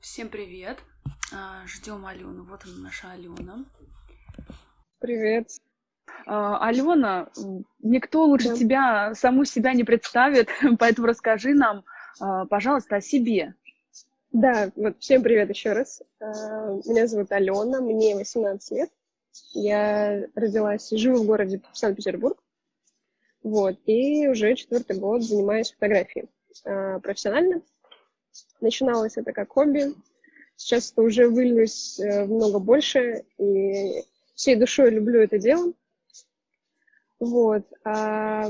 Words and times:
Всем 0.00 0.28
привет. 0.28 0.78
А, 1.32 1.66
Ждем 1.66 2.06
Алену. 2.06 2.44
Вот 2.44 2.60
она 2.64 2.84
наша 2.84 3.10
Алена. 3.12 3.64
Привет. 5.00 5.48
А, 6.26 6.64
Алена, 6.66 7.28
никто 7.80 8.24
лучше 8.24 8.50
Да. 8.50 8.56
тебя, 8.56 9.14
саму 9.14 9.44
себя 9.44 9.72
не 9.74 9.84
представит, 9.84 10.48
поэтому 10.78 11.06
расскажи 11.08 11.54
нам, 11.54 11.84
а, 12.20 12.46
пожалуйста, 12.46 12.96
о 12.96 13.00
себе. 13.00 13.54
Да, 14.30 14.70
вот 14.76 14.98
всем 15.00 15.22
привет 15.22 15.48
еще 15.48 15.72
раз. 15.72 16.02
Меня 16.20 17.06
зовут 17.06 17.32
Алена, 17.32 17.80
мне 17.80 18.14
18 18.14 18.70
лет. 18.72 18.90
Я 19.52 20.24
родилась 20.34 20.92
и 20.92 20.98
живу 20.98 21.22
в 21.22 21.26
городе 21.26 21.60
Санкт-Петербург. 21.72 22.38
Вот, 23.42 23.78
и 23.86 24.28
уже 24.28 24.54
четвертый 24.54 24.98
год 24.98 25.22
занимаюсь 25.22 25.72
фотографией 25.72 26.28
профессионально. 27.02 27.62
Начиналось 28.60 29.16
это 29.16 29.32
как 29.32 29.52
хобби. 29.52 29.94
Сейчас 30.56 30.90
это 30.92 31.02
уже 31.02 31.28
вылилось 31.28 32.00
э, 32.00 32.24
много 32.24 32.58
больше, 32.58 33.24
и 33.38 34.02
всей 34.34 34.56
душой 34.56 34.90
люблю 34.90 35.20
это 35.20 35.38
дело. 35.38 35.72
Вот. 37.20 37.64
а, 37.84 38.48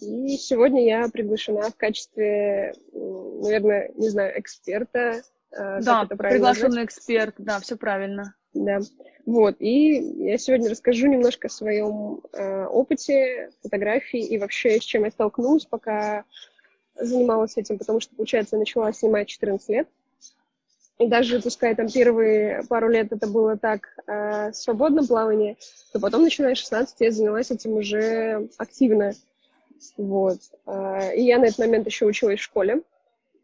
И 0.00 0.36
сегодня 0.36 0.84
я 0.84 1.08
приглашена 1.08 1.70
в 1.70 1.76
качестве, 1.76 2.74
наверное, 2.92 3.90
не 3.94 4.08
знаю, 4.08 4.38
эксперта. 4.40 5.22
а, 5.52 5.80
Да, 5.80 6.04
это 6.04 6.16
правильно 6.16 6.48
назвать? 6.48 6.56
приглашенный 6.58 6.84
эксперт, 6.84 7.34
да, 7.38 7.60
все 7.60 7.76
правильно. 7.76 8.34
Да. 8.54 8.80
Вот. 9.26 9.56
И 9.58 9.96
я 10.28 10.38
сегодня 10.38 10.70
расскажу 10.70 11.06
немножко 11.08 11.48
о 11.48 11.50
своем 11.50 12.22
э, 12.32 12.64
опыте 12.66 13.50
фотографии 13.62 14.20
и 14.24 14.38
вообще 14.38 14.80
с 14.80 14.84
чем 14.84 15.04
я 15.04 15.10
столкнулась, 15.10 15.66
пока 15.66 16.24
занималась 16.98 17.56
этим, 17.56 17.78
потому 17.78 18.00
что, 18.00 18.14
получается, 18.14 18.56
я 18.56 18.60
начала 18.60 18.92
снимать 18.92 19.28
14 19.28 19.68
лет. 19.68 19.88
И 20.98 21.08
даже 21.08 21.40
пускай 21.40 21.74
там 21.74 21.88
первые 21.88 22.62
пару 22.68 22.88
лет 22.88 23.12
это 23.12 23.26
было 23.26 23.58
так 23.58 23.88
э, 24.06 24.52
свободно 24.52 25.06
плавание, 25.06 25.56
то 25.92 26.00
потом, 26.00 26.22
начиная 26.22 26.54
с 26.54 26.58
16, 26.58 26.96
я 27.00 27.10
занялась 27.10 27.50
этим 27.50 27.72
уже 27.72 28.48
активно. 28.56 29.12
Вот. 29.98 30.38
Э, 30.66 31.14
и 31.14 31.22
я 31.22 31.38
на 31.38 31.46
этот 31.46 31.58
момент 31.58 31.86
еще 31.86 32.06
училась 32.06 32.40
в 32.40 32.44
школе. 32.44 32.80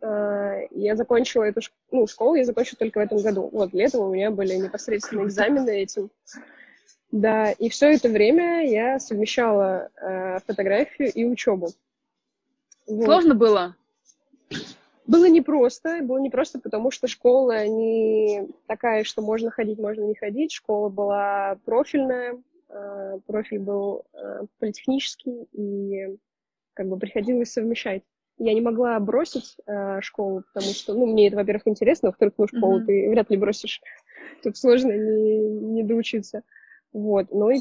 Э, 0.00 0.66
Я 0.70 0.96
закончила 0.96 1.44
эту 1.44 1.60
ну, 1.90 2.06
школу, 2.06 2.34
я 2.34 2.44
закончила 2.44 2.78
только 2.78 2.98
в 2.98 3.02
этом 3.02 3.18
году. 3.20 3.48
Вот, 3.52 3.72
летом 3.72 4.00
у 4.00 4.12
меня 4.12 4.30
были 4.30 4.54
непосредственно 4.54 5.24
экзамены 5.24 5.70
этим. 5.82 6.10
Да, 7.10 7.52
и 7.52 7.68
все 7.68 7.92
это 7.92 8.08
время 8.08 8.66
я 8.66 8.98
совмещала 8.98 9.90
э, 10.00 10.38
фотографию 10.46 11.12
и 11.12 11.24
учебу. 11.24 11.68
Вот. 12.86 13.04
Сложно 13.04 13.34
было? 13.34 13.76
Было 15.06 15.28
непросто, 15.28 15.98
было 16.02 16.18
непросто, 16.18 16.60
потому 16.60 16.90
что 16.90 17.08
школа 17.08 17.66
не 17.66 18.48
такая, 18.66 19.04
что 19.04 19.20
можно 19.20 19.50
ходить, 19.50 19.78
можно 19.78 20.04
не 20.04 20.14
ходить. 20.14 20.52
Школа 20.52 20.88
была 20.88 21.58
профильная, 21.64 22.40
э, 22.68 23.18
профиль 23.26 23.58
был 23.58 24.04
э, 24.14 24.42
политехнический, 24.58 25.48
и 25.52 26.16
как 26.74 26.88
бы 26.88 26.98
приходилось 26.98 27.52
совмещать. 27.52 28.02
Я 28.38 28.54
не 28.54 28.60
могла 28.60 28.98
бросить 29.00 29.56
э, 29.66 30.00
школу, 30.00 30.44
потому 30.52 30.72
что, 30.72 30.94
ну, 30.94 31.06
мне 31.06 31.28
это, 31.28 31.36
во-первых, 31.36 31.66
интересно, 31.66 32.08
во-вторых, 32.08 32.34
ну, 32.38 32.46
школу 32.46 32.76
Мгм. 32.78 32.86
ты 32.86 33.10
вряд 33.10 33.30
ли 33.30 33.36
бросишь. 33.36 33.80
Тут 34.42 34.56
сложно 34.56 34.92
не, 34.92 35.38
не 35.38 35.82
доучиться. 35.82 36.42
Вот. 36.92 37.28
Но 37.30 37.50
и 37.50 37.60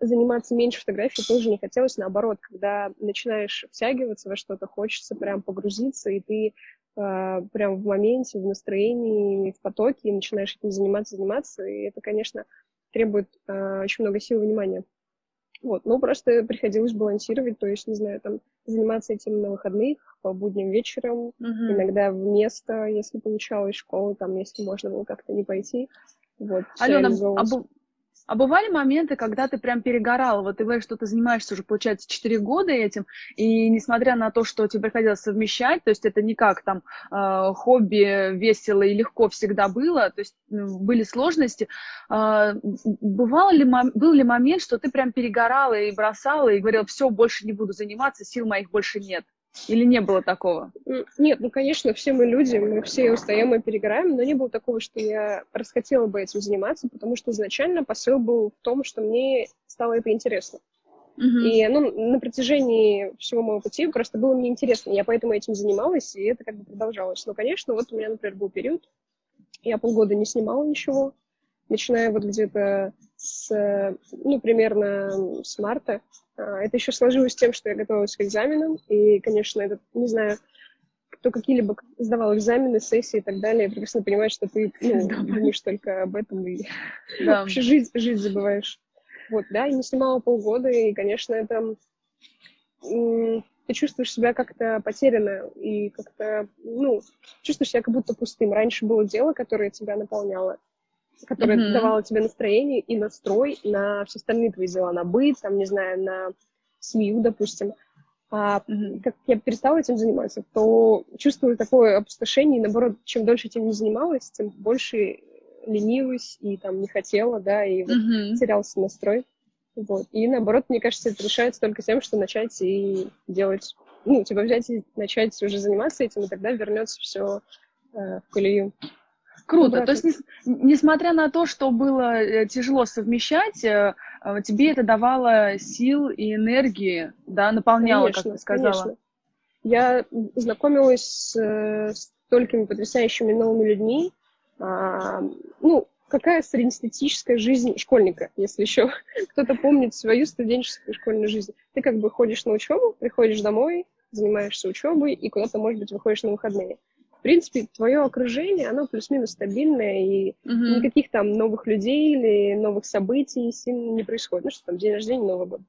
заниматься 0.00 0.54
меньше 0.54 0.80
фотографией 0.80 1.26
тоже 1.26 1.48
не 1.48 1.58
хотелось. 1.58 1.96
Наоборот, 1.96 2.38
когда 2.40 2.92
начинаешь 2.98 3.64
втягиваться 3.70 4.28
во 4.28 4.36
что-то, 4.36 4.66
хочется 4.66 5.14
прям 5.14 5.42
погрузиться, 5.42 6.10
и 6.10 6.20
ты 6.20 6.54
э, 6.96 7.42
прям 7.52 7.76
в 7.76 7.86
моменте, 7.86 8.38
в 8.38 8.46
настроении, 8.46 9.52
в 9.52 9.60
потоке, 9.60 10.08
и 10.08 10.12
начинаешь 10.12 10.56
этим 10.56 10.70
заниматься, 10.70 11.16
заниматься. 11.16 11.64
И 11.64 11.82
это, 11.84 12.00
конечно, 12.00 12.44
требует 12.92 13.28
э, 13.46 13.82
очень 13.84 14.04
много 14.04 14.20
сил 14.20 14.42
и 14.42 14.46
внимания. 14.46 14.84
Вот, 15.62 15.84
ну, 15.84 15.98
просто 15.98 16.42
приходилось 16.42 16.94
балансировать, 16.94 17.58
то 17.58 17.66
есть, 17.66 17.86
не 17.86 17.94
знаю, 17.94 18.18
там, 18.20 18.40
заниматься 18.64 19.12
этим 19.12 19.42
на 19.42 19.50
выходных, 19.50 19.98
по 20.22 20.32
будним 20.32 20.70
вечером, 20.70 21.32
Мгм. 21.38 21.72
иногда 21.72 22.10
в 22.10 22.16
место, 22.16 22.86
если 22.86 23.18
получалось, 23.18 23.74
школу, 23.76 24.14
там, 24.14 24.36
если 24.36 24.62
можно 24.62 24.88
было 24.88 25.04
как-то 25.04 25.34
не 25.34 25.44
пойти. 25.44 25.90
Вот, 26.38 26.64
Алена, 26.78 27.00
реализовывалось. 27.08 27.52
а, 27.52 27.56
бу- 27.58 27.66
а 28.30 28.36
бывали 28.36 28.68
моменты, 28.68 29.16
когда 29.16 29.48
ты 29.48 29.58
прям 29.58 29.82
перегорала? 29.82 30.40
Вот 30.42 30.58
ты 30.58 30.62
говоришь, 30.62 30.84
что 30.84 30.96
ты 30.96 31.04
занимаешься 31.06 31.54
уже, 31.54 31.64
получается, 31.64 32.08
4 32.08 32.38
года 32.38 32.70
этим, 32.70 33.04
и 33.34 33.68
несмотря 33.68 34.14
на 34.14 34.30
то, 34.30 34.44
что 34.44 34.68
тебе 34.68 34.82
приходилось 34.82 35.18
совмещать, 35.18 35.82
то 35.82 35.90
есть 35.90 36.06
это 36.06 36.22
не 36.22 36.36
как 36.36 36.62
там 36.62 36.84
э, 37.10 37.52
хобби 37.54 38.36
весело 38.36 38.82
и 38.82 38.94
легко 38.94 39.28
всегда 39.30 39.68
было, 39.68 40.10
то 40.10 40.20
есть 40.20 40.36
ну, 40.48 40.78
были 40.78 41.02
сложности. 41.02 41.66
А, 42.08 42.54
бывало 43.00 43.52
ли, 43.52 43.64
был 43.64 44.12
ли 44.12 44.22
момент, 44.22 44.62
что 44.62 44.78
ты 44.78 44.92
прям 44.92 45.10
перегорала 45.10 45.74
и 45.74 45.90
бросала, 45.90 46.50
и 46.50 46.60
говорила, 46.60 46.86
все, 46.86 47.10
больше 47.10 47.44
не 47.44 47.52
буду 47.52 47.72
заниматься, 47.72 48.24
сил 48.24 48.46
моих 48.46 48.70
больше 48.70 49.00
нет? 49.00 49.24
Или 49.68 49.84
не 49.84 50.00
было 50.00 50.22
такого? 50.22 50.72
Нет, 51.18 51.40
ну, 51.40 51.50
конечно, 51.50 51.92
все 51.92 52.12
мы 52.12 52.26
люди, 52.26 52.56
мы 52.56 52.82
все 52.82 53.12
устаем 53.12 53.54
и 53.54 53.60
перегораем, 53.60 54.16
но 54.16 54.22
не 54.22 54.34
было 54.34 54.48
такого, 54.48 54.80
что 54.80 55.00
я 55.00 55.42
расхотела 55.52 56.06
бы 56.06 56.22
этим 56.22 56.40
заниматься, 56.40 56.88
потому 56.88 57.16
что 57.16 57.30
изначально 57.30 57.84
посыл 57.84 58.18
был 58.18 58.50
в 58.50 58.62
том, 58.62 58.84
что 58.84 59.00
мне 59.00 59.48
стало 59.66 59.94
это 59.94 60.10
интересно. 60.10 60.60
Мгм. 61.16 61.44
И 61.44 61.68
ну, 61.68 62.10
на 62.12 62.20
протяжении 62.20 63.12
всего 63.18 63.42
моего 63.42 63.60
пути 63.60 63.86
просто 63.88 64.18
было 64.18 64.34
мне 64.34 64.48
интересно. 64.48 64.92
Я 64.92 65.04
поэтому 65.04 65.32
этим 65.32 65.54
занималась, 65.54 66.14
и 66.14 66.22
это 66.24 66.44
как 66.44 66.56
бы 66.56 66.64
продолжалось. 66.64 67.26
Но, 67.26 67.34
конечно, 67.34 67.74
вот 67.74 67.92
у 67.92 67.96
меня, 67.96 68.08
например, 68.08 68.36
был 68.36 68.48
период, 68.48 68.88
я 69.62 69.78
полгода 69.78 70.14
не 70.14 70.24
снимала 70.24 70.64
ничего, 70.64 71.12
начиная 71.68 72.10
вот 72.10 72.24
где-то 72.24 72.92
с, 73.16 73.96
ну, 74.12 74.40
примерно 74.40 75.42
с 75.44 75.58
марта. 75.58 76.00
А, 76.36 76.62
Это 76.62 76.76
еще 76.76 76.92
сложилось 76.92 77.32
с 77.32 77.36
тем, 77.36 77.52
что 77.52 77.68
я 77.68 77.74
готовилась 77.74 78.16
к 78.16 78.20
экзаменам, 78.20 78.78
и, 78.88 79.20
конечно, 79.20 79.60
это, 79.60 79.78
не 79.94 80.06
знаю, 80.06 80.38
кто 81.10 81.30
какие-либо 81.30 81.76
сдавал 81.98 82.34
экзамены, 82.34 82.80
сессии 82.80 83.18
и 83.18 83.22
так 83.22 83.40
далее, 83.40 83.68
прекрасно 83.68 84.02
понимает, 84.02 84.32
что 84.32 84.48
ты 84.48 84.72
ну, 84.80 85.08
думаешь 85.26 85.60
только 85.60 86.02
об 86.02 86.16
этом 86.16 86.46
и 86.46 86.62
Да. 87.24 87.40
вообще 87.40 87.60
жить, 87.60 87.90
жить 87.94 88.18
забываешь. 88.18 88.80
Вот, 89.28 89.44
да, 89.50 89.66
и 89.66 89.74
не 89.74 89.82
снимала 89.82 90.18
полгода, 90.20 90.68
и, 90.68 90.92
конечно, 90.92 91.34
это... 91.34 91.76
Ты 92.82 93.74
чувствуешь 93.74 94.12
себя 94.12 94.32
как-то 94.34 94.80
потерянно 94.84 95.48
и 95.54 95.90
как-то, 95.90 96.48
ну, 96.64 97.02
чувствуешь 97.42 97.70
себя 97.70 97.82
как 97.82 97.94
будто 97.94 98.14
пустым. 98.14 98.52
Раньше 98.52 98.84
было 98.84 99.04
дело, 99.04 99.32
которое 99.32 99.70
тебя 99.70 99.96
наполняло, 99.96 100.56
которое 101.26 101.58
Мгм. 101.58 101.72
давало 101.72 102.02
тебе 102.02 102.20
настроение 102.22 102.80
и 102.80 102.96
настрой 102.96 103.58
на 103.64 104.04
все 104.04 104.18
остальные 104.18 104.52
твои 104.52 104.66
дела, 104.66 104.92
на 104.92 105.04
быт, 105.04 105.36
там, 105.40 105.58
не 105.58 105.66
знаю, 105.66 106.02
на 106.02 106.32
семью, 106.78 107.20
допустим. 107.20 107.74
А 108.30 108.62
Мгм. 108.66 109.00
как 109.00 109.14
я 109.26 109.38
перестала 109.38 109.78
этим 109.78 109.98
заниматься, 109.98 110.44
то 110.52 111.04
чувствую 111.18 111.56
такое 111.56 111.96
опустошение, 111.98 112.58
и 112.58 112.62
наоборот, 112.62 112.96
чем 113.04 113.24
дольше 113.24 113.48
этим 113.48 113.66
не 113.66 113.72
занималась, 113.72 114.30
тем 114.30 114.50
больше 114.50 115.18
ленилась 115.66 116.38
и 116.40 116.56
там 116.56 116.80
не 116.80 116.88
хотела, 116.88 117.40
да, 117.40 117.64
и 117.64 117.82
вот 117.82 117.96
Мгм. 117.96 118.36
терялся 118.36 118.80
настрой. 118.80 119.26
Вот. 119.76 120.06
И 120.12 120.26
наоборот, 120.28 120.64
мне 120.68 120.80
кажется, 120.80 121.10
это 121.10 121.22
решается 121.22 121.60
только 121.60 121.82
тем, 121.82 122.00
что 122.00 122.16
начать 122.16 122.60
и 122.62 123.08
делать, 123.26 123.76
ну, 124.04 124.24
типа 124.24 124.42
взять 124.42 124.70
и 124.70 124.84
начать 124.96 125.40
уже 125.42 125.58
заниматься 125.58 126.04
этим, 126.04 126.22
и 126.22 126.28
тогда 126.28 126.50
вернется 126.52 127.00
все 127.00 127.40
в 127.92 128.22
колею. 128.30 128.72
Круто. 129.50 129.82
Обратно. 129.82 129.86
То 129.86 129.92
есть, 129.92 130.04
нес- 130.04 130.22
несмотря 130.44 131.12
на 131.12 131.28
то, 131.28 131.44
что 131.44 131.72
было 131.72 132.22
э, 132.22 132.46
тяжело 132.46 132.84
совмещать, 132.84 133.64
э, 133.64 133.96
э, 134.24 134.42
тебе 134.44 134.70
это 134.70 134.84
давало 134.84 135.58
сил 135.58 136.08
и 136.08 136.36
энергии, 136.36 137.12
да, 137.26 137.50
наполняло, 137.50 138.06
как 138.06 138.22
Конечно, 138.22 138.32
ты 138.32 138.38
сказала. 138.38 138.72
конечно. 138.72 138.96
Я 139.64 140.04
знакомилась 140.36 141.34
с 141.34 142.12
столькими 142.26 142.64
потрясающими 142.64 143.32
новыми 143.32 143.70
людьми. 143.70 144.12
А, 144.60 145.20
ну, 145.60 145.88
какая 146.06 146.42
среднестатистическая 146.42 147.36
жизнь 147.36 147.76
школьника, 147.76 148.30
если 148.36 148.62
еще 148.62 148.92
кто-то 149.30 149.56
помнит 149.56 149.94
свою 149.96 150.26
студенческую 150.26 150.94
школьную 150.94 151.28
жизнь. 151.28 151.54
Ты 151.74 151.82
как 151.82 151.98
бы 151.98 152.08
ходишь 152.08 152.44
на 152.44 152.52
учебу, 152.52 152.94
приходишь 153.00 153.40
домой, 153.40 153.84
занимаешься 154.12 154.68
учебой 154.68 155.14
и 155.14 155.28
куда-то, 155.28 155.58
может 155.58 155.80
быть, 155.80 155.90
выходишь 155.90 156.22
на 156.22 156.30
выходные. 156.30 156.78
В 157.20 157.22
принципе, 157.22 157.68
твое 157.70 158.00
окружение, 158.00 158.70
оно 158.70 158.86
плюс-минус 158.86 159.32
стабильное, 159.32 160.02
и 160.02 160.34
Мгм. 160.42 160.76
никаких 160.76 161.10
там 161.10 161.32
новых 161.32 161.66
людей 161.66 162.14
или 162.14 162.54
новых 162.54 162.86
событий 162.86 163.52
сильно 163.52 163.90
не 163.90 164.04
происходит. 164.04 164.46
Ну, 164.46 164.50
что 164.50 164.64
там, 164.64 164.78
день 164.78 164.94
рождения, 164.94 165.26
Новый 165.26 165.46
год. 165.46 165.60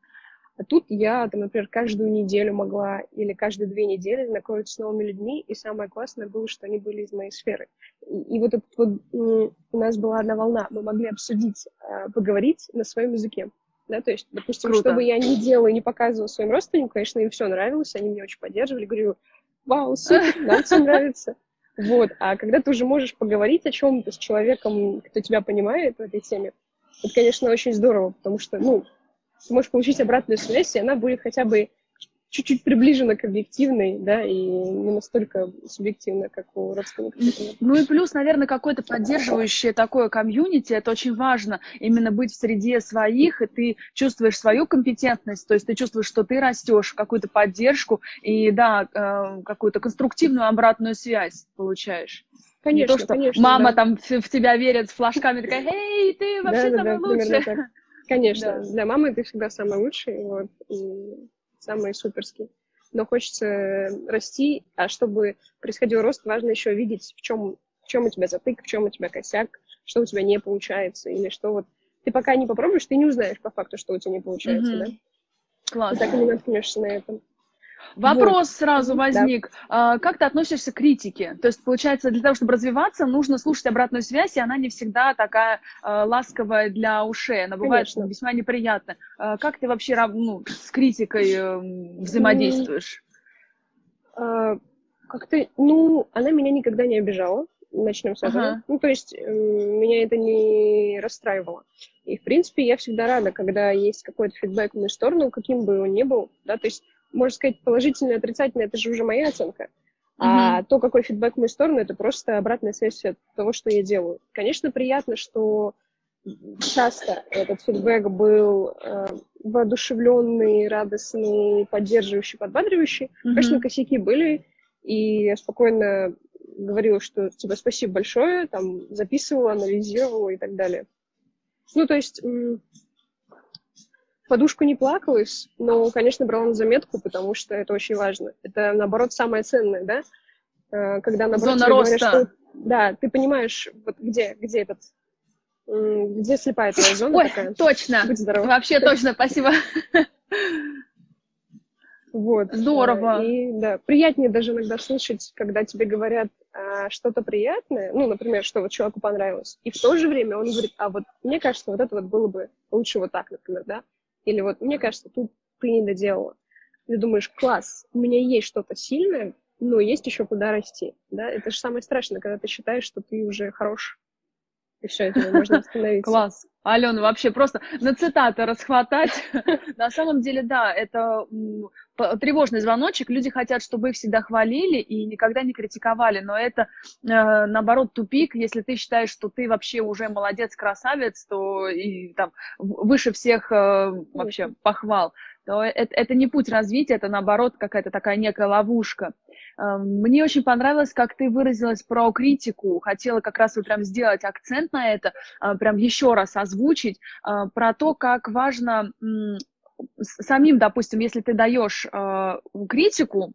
А 0.57 0.63
тут 0.63 0.85
я, 0.87 1.27
там, 1.27 1.41
например, 1.41 1.67
каждую 1.67 2.09
неделю 2.09 2.53
могла 2.53 3.01
или 3.11 3.33
каждые 3.33 3.67
две 3.67 3.85
недели 3.85 4.27
знакомиться 4.27 4.75
с 4.75 4.77
новыми 4.77 5.03
людьми, 5.03 5.43
и 5.45 5.53
самое 5.53 5.89
классное 5.89 6.27
было, 6.27 6.47
что 6.47 6.67
они 6.67 6.77
были 6.77 7.01
из 7.01 7.11
моей 7.11 7.31
сферы. 7.31 7.67
И, 8.07 8.35
и 8.35 8.39
вот, 8.39 8.53
этот 8.53 8.77
вот 8.77 8.89
у 9.11 9.77
нас 9.77 9.97
была 9.97 10.19
одна 10.19 10.35
волна, 10.35 10.67
мы 10.69 10.81
могли 10.83 11.07
обсудить, 11.07 11.67
а, 11.81 12.09
поговорить 12.11 12.69
на 12.71 12.85
своем 12.85 13.11
языке. 13.11 13.49
Да, 13.89 13.99
то 13.99 14.11
есть, 14.11 14.27
допустим, 14.31 14.69
Круто. 14.69 14.89
что 14.89 14.93
бы 14.93 15.03
я 15.03 15.17
ни 15.17 15.35
делала 15.35 15.67
и 15.67 15.73
не 15.73 15.81
показывала 15.81 16.27
своим 16.27 16.51
родственникам, 16.51 16.89
конечно, 16.89 17.19
им 17.19 17.29
все 17.29 17.47
нравилось, 17.49 17.93
они 17.95 18.07
меня 18.07 18.23
очень 18.23 18.39
поддерживали, 18.39 18.85
говорю, 18.85 19.17
вау, 19.65 19.95
супер, 19.95 20.35
нам 20.41 20.63
все 20.63 20.77
нравится. 20.83 21.35
Вот. 21.77 22.11
А 22.19 22.35
когда 22.35 22.61
ты 22.61 22.71
уже 22.71 22.85
можешь 22.85 23.15
поговорить 23.15 23.65
о 23.65 23.71
чем-то 23.71 24.11
с 24.11 24.17
человеком, 24.17 25.01
кто 25.01 25.19
тебя 25.21 25.41
понимает 25.41 25.97
в 25.97 26.01
этой 26.01 26.19
теме, 26.19 26.53
это, 27.03 27.13
конечно, 27.13 27.49
очень 27.49 27.73
здорово, 27.73 28.11
потому 28.11 28.39
что, 28.39 28.59
ну, 28.59 28.85
ты 29.47 29.53
можешь 29.53 29.71
получить 29.71 29.99
обратную 30.01 30.37
связь, 30.37 30.75
и 30.75 30.79
она 30.79 30.95
будет 30.95 31.21
хотя 31.21 31.45
бы 31.45 31.69
чуть-чуть 32.31 32.63
приближена 32.63 33.15
к 33.15 33.25
объективной, 33.25 33.99
да, 33.99 34.23
и 34.23 34.33
не 34.33 34.91
настолько 34.91 35.51
субъективно, 35.67 36.29
как 36.29 36.45
у 36.55 36.73
родственников. 36.73 37.21
Ну 37.59 37.75
и 37.75 37.85
плюс, 37.85 38.13
наверное, 38.13 38.47
какое-то 38.47 38.83
поддерживающее 38.83 39.73
такое 39.73 40.07
комьюнити, 40.09 40.71
это 40.73 40.91
очень 40.91 41.13
важно, 41.13 41.59
именно 41.79 42.09
быть 42.09 42.31
в 42.31 42.37
среде 42.37 42.79
своих, 42.79 43.41
и 43.41 43.47
ты 43.47 43.77
чувствуешь 43.93 44.39
свою 44.39 44.65
компетентность, 44.65 45.45
то 45.45 45.53
есть 45.53 45.67
ты 45.67 45.75
чувствуешь, 45.75 46.07
что 46.07 46.23
ты 46.23 46.39
растешь, 46.39 46.93
какую-то 46.93 47.27
поддержку, 47.27 48.01
и, 48.21 48.49
да, 48.51 48.87
э, 48.93 49.41
какую-то 49.43 49.81
конструктивную 49.81 50.47
обратную 50.47 50.95
связь 50.95 51.47
получаешь. 51.57 52.25
Конечно, 52.63 52.93
Не 52.93 52.97
то, 52.97 52.97
что 52.97 53.07
конечно, 53.07 53.41
мама 53.41 53.71
да. 53.71 53.75
там 53.75 53.97
в, 53.97 54.09
в 54.09 54.29
тебя 54.29 54.55
верит 54.55 54.89
с 54.89 54.93
флажками, 54.93 55.41
такая, 55.41 55.65
эй, 55.65 56.13
ты 56.13 56.41
вообще 56.43 56.69
да, 56.69 56.77
самый 56.77 56.99
да, 56.99 57.07
лучший. 57.07 57.57
Конечно, 58.07 58.51
Да. 58.51 58.71
для 58.71 58.85
мамы 58.85 59.13
ты 59.13 59.23
всегда 59.23 59.49
самый 59.49 59.79
лучший, 59.79 60.23
вот, 60.23 60.47
и 60.69 61.29
самый 61.61 61.93
суперский. 61.93 62.49
Но 62.91 63.05
хочется 63.05 63.87
расти, 64.07 64.63
а 64.75 64.89
чтобы 64.89 65.37
происходил 65.61 66.01
рост, 66.01 66.25
важно 66.25 66.49
еще 66.49 66.73
видеть, 66.73 67.13
в 67.15 67.21
чем, 67.21 67.57
в 67.83 67.87
чем 67.87 68.05
у 68.05 68.09
тебя 68.09 68.27
затык, 68.27 68.61
в 68.61 68.65
чем 68.67 68.83
у 68.83 68.89
тебя 68.89 69.07
косяк, 69.09 69.59
что 69.85 70.01
у 70.01 70.05
тебя 70.05 70.23
не 70.23 70.39
получается, 70.39 71.09
или 71.09 71.29
что 71.29 71.51
вот... 71.53 71.65
Ты 72.03 72.11
пока 72.11 72.35
не 72.35 72.47
попробуешь, 72.47 72.85
ты 72.87 72.95
не 72.95 73.05
узнаешь 73.05 73.39
по 73.39 73.51
факту, 73.51 73.77
что 73.77 73.93
у 73.93 73.99
тебя 73.99 74.13
не 74.13 74.21
получается, 74.21 74.73
Мгм. 74.73 74.85
да? 74.85 74.91
Класс. 75.71 75.99
так 75.99 76.13
и 76.13 76.17
не 76.17 76.25
наткнешься 76.25 76.81
на 76.81 76.87
это. 76.87 77.19
Вопрос 77.95 78.49
сразу 78.49 78.95
Да. 78.95 78.99
возник. 78.99 79.51
А, 79.69 79.99
Как 79.99 80.17
ты 80.17 80.25
относишься 80.25 80.71
к 80.71 80.75
критике? 80.75 81.37
То 81.41 81.47
есть, 81.47 81.63
получается, 81.63 82.11
для 82.11 82.21
того, 82.21 82.35
чтобы 82.35 82.53
развиваться, 82.53 83.05
нужно 83.05 83.37
слушать 83.37 83.65
обратную 83.67 84.01
связь, 84.01 84.37
и 84.37 84.39
она 84.39 84.57
не 84.57 84.69
всегда 84.69 85.13
такая 85.13 85.59
а, 85.81 86.05
ласковая 86.05 86.69
для 86.69 87.05
ушей. 87.05 87.45
Она 87.45 87.57
бывает 87.57 87.87
Конечно. 87.93 88.09
весьма 88.09 88.33
неприятная. 88.33 88.97
А, 89.17 89.37
Как 89.37 89.57
ты 89.59 89.67
вообще 89.67 89.95
ну, 90.07 90.43
с 90.47 90.71
критикой 90.71 91.31
эм, 91.31 92.03
взаимодействуешь? 92.03 93.03
А, 94.15 94.57
как-то, 95.07 95.47
ну, 95.57 96.07
она 96.13 96.31
меня 96.31 96.51
никогда 96.51 96.85
не 96.85 96.97
обижала, 96.97 97.45
начнем 97.71 98.15
с 98.15 98.23
этого. 98.23 98.43
Ага. 98.47 98.63
Ну, 98.67 98.79
то 98.79 98.87
есть 98.87 99.13
м, 99.13 99.79
меня 99.79 100.03
это 100.03 100.17
не 100.17 100.99
расстраивало. 101.01 101.63
И, 102.05 102.17
в 102.17 102.23
принципе, 102.23 102.65
я 102.65 102.77
всегда 102.77 103.07
рада, 103.07 103.31
когда 103.31 103.71
есть 103.71 104.03
какой-то 104.03 104.35
фидбэк 104.35 104.71
в 104.71 104.77
мою 104.77 104.89
сторону, 104.89 105.29
каким 105.29 105.65
бы 105.65 105.81
он 105.81 105.93
ни 105.93 106.03
был, 106.03 106.31
да, 106.45 106.57
то 106.57 106.67
есть, 106.67 106.83
можно 107.13 107.35
сказать, 107.35 107.61
положительный, 107.61 108.15
отрицательный, 108.15 108.65
это 108.65 108.77
же 108.77 108.91
уже 108.91 109.03
моя 109.03 109.29
оценка. 109.29 109.67
А 110.23 110.61
то, 110.63 110.79
какой 110.79 111.01
фидбэк 111.01 111.33
в 111.33 111.37
мою 111.37 111.49
сторону, 111.49 111.79
это 111.79 111.95
просто 111.95 112.37
обратная 112.37 112.73
связь 112.73 113.03
от 113.05 113.17
того, 113.35 113.53
что 113.53 113.71
я 113.71 113.81
делаю. 113.81 114.19
Конечно, 114.33 114.69
приятно, 114.69 115.15
что 115.15 115.73
часто 116.59 117.23
этот 117.31 117.61
фидбэк 117.61 118.07
был 118.07 118.75
э, 118.83 119.07
воодушевленный, 119.43 120.67
радостный, 120.67 121.65
поддерживающий, 121.65 122.37
подбадривающий. 122.37 123.09
Мгм. 123.23 123.35
Конечно, 123.35 123.61
косяки 123.61 123.97
были, 123.97 124.45
и 124.83 125.23
я 125.23 125.35
спокойно 125.35 126.15
говорила, 126.55 126.99
что 126.99 127.29
тебе 127.29 127.55
спасибо 127.55 127.93
большое, 127.93 128.45
там, 128.45 128.93
записывала, 128.93 129.53
анализировала 129.53 130.29
и 130.29 130.37
так 130.37 130.55
далее. 130.55 130.85
Ну, 131.73 131.87
то 131.87 131.95
есть, 131.95 132.21
подушку 134.31 134.63
не 134.63 134.75
плакалась, 134.75 135.49
но, 135.57 135.91
конечно, 135.91 136.25
брала 136.25 136.45
на 136.45 136.53
заметку, 136.53 137.01
потому 137.01 137.33
что 137.33 137.53
это 137.53 137.73
очень 137.73 137.95
важно. 137.95 138.31
Это, 138.43 138.71
наоборот, 138.71 139.11
самое 139.11 139.43
ценное, 139.43 139.83
да? 139.83 140.03
Э, 140.71 141.01
Когда, 141.01 141.27
наоборот, 141.27 141.59
Зона 141.59 141.65
тебе 141.65 141.69
говорят, 141.75 142.01
роста. 142.01 142.07
что... 142.07 142.31
Да, 142.53 142.95
ты 142.95 143.09
понимаешь, 143.09 143.67
вот 143.85 143.97
где, 143.99 144.37
где 144.39 144.61
этот... 144.61 144.79
Где 145.67 146.37
слепая 146.37 146.71
твоя 146.71 146.95
зона 146.95 147.17
Ой, 147.17 147.27
такая. 147.27 147.53
точно. 147.53 148.03
Будь 148.07 148.19
здорова. 148.19 148.47
Вообще 148.47 148.79
точно, 148.79 149.11
спасибо. 149.11 149.51
Вот. 152.13 152.47
Здорово. 152.53 153.21
Э, 153.21 153.25
И 153.25 153.51
да, 153.59 153.77
приятнее 153.85 154.29
даже 154.29 154.51
иногда 154.53 154.77
слышать, 154.77 155.33
когда 155.35 155.65
тебе 155.65 155.85
говорят 155.85 156.27
а, 156.53 156.89
что-то 156.89 157.21
приятное, 157.21 157.91
ну, 157.93 158.07
например, 158.07 158.43
что 158.45 158.61
вот 158.61 158.71
человеку 158.71 158.99
понравилось, 159.01 159.59
и 159.63 159.71
в 159.71 159.79
то 159.81 159.95
же 159.97 160.07
время 160.09 160.37
он 160.37 160.51
говорит, 160.51 160.73
а 160.77 160.89
вот 160.89 161.03
мне 161.23 161.39
кажется, 161.39 161.71
вот 161.71 161.79
это 161.79 161.95
вот 161.95 162.05
было 162.05 162.27
бы 162.27 162.49
лучше 162.69 162.99
вот 162.99 163.11
так, 163.11 163.31
например, 163.31 163.63
да, 163.65 163.83
или 164.25 164.41
вот 164.41 164.61
мне 164.61 164.79
кажется, 164.79 165.09
тут 165.09 165.31
ты 165.59 165.69
не 165.71 165.85
доделала. 165.85 166.35
Ты 166.87 166.97
думаешь, 166.97 167.29
класс, 167.29 167.85
у 167.93 167.99
меня 167.99 168.19
есть 168.19 168.47
что-то 168.47 168.75
сильное, 168.75 169.33
но 169.59 169.79
есть 169.79 170.05
еще 170.07 170.25
куда 170.25 170.51
расти, 170.51 170.95
да, 171.09 171.29
это 171.29 171.51
же 171.51 171.57
самое 171.57 171.81
страшное, 171.81 172.19
когда 172.19 172.37
ты 172.37 172.47
считаешь, 172.47 172.83
что 172.83 173.01
ты 173.01 173.23
уже 173.25 173.51
хорош, 173.51 173.99
и 174.81 174.87
все, 174.87 175.05
это 175.05 175.31
можно 175.31 175.57
остановиться. 175.59 176.11
Класс. 176.11 176.47
Алена, 176.63 177.01
вообще 177.01 177.31
просто 177.31 177.59
на 177.79 177.95
цитаты 177.95 178.45
расхватать. 178.45 179.23
На 179.77 179.89
самом 179.89 180.21
деле, 180.21 180.43
да, 180.43 180.71
это 180.71 181.25
тревожный 182.19 182.59
звоночек. 182.59 183.09
Люди 183.09 183.29
хотят, 183.31 183.63
чтобы 183.63 183.89
их 183.89 183.95
всегда 183.95 184.21
хвалили 184.21 184.77
и 184.77 185.05
никогда 185.05 185.41
не 185.41 185.53
критиковали. 185.53 186.19
Но 186.19 186.37
это, 186.37 186.67
э, 187.03 187.45
наоборот, 187.45 187.93
тупик. 187.93 188.35
Если 188.35 188.61
ты 188.61 188.75
считаешь, 188.75 189.09
что 189.09 189.29
ты 189.29 189.49
вообще 189.49 189.81
уже 189.81 190.07
молодец, 190.09 190.55
красавец, 190.55 191.25
то 191.25 191.67
и 191.67 192.13
там 192.13 192.31
выше 192.59 193.11
всех 193.11 193.51
э, 193.51 193.91
вообще 194.13 194.53
похвал, 194.61 195.13
то 195.45 195.63
это, 195.63 195.95
это 195.95 196.13
не 196.13 196.27
путь 196.27 196.49
развития, 196.49 196.95
это, 196.95 197.07
наоборот, 197.07 197.55
какая-то 197.57 197.89
такая 197.89 198.17
некая 198.17 198.47
ловушка. 198.47 199.13
Э, 199.57 199.77
Мне 199.77 200.23
очень 200.23 200.43
понравилось, 200.43 200.93
как 200.93 201.15
ты 201.15 201.29
выразилась 201.29 201.83
про 201.83 202.11
критику. 202.11 202.79
Хотела 202.79 203.21
как 203.21 203.37
раз 203.37 203.55
вот 203.55 203.65
прям 203.65 203.83
сделать 203.83 204.23
акцент 204.23 204.71
на 204.73 204.93
это, 204.93 205.13
а, 205.39 205.55
прям 205.55 205.77
еще 205.77 206.13
раз 206.13 206.35
озвучить, 206.35 206.99
а, 207.23 207.47
про 207.47 207.73
то, 207.73 207.93
как 207.93 208.29
важно 208.29 208.91
самим, 210.01 210.59
допустим, 210.59 210.99
если 210.99 211.21
ты 211.21 211.33
даешь 211.33 211.87
а, 211.91 212.39
критику, 212.69 213.33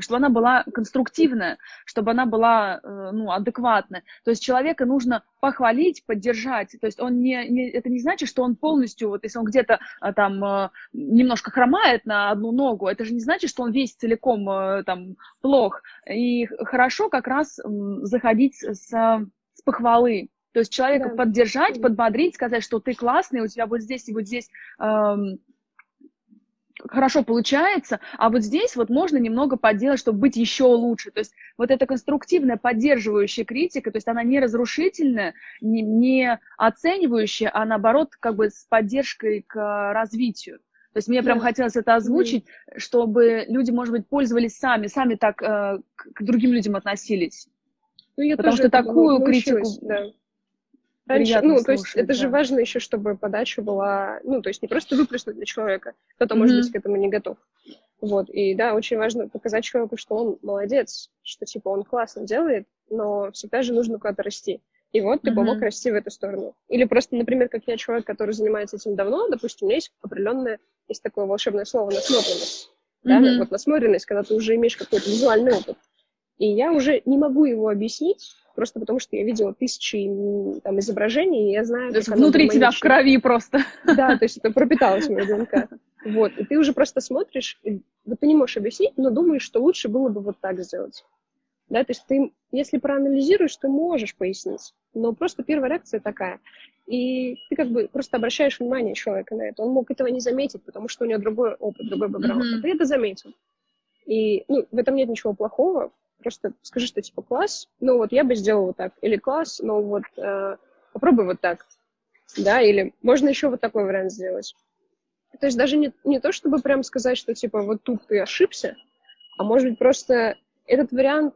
чтобы 0.00 0.18
она 0.18 0.28
была 0.28 0.64
конструктивная, 0.72 1.58
чтобы 1.84 2.10
она 2.10 2.26
была 2.26 2.80
э, 2.82 3.10
ну, 3.12 3.30
адекватная. 3.30 4.02
То 4.24 4.30
есть 4.30 4.42
человека 4.42 4.84
нужно 4.86 5.22
похвалить, 5.40 6.04
поддержать. 6.04 6.76
То 6.80 6.86
есть 6.86 7.00
он 7.00 7.20
не, 7.20 7.48
не, 7.48 7.70
это 7.70 7.88
не 7.88 8.00
значит, 8.00 8.28
что 8.28 8.42
он 8.42 8.56
полностью, 8.56 9.08
вот 9.08 9.24
если 9.24 9.38
он 9.38 9.44
где-то 9.44 9.78
а, 10.00 10.12
там 10.12 10.44
э, 10.44 10.70
немножко 10.92 11.50
хромает 11.50 12.04
на 12.06 12.30
одну 12.30 12.52
ногу, 12.52 12.88
это 12.88 13.04
же 13.04 13.14
не 13.14 13.20
значит, 13.20 13.50
что 13.50 13.62
он 13.62 13.72
весь 13.72 13.94
целиком 13.94 14.48
э, 14.50 14.82
там 14.84 15.16
плох. 15.40 15.82
И 16.10 16.46
хорошо 16.46 17.08
как 17.08 17.26
раз 17.26 17.58
заходить 18.02 18.56
с, 18.56 18.88
с 18.88 19.62
похвалы. 19.64 20.30
То 20.52 20.60
есть 20.60 20.72
человека 20.72 21.10
Да. 21.10 21.16
поддержать, 21.16 21.80
подбодрить, 21.80 22.34
сказать, 22.34 22.64
что 22.64 22.80
ты 22.80 22.94
классный, 22.94 23.42
у 23.42 23.46
тебя 23.46 23.66
вот 23.66 23.80
здесь 23.80 24.08
и 24.08 24.14
вот 24.14 24.22
здесь 24.22 24.50
эм, 24.80 25.38
хорошо 26.86 27.22
получается, 27.22 28.00
а 28.16 28.30
вот 28.30 28.42
здесь 28.42 28.76
вот 28.76 28.90
можно 28.90 29.16
немного 29.16 29.56
подделать, 29.56 29.98
чтобы 29.98 30.18
быть 30.20 30.36
еще 30.36 30.64
лучше. 30.64 31.10
То 31.10 31.20
есть 31.20 31.34
вот 31.56 31.70
эта 31.70 31.86
конструктивная, 31.86 32.56
поддерживающая 32.56 33.44
критика, 33.44 33.90
то 33.90 33.96
есть 33.96 34.08
она 34.08 34.22
не 34.22 34.40
разрушительная, 34.40 35.34
не, 35.60 35.82
не 35.82 36.38
оценивающая, 36.56 37.50
а 37.52 37.64
наоборот 37.64 38.10
как 38.18 38.36
бы 38.36 38.50
с 38.50 38.64
поддержкой 38.68 39.44
к 39.46 39.92
развитию. 39.92 40.58
То 40.92 40.98
есть 40.98 41.08
мне 41.08 41.22
прям 41.22 41.38
хотелось 41.38 41.76
это 41.76 41.94
озвучить, 41.94 42.46
чтобы 42.76 43.44
люди, 43.46 43.70
может 43.70 43.92
быть, 43.92 44.08
пользовались 44.08 44.56
сами, 44.56 44.86
сами 44.86 45.14
так 45.14 45.42
э, 45.42 45.78
к 45.96 46.22
другим 46.22 46.52
людям 46.52 46.76
относились. 46.76 47.46
Ну, 48.16 48.24
я 48.24 48.36
Потому 48.36 48.56
тоже 48.56 48.68
что 48.68 48.70
такую 48.70 49.20
критику 49.22 49.62
Да. 49.82 50.06
Раньше, 51.08 51.24
приятно 51.32 51.54
ну, 51.54 51.64
то 51.64 51.72
есть 51.72 51.84
слушать, 51.84 52.04
это 52.04 52.12
же 52.12 52.24
да. 52.24 52.28
важно 52.30 52.58
еще, 52.58 52.80
чтобы 52.80 53.16
подача 53.16 53.62
была, 53.62 54.20
ну, 54.24 54.42
то 54.42 54.48
есть 54.48 54.60
не 54.60 54.68
просто 54.68 54.94
выплеснуть 54.94 55.36
для 55.36 55.46
человека, 55.46 55.94
кто-то, 56.16 56.34
может 56.34 56.54
Мгм. 56.54 56.62
быть, 56.62 56.72
к 56.72 56.76
этому 56.76 56.96
не 56.96 57.08
готов. 57.08 57.38
Вот, 58.00 58.28
и 58.28 58.54
да, 58.54 58.74
очень 58.74 58.98
важно 58.98 59.28
показать 59.28 59.64
человеку, 59.64 59.96
что 59.96 60.14
он 60.14 60.38
молодец, 60.42 61.10
что, 61.22 61.46
типа, 61.46 61.70
он 61.70 61.82
классно 61.82 62.24
делает, 62.24 62.66
но 62.90 63.32
всегда 63.32 63.62
же 63.62 63.72
нужно 63.72 63.98
куда-то 63.98 64.22
расти. 64.22 64.60
И 64.92 65.00
вот 65.00 65.22
ты 65.22 65.30
Мгм. 65.30 65.36
помог 65.36 65.62
расти 65.62 65.90
в 65.90 65.94
эту 65.94 66.10
сторону. 66.10 66.54
Или 66.68 66.84
просто, 66.84 67.16
например, 67.16 67.48
как 67.48 67.62
я 67.66 67.76
человек, 67.76 68.06
который 68.06 68.32
занимается 68.34 68.76
этим 68.76 68.94
давно, 68.94 69.28
допустим, 69.28 69.66
у 69.66 69.68
меня 69.68 69.76
есть 69.76 69.92
определенное, 70.02 70.60
есть 70.88 71.02
такое 71.02 71.24
волшебное 71.26 71.64
слово 71.64 71.90
насмотренность. 71.90 72.70
Да, 73.02 73.18
Мгм. 73.18 73.38
вот 73.38 73.50
насмотренность, 73.50 74.06
когда 74.06 74.22
ты 74.22 74.34
уже 74.34 74.54
имеешь 74.56 74.76
какой-то 74.76 75.08
визуальный 75.08 75.54
опыт. 75.54 75.76
И 76.38 76.46
я 76.46 76.72
уже 76.72 77.02
не 77.04 77.18
могу 77.18 77.44
его 77.44 77.68
объяснить, 77.68 78.34
просто 78.54 78.80
потому 78.80 78.98
что 78.98 79.16
я 79.16 79.24
видела 79.24 79.52
тысячи 79.52 80.08
там, 80.62 80.78
изображений, 80.78 81.50
и 81.50 81.52
я 81.52 81.64
знаю, 81.64 81.90
То 81.90 81.98
есть 81.98 82.08
внутри 82.08 82.48
тебя 82.48 82.70
в 82.70 82.78
крови 82.78 83.16
просто. 83.18 83.60
Да, 83.84 84.16
то 84.16 84.24
есть 84.24 84.38
это 84.38 84.52
пропиталось 84.52 85.06
в 85.06 85.12
мою 85.12 85.26
ДНК. 85.26 85.68
Вот, 86.04 86.32
и 86.38 86.44
ты 86.44 86.58
уже 86.58 86.72
просто 86.72 87.00
смотришь, 87.00 87.58
и 87.64 87.80
вот 88.04 88.20
ты 88.20 88.26
не 88.26 88.36
можешь 88.36 88.56
объяснить, 88.56 88.92
но 88.96 89.10
думаешь, 89.10 89.42
что 89.42 89.60
лучше 89.60 89.88
было 89.88 90.08
бы 90.08 90.20
вот 90.20 90.36
так 90.40 90.60
сделать. 90.62 91.04
Да, 91.68 91.84
то 91.84 91.90
есть 91.90 92.04
ты, 92.06 92.32
если 92.50 92.78
проанализируешь, 92.78 93.56
ты 93.56 93.68
можешь 93.68 94.14
пояснить, 94.14 94.72
но 94.94 95.12
просто 95.12 95.42
первая 95.42 95.70
реакция 95.70 96.00
такая. 96.00 96.40
И 96.86 97.36
ты 97.50 97.56
как 97.56 97.68
бы 97.68 97.88
просто 97.92 98.16
обращаешь 98.16 98.58
внимание 98.58 98.94
человека 98.94 99.34
на 99.34 99.42
это. 99.42 99.62
Он 99.62 99.72
мог 99.72 99.90
этого 99.90 100.06
не 100.06 100.20
заметить, 100.20 100.62
потому 100.62 100.88
что 100.88 101.04
у 101.04 101.08
него 101.08 101.20
другой 101.20 101.54
опыт, 101.54 101.86
другой 101.86 102.08
бэкграунд. 102.08 102.44
Мгм. 102.44 102.58
А 102.58 102.62
ты 102.62 102.70
это 102.70 102.86
заметил. 102.86 103.34
И 104.06 104.44
ну, 104.48 104.66
в 104.70 104.78
этом 104.78 104.94
нет 104.94 105.10
ничего 105.10 105.34
плохого, 105.34 105.92
Просто 106.18 106.52
скажи, 106.62 106.86
что 106.86 107.00
типа 107.00 107.22
класс, 107.22 107.68
ну 107.80 107.96
вот 107.96 108.12
я 108.12 108.24
бы 108.24 108.34
сделала 108.34 108.66
вот 108.66 108.76
так, 108.76 108.92
или 109.02 109.16
класс, 109.16 109.60
но 109.62 109.80
вот 109.80 110.02
э, 110.16 110.56
попробуй 110.92 111.24
вот 111.26 111.40
так, 111.40 111.66
да, 112.36 112.60
или 112.60 112.94
можно 113.02 113.28
еще 113.28 113.48
вот 113.48 113.60
такой 113.60 113.84
вариант 113.84 114.12
сделать. 114.12 114.54
То 115.40 115.46
есть 115.46 115.56
даже 115.56 115.76
не, 115.76 115.92
не 116.04 116.20
то, 116.20 116.32
чтобы 116.32 116.60
прям 116.60 116.82
сказать, 116.82 117.18
что 117.18 117.34
типа 117.34 117.62
вот 117.62 117.82
тут 117.82 118.06
ты 118.06 118.18
ошибся, 118.18 118.76
а 119.38 119.44
может 119.44 119.68
быть 119.70 119.78
просто 119.78 120.36
этот 120.66 120.90
вариант 120.92 121.34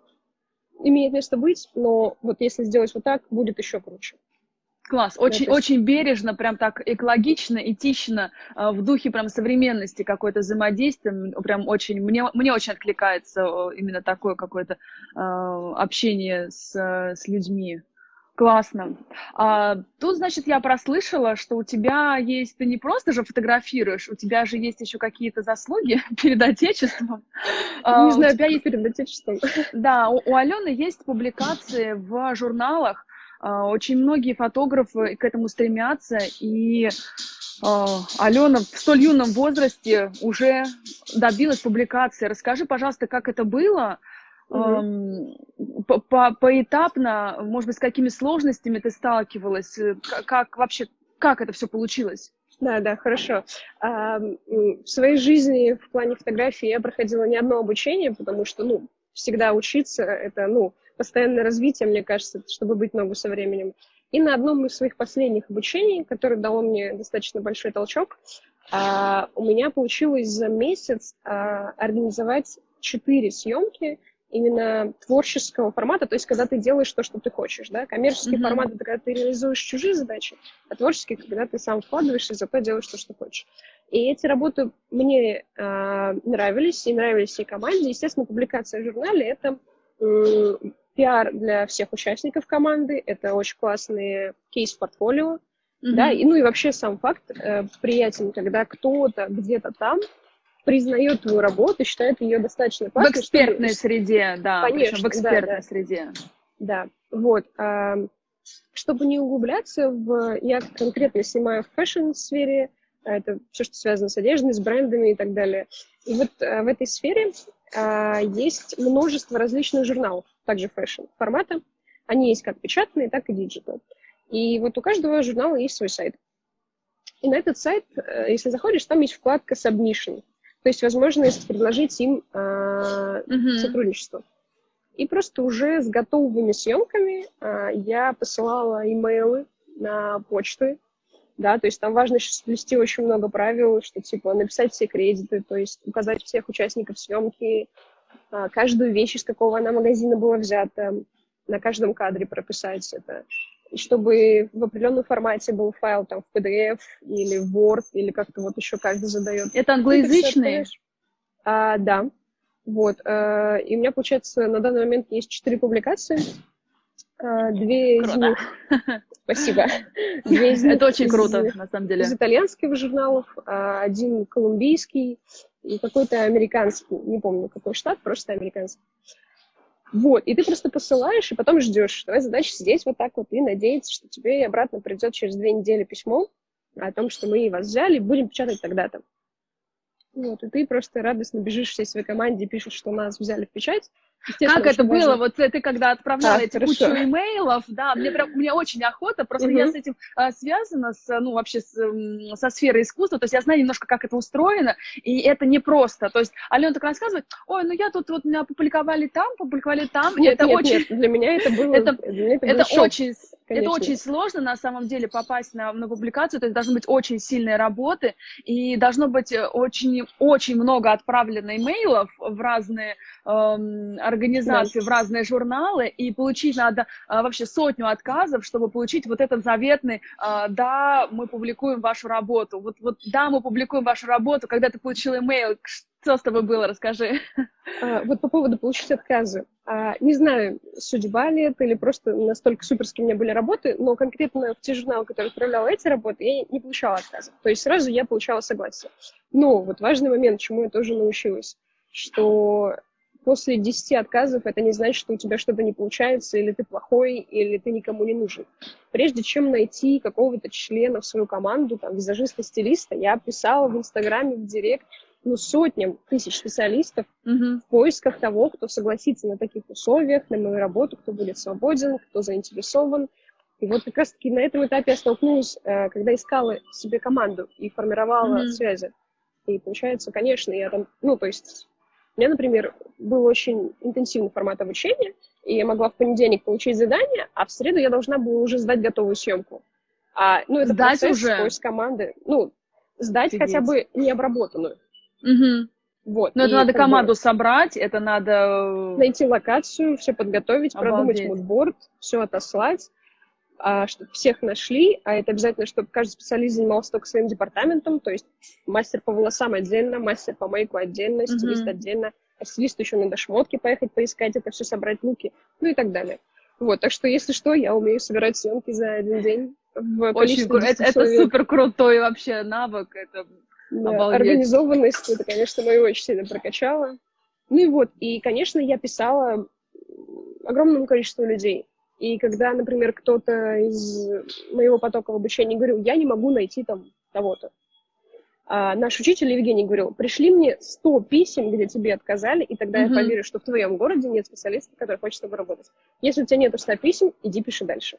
имеет 0.82 1.12
место 1.12 1.36
быть, 1.36 1.68
но 1.74 2.16
вот 2.22 2.36
если 2.40 2.64
сделать 2.64 2.92
вот 2.94 3.04
так, 3.04 3.22
будет 3.30 3.58
еще 3.58 3.80
круче. 3.80 4.16
Класс, 4.92 5.14
очень, 5.16 5.46
да, 5.46 5.52
очень 5.52 5.84
бережно, 5.84 6.34
прям 6.34 6.58
так 6.58 6.82
экологично, 6.84 7.56
этично, 7.56 8.30
а, 8.54 8.72
в 8.72 8.84
духе 8.84 9.10
прям 9.10 9.30
современности 9.30 10.02
какое-то 10.02 10.40
взаимодействие, 10.40 11.32
прям 11.42 11.66
очень, 11.66 12.02
мне, 12.02 12.24
мне 12.34 12.52
очень 12.52 12.74
откликается 12.74 13.70
именно 13.74 14.02
такое 14.02 14.34
какое-то 14.34 14.74
э, 14.74 15.18
общение 15.18 16.50
с, 16.50 16.74
с 16.76 17.26
людьми. 17.26 17.80
Классно. 18.34 18.98
А, 19.32 19.76
тут, 19.98 20.16
значит, 20.16 20.46
я 20.46 20.60
прослышала, 20.60 21.36
что 21.36 21.56
у 21.56 21.62
тебя 21.62 22.18
есть, 22.18 22.58
ты 22.58 22.66
не 22.66 22.76
просто 22.76 23.12
же 23.12 23.24
фотографируешь, 23.24 24.10
у 24.10 24.14
тебя 24.14 24.44
же 24.44 24.58
есть 24.58 24.82
еще 24.82 24.98
какие-то 24.98 25.40
заслуги 25.40 26.02
перед 26.20 26.42
Отечеством. 26.42 27.24
Не 27.78 28.10
знаю, 28.10 28.34
у 28.34 28.36
тебя 28.36 28.46
есть 28.46 28.62
перед 28.62 28.84
Отечеством. 28.84 29.38
Да, 29.72 30.10
у, 30.10 30.20
у 30.26 30.36
Алены 30.36 30.68
есть 30.68 31.02
публикации 31.06 31.94
в 31.94 32.34
журналах, 32.34 33.06
а, 33.06 33.11
очень 33.42 33.98
многие 33.98 34.34
фотографы 34.34 35.16
к 35.16 35.24
этому 35.24 35.48
стремятся, 35.48 36.18
и 36.40 36.88
а, 37.62 38.00
Алена 38.18 38.60
в 38.60 38.78
столь 38.78 39.02
юном 39.02 39.32
возрасте 39.32 40.12
уже 40.20 40.64
добилась 41.14 41.60
публикации. 41.60 42.26
Расскажи, 42.26 42.64
пожалуйста, 42.66 43.06
как 43.06 43.28
это 43.28 43.44
было, 43.44 43.98
Mm-hmm. 44.50 45.84
По, 45.86 45.98
по, 45.98 46.34
поэтапно, 46.38 47.38
может 47.40 47.68
быть, 47.68 47.76
с 47.76 47.78
какими 47.78 48.08
сложностями 48.08 48.80
ты 48.80 48.90
сталкивалась? 48.90 49.78
Как, 50.02 50.26
как 50.26 50.56
вообще, 50.58 50.88
как 51.18 51.40
это 51.40 51.52
все 51.52 51.66
получилось? 51.66 52.34
Да, 52.60 52.80
да, 52.80 52.96
хорошо. 52.96 53.44
А, 53.80 54.18
в 54.18 54.84
своей 54.84 55.16
жизни 55.16 55.72
в 55.72 55.88
плане 55.90 56.16
фотографии 56.16 56.68
я 56.68 56.80
проходила 56.80 57.24
не 57.24 57.36
одно 57.36 57.60
обучение, 57.60 58.14
потому 58.14 58.44
что, 58.44 58.62
ну, 58.62 58.88
всегда 59.14 59.52
учиться, 59.52 60.04
это, 60.04 60.46
ну, 60.46 60.74
постоянное 61.02 61.42
развитие, 61.42 61.88
мне 61.88 62.04
кажется, 62.04 62.44
чтобы 62.46 62.76
быть 62.76 62.94
ногу 62.94 63.16
со 63.16 63.28
временем. 63.28 63.74
И 64.12 64.20
на 64.20 64.34
одном 64.34 64.66
из 64.66 64.76
своих 64.76 64.96
последних 64.96 65.50
обучений, 65.50 66.04
которое 66.04 66.36
дало 66.36 66.62
мне 66.62 66.92
достаточно 66.92 67.40
большой 67.40 67.72
толчок, 67.72 68.20
а, 68.70 69.28
у 69.34 69.44
меня 69.44 69.70
получилось 69.70 70.28
за 70.28 70.46
месяц 70.46 71.16
а, 71.24 71.70
организовать 71.76 72.60
четыре 72.78 73.32
съемки 73.32 73.98
именно 74.30 74.92
творческого 75.04 75.72
формата, 75.72 76.06
то 76.06 76.14
есть 76.14 76.26
когда 76.26 76.46
ты 76.46 76.56
делаешь 76.56 76.92
то, 76.92 77.02
что 77.02 77.18
ты 77.18 77.32
хочешь, 77.32 77.68
да, 77.68 77.84
коммерческий 77.84 78.36
mm-hmm. 78.36 78.42
формат 78.42 78.68
это 78.68 78.84
когда 78.84 78.98
ты 78.98 79.12
реализуешь 79.12 79.58
чужие 79.58 79.94
задачи, 79.94 80.36
а 80.68 80.76
творческий 80.76 81.16
когда 81.16 81.46
ты 81.46 81.58
сам 81.58 81.82
вкладываешься, 81.82 82.34
зато 82.34 82.60
делаешь 82.60 82.86
то, 82.86 82.96
что 82.96 83.12
хочешь. 83.12 83.46
И 83.90 84.08
эти 84.08 84.26
работы 84.26 84.70
мне 84.92 85.44
э, 85.56 86.12
нравились, 86.24 86.86
и 86.86 86.94
нравились 86.94 87.30
всей 87.30 87.44
команде. 87.44 87.90
Естественно, 87.90 88.24
публикация 88.24 88.80
в 88.80 88.84
журнале 88.84 89.26
это 89.26 89.58
пиар 90.94 91.32
для 91.32 91.66
всех 91.66 91.92
участников 91.92 92.46
команды, 92.46 93.02
это 93.04 93.34
очень 93.34 93.56
классные 93.58 94.34
кейс-портфолио, 94.50 95.36
mm-hmm. 95.36 95.92
да, 95.94 96.10
и, 96.10 96.24
ну 96.24 96.34
и 96.34 96.42
вообще 96.42 96.72
сам 96.72 96.98
факт 96.98 97.30
э, 97.30 97.64
приятен, 97.80 98.32
когда 98.32 98.64
кто-то 98.64 99.26
где-то 99.28 99.72
там 99.78 100.00
признает 100.64 101.22
твою 101.22 101.40
работу, 101.40 101.84
считает 101.84 102.20
ее 102.20 102.38
достаточно 102.38 102.90
классной. 102.90 103.12
В 103.12 103.16
экспертной 103.16 103.68
чтобы... 103.68 103.80
среде, 103.80 104.36
да, 104.38 104.62
Конечно, 104.62 104.98
в 104.98 105.10
экспертной 105.10 105.40
да, 105.40 105.56
да. 105.56 105.62
среде. 105.62 106.12
Да, 106.58 106.86
вот. 107.10 107.46
А, 107.58 107.96
чтобы 108.72 109.06
не 109.06 109.18
углубляться 109.18 109.90
в... 109.90 110.38
Я 110.40 110.60
конкретно 110.60 111.22
снимаю 111.22 111.64
в 111.64 111.70
fashion-сфере, 111.74 112.70
а, 113.04 113.16
это 113.16 113.38
все, 113.50 113.64
что 113.64 113.74
связано 113.74 114.08
с 114.08 114.16
одеждой, 114.16 114.52
с 114.52 114.60
брендами 114.60 115.12
и 115.12 115.14
так 115.14 115.32
далее. 115.34 115.66
И 116.06 116.14
вот 116.14 116.30
а, 116.40 116.62
в 116.62 116.66
этой 116.68 116.86
сфере 116.86 117.32
а, 117.74 118.20
есть 118.20 118.78
множество 118.78 119.38
различных 119.38 119.84
журналов, 119.84 120.24
также 120.44 120.68
fashion-формата. 120.68 121.60
Они 122.06 122.28
есть 122.28 122.42
как 122.42 122.58
печатные, 122.58 123.10
так 123.10 123.28
и 123.28 123.32
digital. 123.32 123.80
И 124.30 124.58
вот 124.58 124.76
у 124.78 124.82
каждого 124.82 125.22
журнала 125.22 125.56
есть 125.56 125.76
свой 125.76 125.88
сайт. 125.88 126.16
И 127.20 127.28
на 127.28 127.36
этот 127.36 127.56
сайт, 127.56 127.84
э, 127.96 128.26
если 128.30 128.50
заходишь, 128.50 128.84
там 128.84 129.00
есть 129.00 129.14
вкладка 129.14 129.54
Submission. 129.54 130.22
То 130.62 130.68
есть 130.68 130.82
возможность 130.82 131.46
предложить 131.46 132.00
им 132.00 132.22
э, 132.32 132.38
mm-hmm. 132.38 133.58
сотрудничество. 133.58 134.22
И 134.96 135.06
просто 135.06 135.42
уже 135.42 135.82
с 135.82 135.88
готовыми 135.88 136.52
съемками 136.52 137.26
э, 137.40 137.70
я 137.74 138.12
посылала 138.12 138.90
имейлы 138.90 139.46
на 139.76 140.20
почты, 140.28 140.78
да, 141.38 141.58
то 141.58 141.66
есть 141.66 141.80
там 141.80 141.94
важно 141.94 142.18
ввести 142.46 142.76
очень 142.76 143.04
много 143.04 143.28
правил, 143.28 143.80
что 143.82 144.00
типа 144.00 144.34
написать 144.34 144.72
все 144.72 144.86
кредиты, 144.86 145.42
то 145.42 145.56
есть 145.56 145.80
указать 145.86 146.22
всех 146.22 146.48
участников 146.48 146.98
съемки, 146.98 147.68
каждую 148.52 148.92
вещь, 148.92 149.16
из 149.16 149.24
какого 149.24 149.58
она 149.58 149.72
магазина 149.72 150.16
была 150.16 150.38
взята, 150.38 150.94
на 151.46 151.60
каждом 151.60 151.94
кадре 151.94 152.26
прописать 152.26 152.92
это 152.92 153.24
чтобы 153.74 154.50
в 154.52 154.64
определенном 154.64 155.04
формате 155.04 155.52
был 155.52 155.72
файл 155.72 156.04
там 156.04 156.22
в 156.22 156.36
PDF 156.36 156.78
или 157.02 157.38
в 157.38 157.56
Word, 157.56 157.84
или 157.92 158.10
как-то 158.10 158.42
вот 158.42 158.56
еще 158.56 158.76
каждый 158.76 159.06
задает. 159.06 159.48
Это 159.54 159.74
англоязычный? 159.74 160.66
А, 161.44 161.78
да. 161.78 162.10
Вот. 162.64 163.00
А, 163.04 163.56
и 163.56 163.76
у 163.76 163.78
меня, 163.78 163.92
получается, 163.92 164.46
на 164.46 164.60
данный 164.60 164.80
момент 164.80 165.06
есть 165.10 165.30
четыре 165.30 165.58
публикации. 165.58 166.18
А, 167.18 167.50
две 167.50 168.00
круто. 168.00 168.12
из 168.12 168.18
них... 168.18 168.38
Спасибо. 169.24 169.66
Две 170.24 170.52
из 170.52 170.64
них 170.64 170.74
Это 170.74 170.86
очень 170.86 171.08
круто, 171.08 171.42
из, 171.42 171.54
на 171.54 171.68
самом 171.68 171.86
деле. 171.86 172.02
Из 172.02 172.12
итальянских 172.12 172.74
журналов, 172.74 173.26
а 173.46 173.80
один 173.80 174.26
колумбийский 174.26 175.12
и 175.12 175.18
какой-то 175.80 176.22
американский. 176.22 176.86
Не 176.90 177.20
помню, 177.20 177.48
какой 177.48 177.74
штат, 177.74 178.00
просто 178.00 178.32
американский. 178.32 178.82
Вот, 179.92 180.22
и 180.24 180.34
ты 180.34 180.42
просто 180.42 180.70
посылаешь, 180.70 181.30
и 181.30 181.34
потом 181.34 181.60
ждешь. 181.60 182.04
Твоя 182.04 182.20
задача 182.20 182.50
сидеть 182.50 182.86
вот 182.86 182.96
так 182.96 183.12
вот 183.16 183.26
и 183.30 183.40
надеяться, 183.40 183.92
что 183.92 184.08
тебе 184.08 184.46
обратно 184.46 184.80
придет 184.80 185.12
через 185.12 185.36
две 185.36 185.52
недели 185.52 185.84
письмо 185.84 186.28
о 186.76 186.92
том, 186.92 187.10
что 187.10 187.26
мы 187.26 187.50
вас 187.50 187.66
взяли, 187.66 187.98
будем 187.98 188.28
печатать 188.28 188.60
тогда-то. 188.62 189.02
Вот, 190.14 190.42
и 190.42 190.48
ты 190.48 190.66
просто 190.66 191.02
радостно 191.02 191.38
бежишь 191.38 191.70
всей 191.70 191.84
своей 191.84 192.06
команде 192.06 192.44
и 192.44 192.48
пишешь, 192.48 192.72
что 192.72 192.90
нас 192.90 193.20
взяли 193.20 193.44
в 193.44 193.50
печать, 193.50 193.90
как 194.38 194.66
это 194.66 194.84
было? 194.84 195.16
Важно. 195.16 195.16
Вот 195.16 195.34
ты 195.34 195.60
когда 195.60 195.92
отправляла 195.92 196.36
а, 196.36 196.42
эти 196.42 196.54
хорошо. 196.54 196.72
кучу 196.72 196.84
имейлов, 196.84 197.64
да, 197.68 197.94
мне 197.94 198.10
прям, 198.10 198.30
мне 198.30 198.52
очень 198.52 198.82
охота, 198.82 199.24
просто 199.24 199.48
угу. 199.48 199.56
я 199.56 199.68
с 199.68 199.74
этим 199.74 199.96
а, 200.16 200.32
связана, 200.32 200.92
с, 200.92 201.20
ну, 201.20 201.32
вообще 201.32 201.60
с, 201.60 201.74
со 202.36 202.50
сферой 202.50 202.82
искусства, 202.82 203.18
то 203.18 203.24
есть 203.24 203.34
я 203.34 203.40
знаю 203.40 203.60
немножко, 203.60 203.86
как 203.86 204.04
это 204.04 204.16
устроено, 204.16 204.76
и 205.02 205.20
это 205.20 205.46
не 205.46 205.58
просто. 205.58 206.10
То 206.10 206.20
есть 206.20 206.32
Алена 206.50 206.72
так 206.72 206.82
рассказывает, 206.82 207.26
ой, 207.46 207.64
ну 207.64 207.72
я 207.72 207.90
тут 207.90 208.10
вот 208.10 208.24
меня 208.24 208.40
опубликовали 208.40 209.06
там, 209.06 209.28
публиковали 209.36 209.86
там, 209.86 210.16
нет, 210.16 210.34
это 210.34 210.46
нет, 210.46 210.56
очень... 210.56 210.78
Нет, 210.78 210.86
для 210.88 211.08
меня 211.08 211.36
это 211.36 211.50
было... 211.50 211.74
Это, 211.74 211.96
это, 212.02 212.46
это 212.46 212.80
очень... 212.80 213.14
Конечно. 213.48 213.70
Это 213.70 213.76
очень 213.76 213.96
сложно, 213.98 214.40
на 214.40 214.56
самом 214.56 214.86
деле, 214.86 215.08
попасть 215.08 215.52
на, 215.52 215.72
на 215.72 215.88
публикацию, 215.88 216.40
то 216.40 216.46
есть 216.46 216.54
должны 216.54 216.74
быть 216.74 216.84
очень 216.86 217.18
сильные 217.18 217.56
работы, 217.56 218.14
и 218.44 218.76
должно 218.76 219.08
быть 219.08 219.32
очень-очень 219.32 220.56
много 220.56 220.92
отправлено 220.92 221.56
имейлов 221.56 222.10
в 222.18 222.40
разные 222.40 222.96
эм, 223.26 223.98
организации, 224.12 224.80
да. 224.80 224.84
в 224.84 224.88
разные 224.88 225.24
журналы, 225.24 225.88
и 225.88 226.12
получить 226.12 226.56
надо 226.56 226.86
а, 227.08 227.22
вообще 227.22 227.46
сотню 227.46 227.88
отказов, 227.88 228.44
чтобы 228.44 228.68
получить 228.68 229.06
вот 229.06 229.20
этот 229.20 229.44
заветный 229.44 230.02
а, 230.18 230.48
«да, 230.48 231.08
мы 231.10 231.26
публикуем 231.26 231.80
вашу 231.80 232.08
работу». 232.08 232.60
Вот, 232.60 232.76
вот 232.80 232.98
«да, 233.06 233.30
мы 233.30 233.40
публикуем 233.40 233.84
вашу 233.84 234.06
работу», 234.06 234.48
когда 234.48 234.70
ты 234.70 234.78
получил 234.78 235.16
имейл, 235.16 235.56
что 236.02 236.16
с 236.16 236.22
тобой 236.22 236.42
было, 236.42 236.66
расскажи. 236.66 237.20
А, 237.80 238.02
вот 238.04 238.20
по 238.20 238.28
поводу 238.28 238.58
получить 238.58 238.90
отказы. 238.90 239.46
А, 239.64 239.94
не 240.00 240.14
знаю, 240.14 240.58
судьба 240.76 241.30
ли 241.30 241.42
это 241.42 241.64
или 241.64 241.74
просто 241.74 242.12
настолько 242.14 242.64
суперские 242.64 243.04
у 243.04 243.08
меня 243.08 243.16
были 243.16 243.30
работы, 243.30 243.76
но 243.78 243.94
конкретно 243.94 244.54
в 244.54 244.60
те 244.60 244.74
журналы, 244.74 245.04
которые 245.04 245.28
отправляла 245.28 245.68
эти 245.68 245.86
работы, 245.86 246.24
я 246.24 246.44
не 246.50 246.60
получала 246.60 246.96
отказов. 246.96 247.32
То 247.42 247.48
есть 247.48 247.62
сразу 247.62 247.90
я 247.90 248.04
получала 248.04 248.40
согласие. 248.40 248.90
Но 249.30 249.62
вот 249.62 249.80
важный 249.80 250.10
момент, 250.10 250.40
чему 250.40 250.64
я 250.64 250.70
тоже 250.70 250.94
научилась, 250.94 251.56
что 251.90 252.76
после 253.24 253.56
10 253.56 253.92
отказов 253.92 254.42
это 254.46 254.60
не 254.60 254.72
значит, 254.72 254.96
что 254.96 255.12
у 255.12 255.16
тебя 255.16 255.38
что-то 255.38 255.62
не 255.62 255.72
получается, 255.72 256.38
или 256.38 256.52
ты 256.52 256.64
плохой, 256.64 257.18
или 257.18 257.58
ты 257.58 257.70
никому 257.70 258.04
не 258.04 258.14
нужен. 258.14 258.46
Прежде 258.90 259.22
чем 259.22 259.50
найти 259.50 260.00
какого-то 260.00 260.48
члена 260.50 261.00
в 261.00 261.06
свою 261.06 261.26
команду, 261.26 261.78
там, 261.78 261.94
визажиста-стилиста, 261.94 262.94
я 262.94 263.16
писала 263.16 263.68
в 263.68 263.76
Инстаграме, 263.76 264.36
в 264.36 264.46
Директ, 264.46 264.86
ну, 265.24 265.36
сотням 265.36 265.98
тысяч 266.08 266.38
специалистов 266.38 267.06
uh-huh. 267.24 267.58
в 267.58 267.64
поисках 267.66 268.18
того, 268.18 268.50
кто 268.50 268.66
согласится 268.66 269.28
на 269.28 269.38
таких 269.38 269.62
условиях, 269.68 270.28
на 270.30 270.36
мою 270.36 270.56
работу, 270.56 270.96
кто 270.96 271.12
будет 271.12 271.38
свободен, 271.38 271.98
кто 271.98 272.22
заинтересован. 272.22 273.08
И 273.60 273.66
вот 273.66 273.84
как 273.84 273.98
раз-таки 273.98 274.30
на 274.30 274.40
этом 274.40 274.66
этапе 274.66 274.92
я 274.92 274.96
столкнулась, 274.96 275.58
э, 275.62 275.88
когда 275.90 276.12
искала 276.12 276.58
себе 276.72 276.98
команду 276.98 277.48
и 277.58 277.70
формировала 277.70 278.38
uh-huh. 278.44 278.48
связи. 278.48 278.92
И 279.46 279.58
получается, 279.58 280.10
конечно, 280.10 280.52
я 280.52 280.70
там, 280.70 280.88
ну, 281.02 281.16
то 281.16 281.26
есть 281.26 281.68
У 282.16 282.20
меня, 282.20 282.30
например, 282.30 282.74
был 282.98 283.24
очень 283.24 283.72
интенсивный 283.80 284.30
формат 284.30 284.60
обучения, 284.60 285.14
и 285.44 285.56
я 285.56 285.64
могла 285.64 285.88
в 285.88 285.94
понедельник 285.94 286.44
получить 286.44 286.76
задание, 286.76 287.28
а 287.34 287.46
в 287.46 287.50
среду 287.50 287.78
я 287.78 287.90
должна 287.90 288.18
была 288.18 288.40
уже 288.40 288.58
сдать 288.58 288.82
готовую 288.82 289.16
съемку. 289.16 289.62
А, 290.14 290.42
ну, 290.46 290.58
это 290.58 290.72
сдать 290.74 291.00
процесс, 291.00 291.16
уже? 291.22 291.36
поиск 291.38 291.62
команды. 291.62 292.14
Ну, 292.26 292.52
сдать 292.98 293.28
Офигеть. 293.28 293.46
хотя 293.46 293.60
бы 293.62 293.88
необработанную. 293.94 294.76
Угу. 295.22 295.68
Вот. 296.04 296.34
Но 296.34 296.44
это 296.44 296.50
И 296.50 296.54
надо 296.54 296.72
как 296.72 296.74
бы 296.74 296.78
команду 296.84 297.14
собрать, 297.14 297.76
это 297.76 298.00
надо... 298.00 298.32
э, 298.32 298.96
найти 298.98 299.26
локацию, 299.26 299.96
все 299.96 300.12
подготовить, 300.12 300.72
продумать 300.74 301.20
Обалдеть. 301.20 301.28
мудборд, 301.28 301.76
все 301.98 302.20
отослать, 302.20 302.90
чтобы 303.86 304.10
всех 304.12 304.42
нашли, 304.42 305.00
а 305.04 305.14
это 305.14 305.32
обязательно, 305.32 305.66
чтобы 305.66 305.88
каждый 305.90 306.12
специалист 306.12 306.56
занимался 306.56 306.92
только 306.92 307.06
своим 307.06 307.28
департаментом, 307.28 308.00
то 308.00 308.10
есть 308.10 308.26
мастер 308.66 309.00
по 309.00 309.12
волосам 309.12 309.54
отдельно, 309.54 309.98
мастер 309.98 310.34
по 310.34 310.48
мейку 310.48 310.78
отдельно, 310.78 311.26
стилист 311.26 311.62
Мгм. 311.62 311.70
отдельно, 311.70 312.12
а 312.38 312.44
стилисту 312.44 312.82
еще 312.82 312.96
надо 312.96 313.16
шмотки 313.16 313.56
поехать 313.56 313.92
поискать, 313.92 314.34
это 314.34 314.50
все 314.50 314.64
собрать 314.64 314.98
луки, 315.02 315.32
ну 315.60 315.68
и 315.68 315.74
так 315.74 315.92
далее. 315.92 316.18
Вот, 316.58 316.80
так 316.80 316.90
что, 316.92 317.08
если 317.08 317.32
что, 317.32 317.54
я 317.54 317.74
умею 317.74 318.00
собирать 318.00 318.36
съемки 318.36 318.72
за 318.72 318.94
один 318.94 319.20
день 319.20 319.56
в 319.74 320.10
Очень 320.10 320.14
количестве 320.14 320.56
кру- 320.56 320.60
10 320.60 320.80
Это, 320.80 321.00
это 321.00 321.16
супер 321.16 321.46
крутой 321.46 322.00
вообще 322.00 322.42
навык. 322.42 322.94
Это... 322.94 323.26
Да, 323.70 323.90
Обалдеть. 323.90 324.20
организованность, 324.20 325.08
это, 325.08 325.24
конечно, 325.24 325.62
мою 325.62 325.84
очень 325.84 326.04
сильно 326.04 326.24
прокачало. 326.24 326.98
Ну 327.48 327.58
и 327.58 327.66
вот, 327.66 327.90
и, 328.00 328.20
конечно, 328.20 328.58
я 328.58 328.76
писала 328.76 329.46
огромному 330.44 330.86
количеству 330.86 331.24
людей. 331.24 331.66
И 332.02 332.18
когда, 332.18 332.52
например, 332.52 332.92
кто-то 332.92 333.58
из 333.58 334.08
моего 334.50 334.76
потока 334.78 335.12
в 335.12 335.14
обучении 335.14 335.54
говорил, 335.54 335.80
я 335.84 335.94
не 335.94 336.04
могу 336.04 336.32
найти 336.32 336.64
там 336.64 336.90
того-то, 337.12 337.50
а 338.44 338.74
наш 338.74 338.98
учитель 338.98 339.30
Евгений 339.30 339.64
говорил, 339.64 339.94
пришли 339.94 340.32
мне 340.32 340.56
100 340.58 341.00
писем, 341.02 341.52
где 341.52 341.68
тебе 341.68 341.94
отказали, 341.94 342.42
и 342.42 342.56
тогда 342.56 342.80
Мгм. 342.80 342.88
я 342.88 343.02
поверю, 343.02 343.22
что 343.22 343.38
в 343.38 343.44
твоем 343.44 343.76
городе 343.76 344.08
нет 344.08 344.26
специалиста, 344.26 344.74
который 344.76 344.96
хочет 344.96 345.18
с 345.18 345.20
тобой 345.20 345.38
работать. 345.38 345.70
Если 346.00 346.24
у 346.24 346.26
тебя 346.26 346.38
нету 346.38 346.58
100 346.58 346.76
писем, 346.76 347.12
иди 347.22 347.40
пиши 347.40 347.64
дальше. 347.64 347.98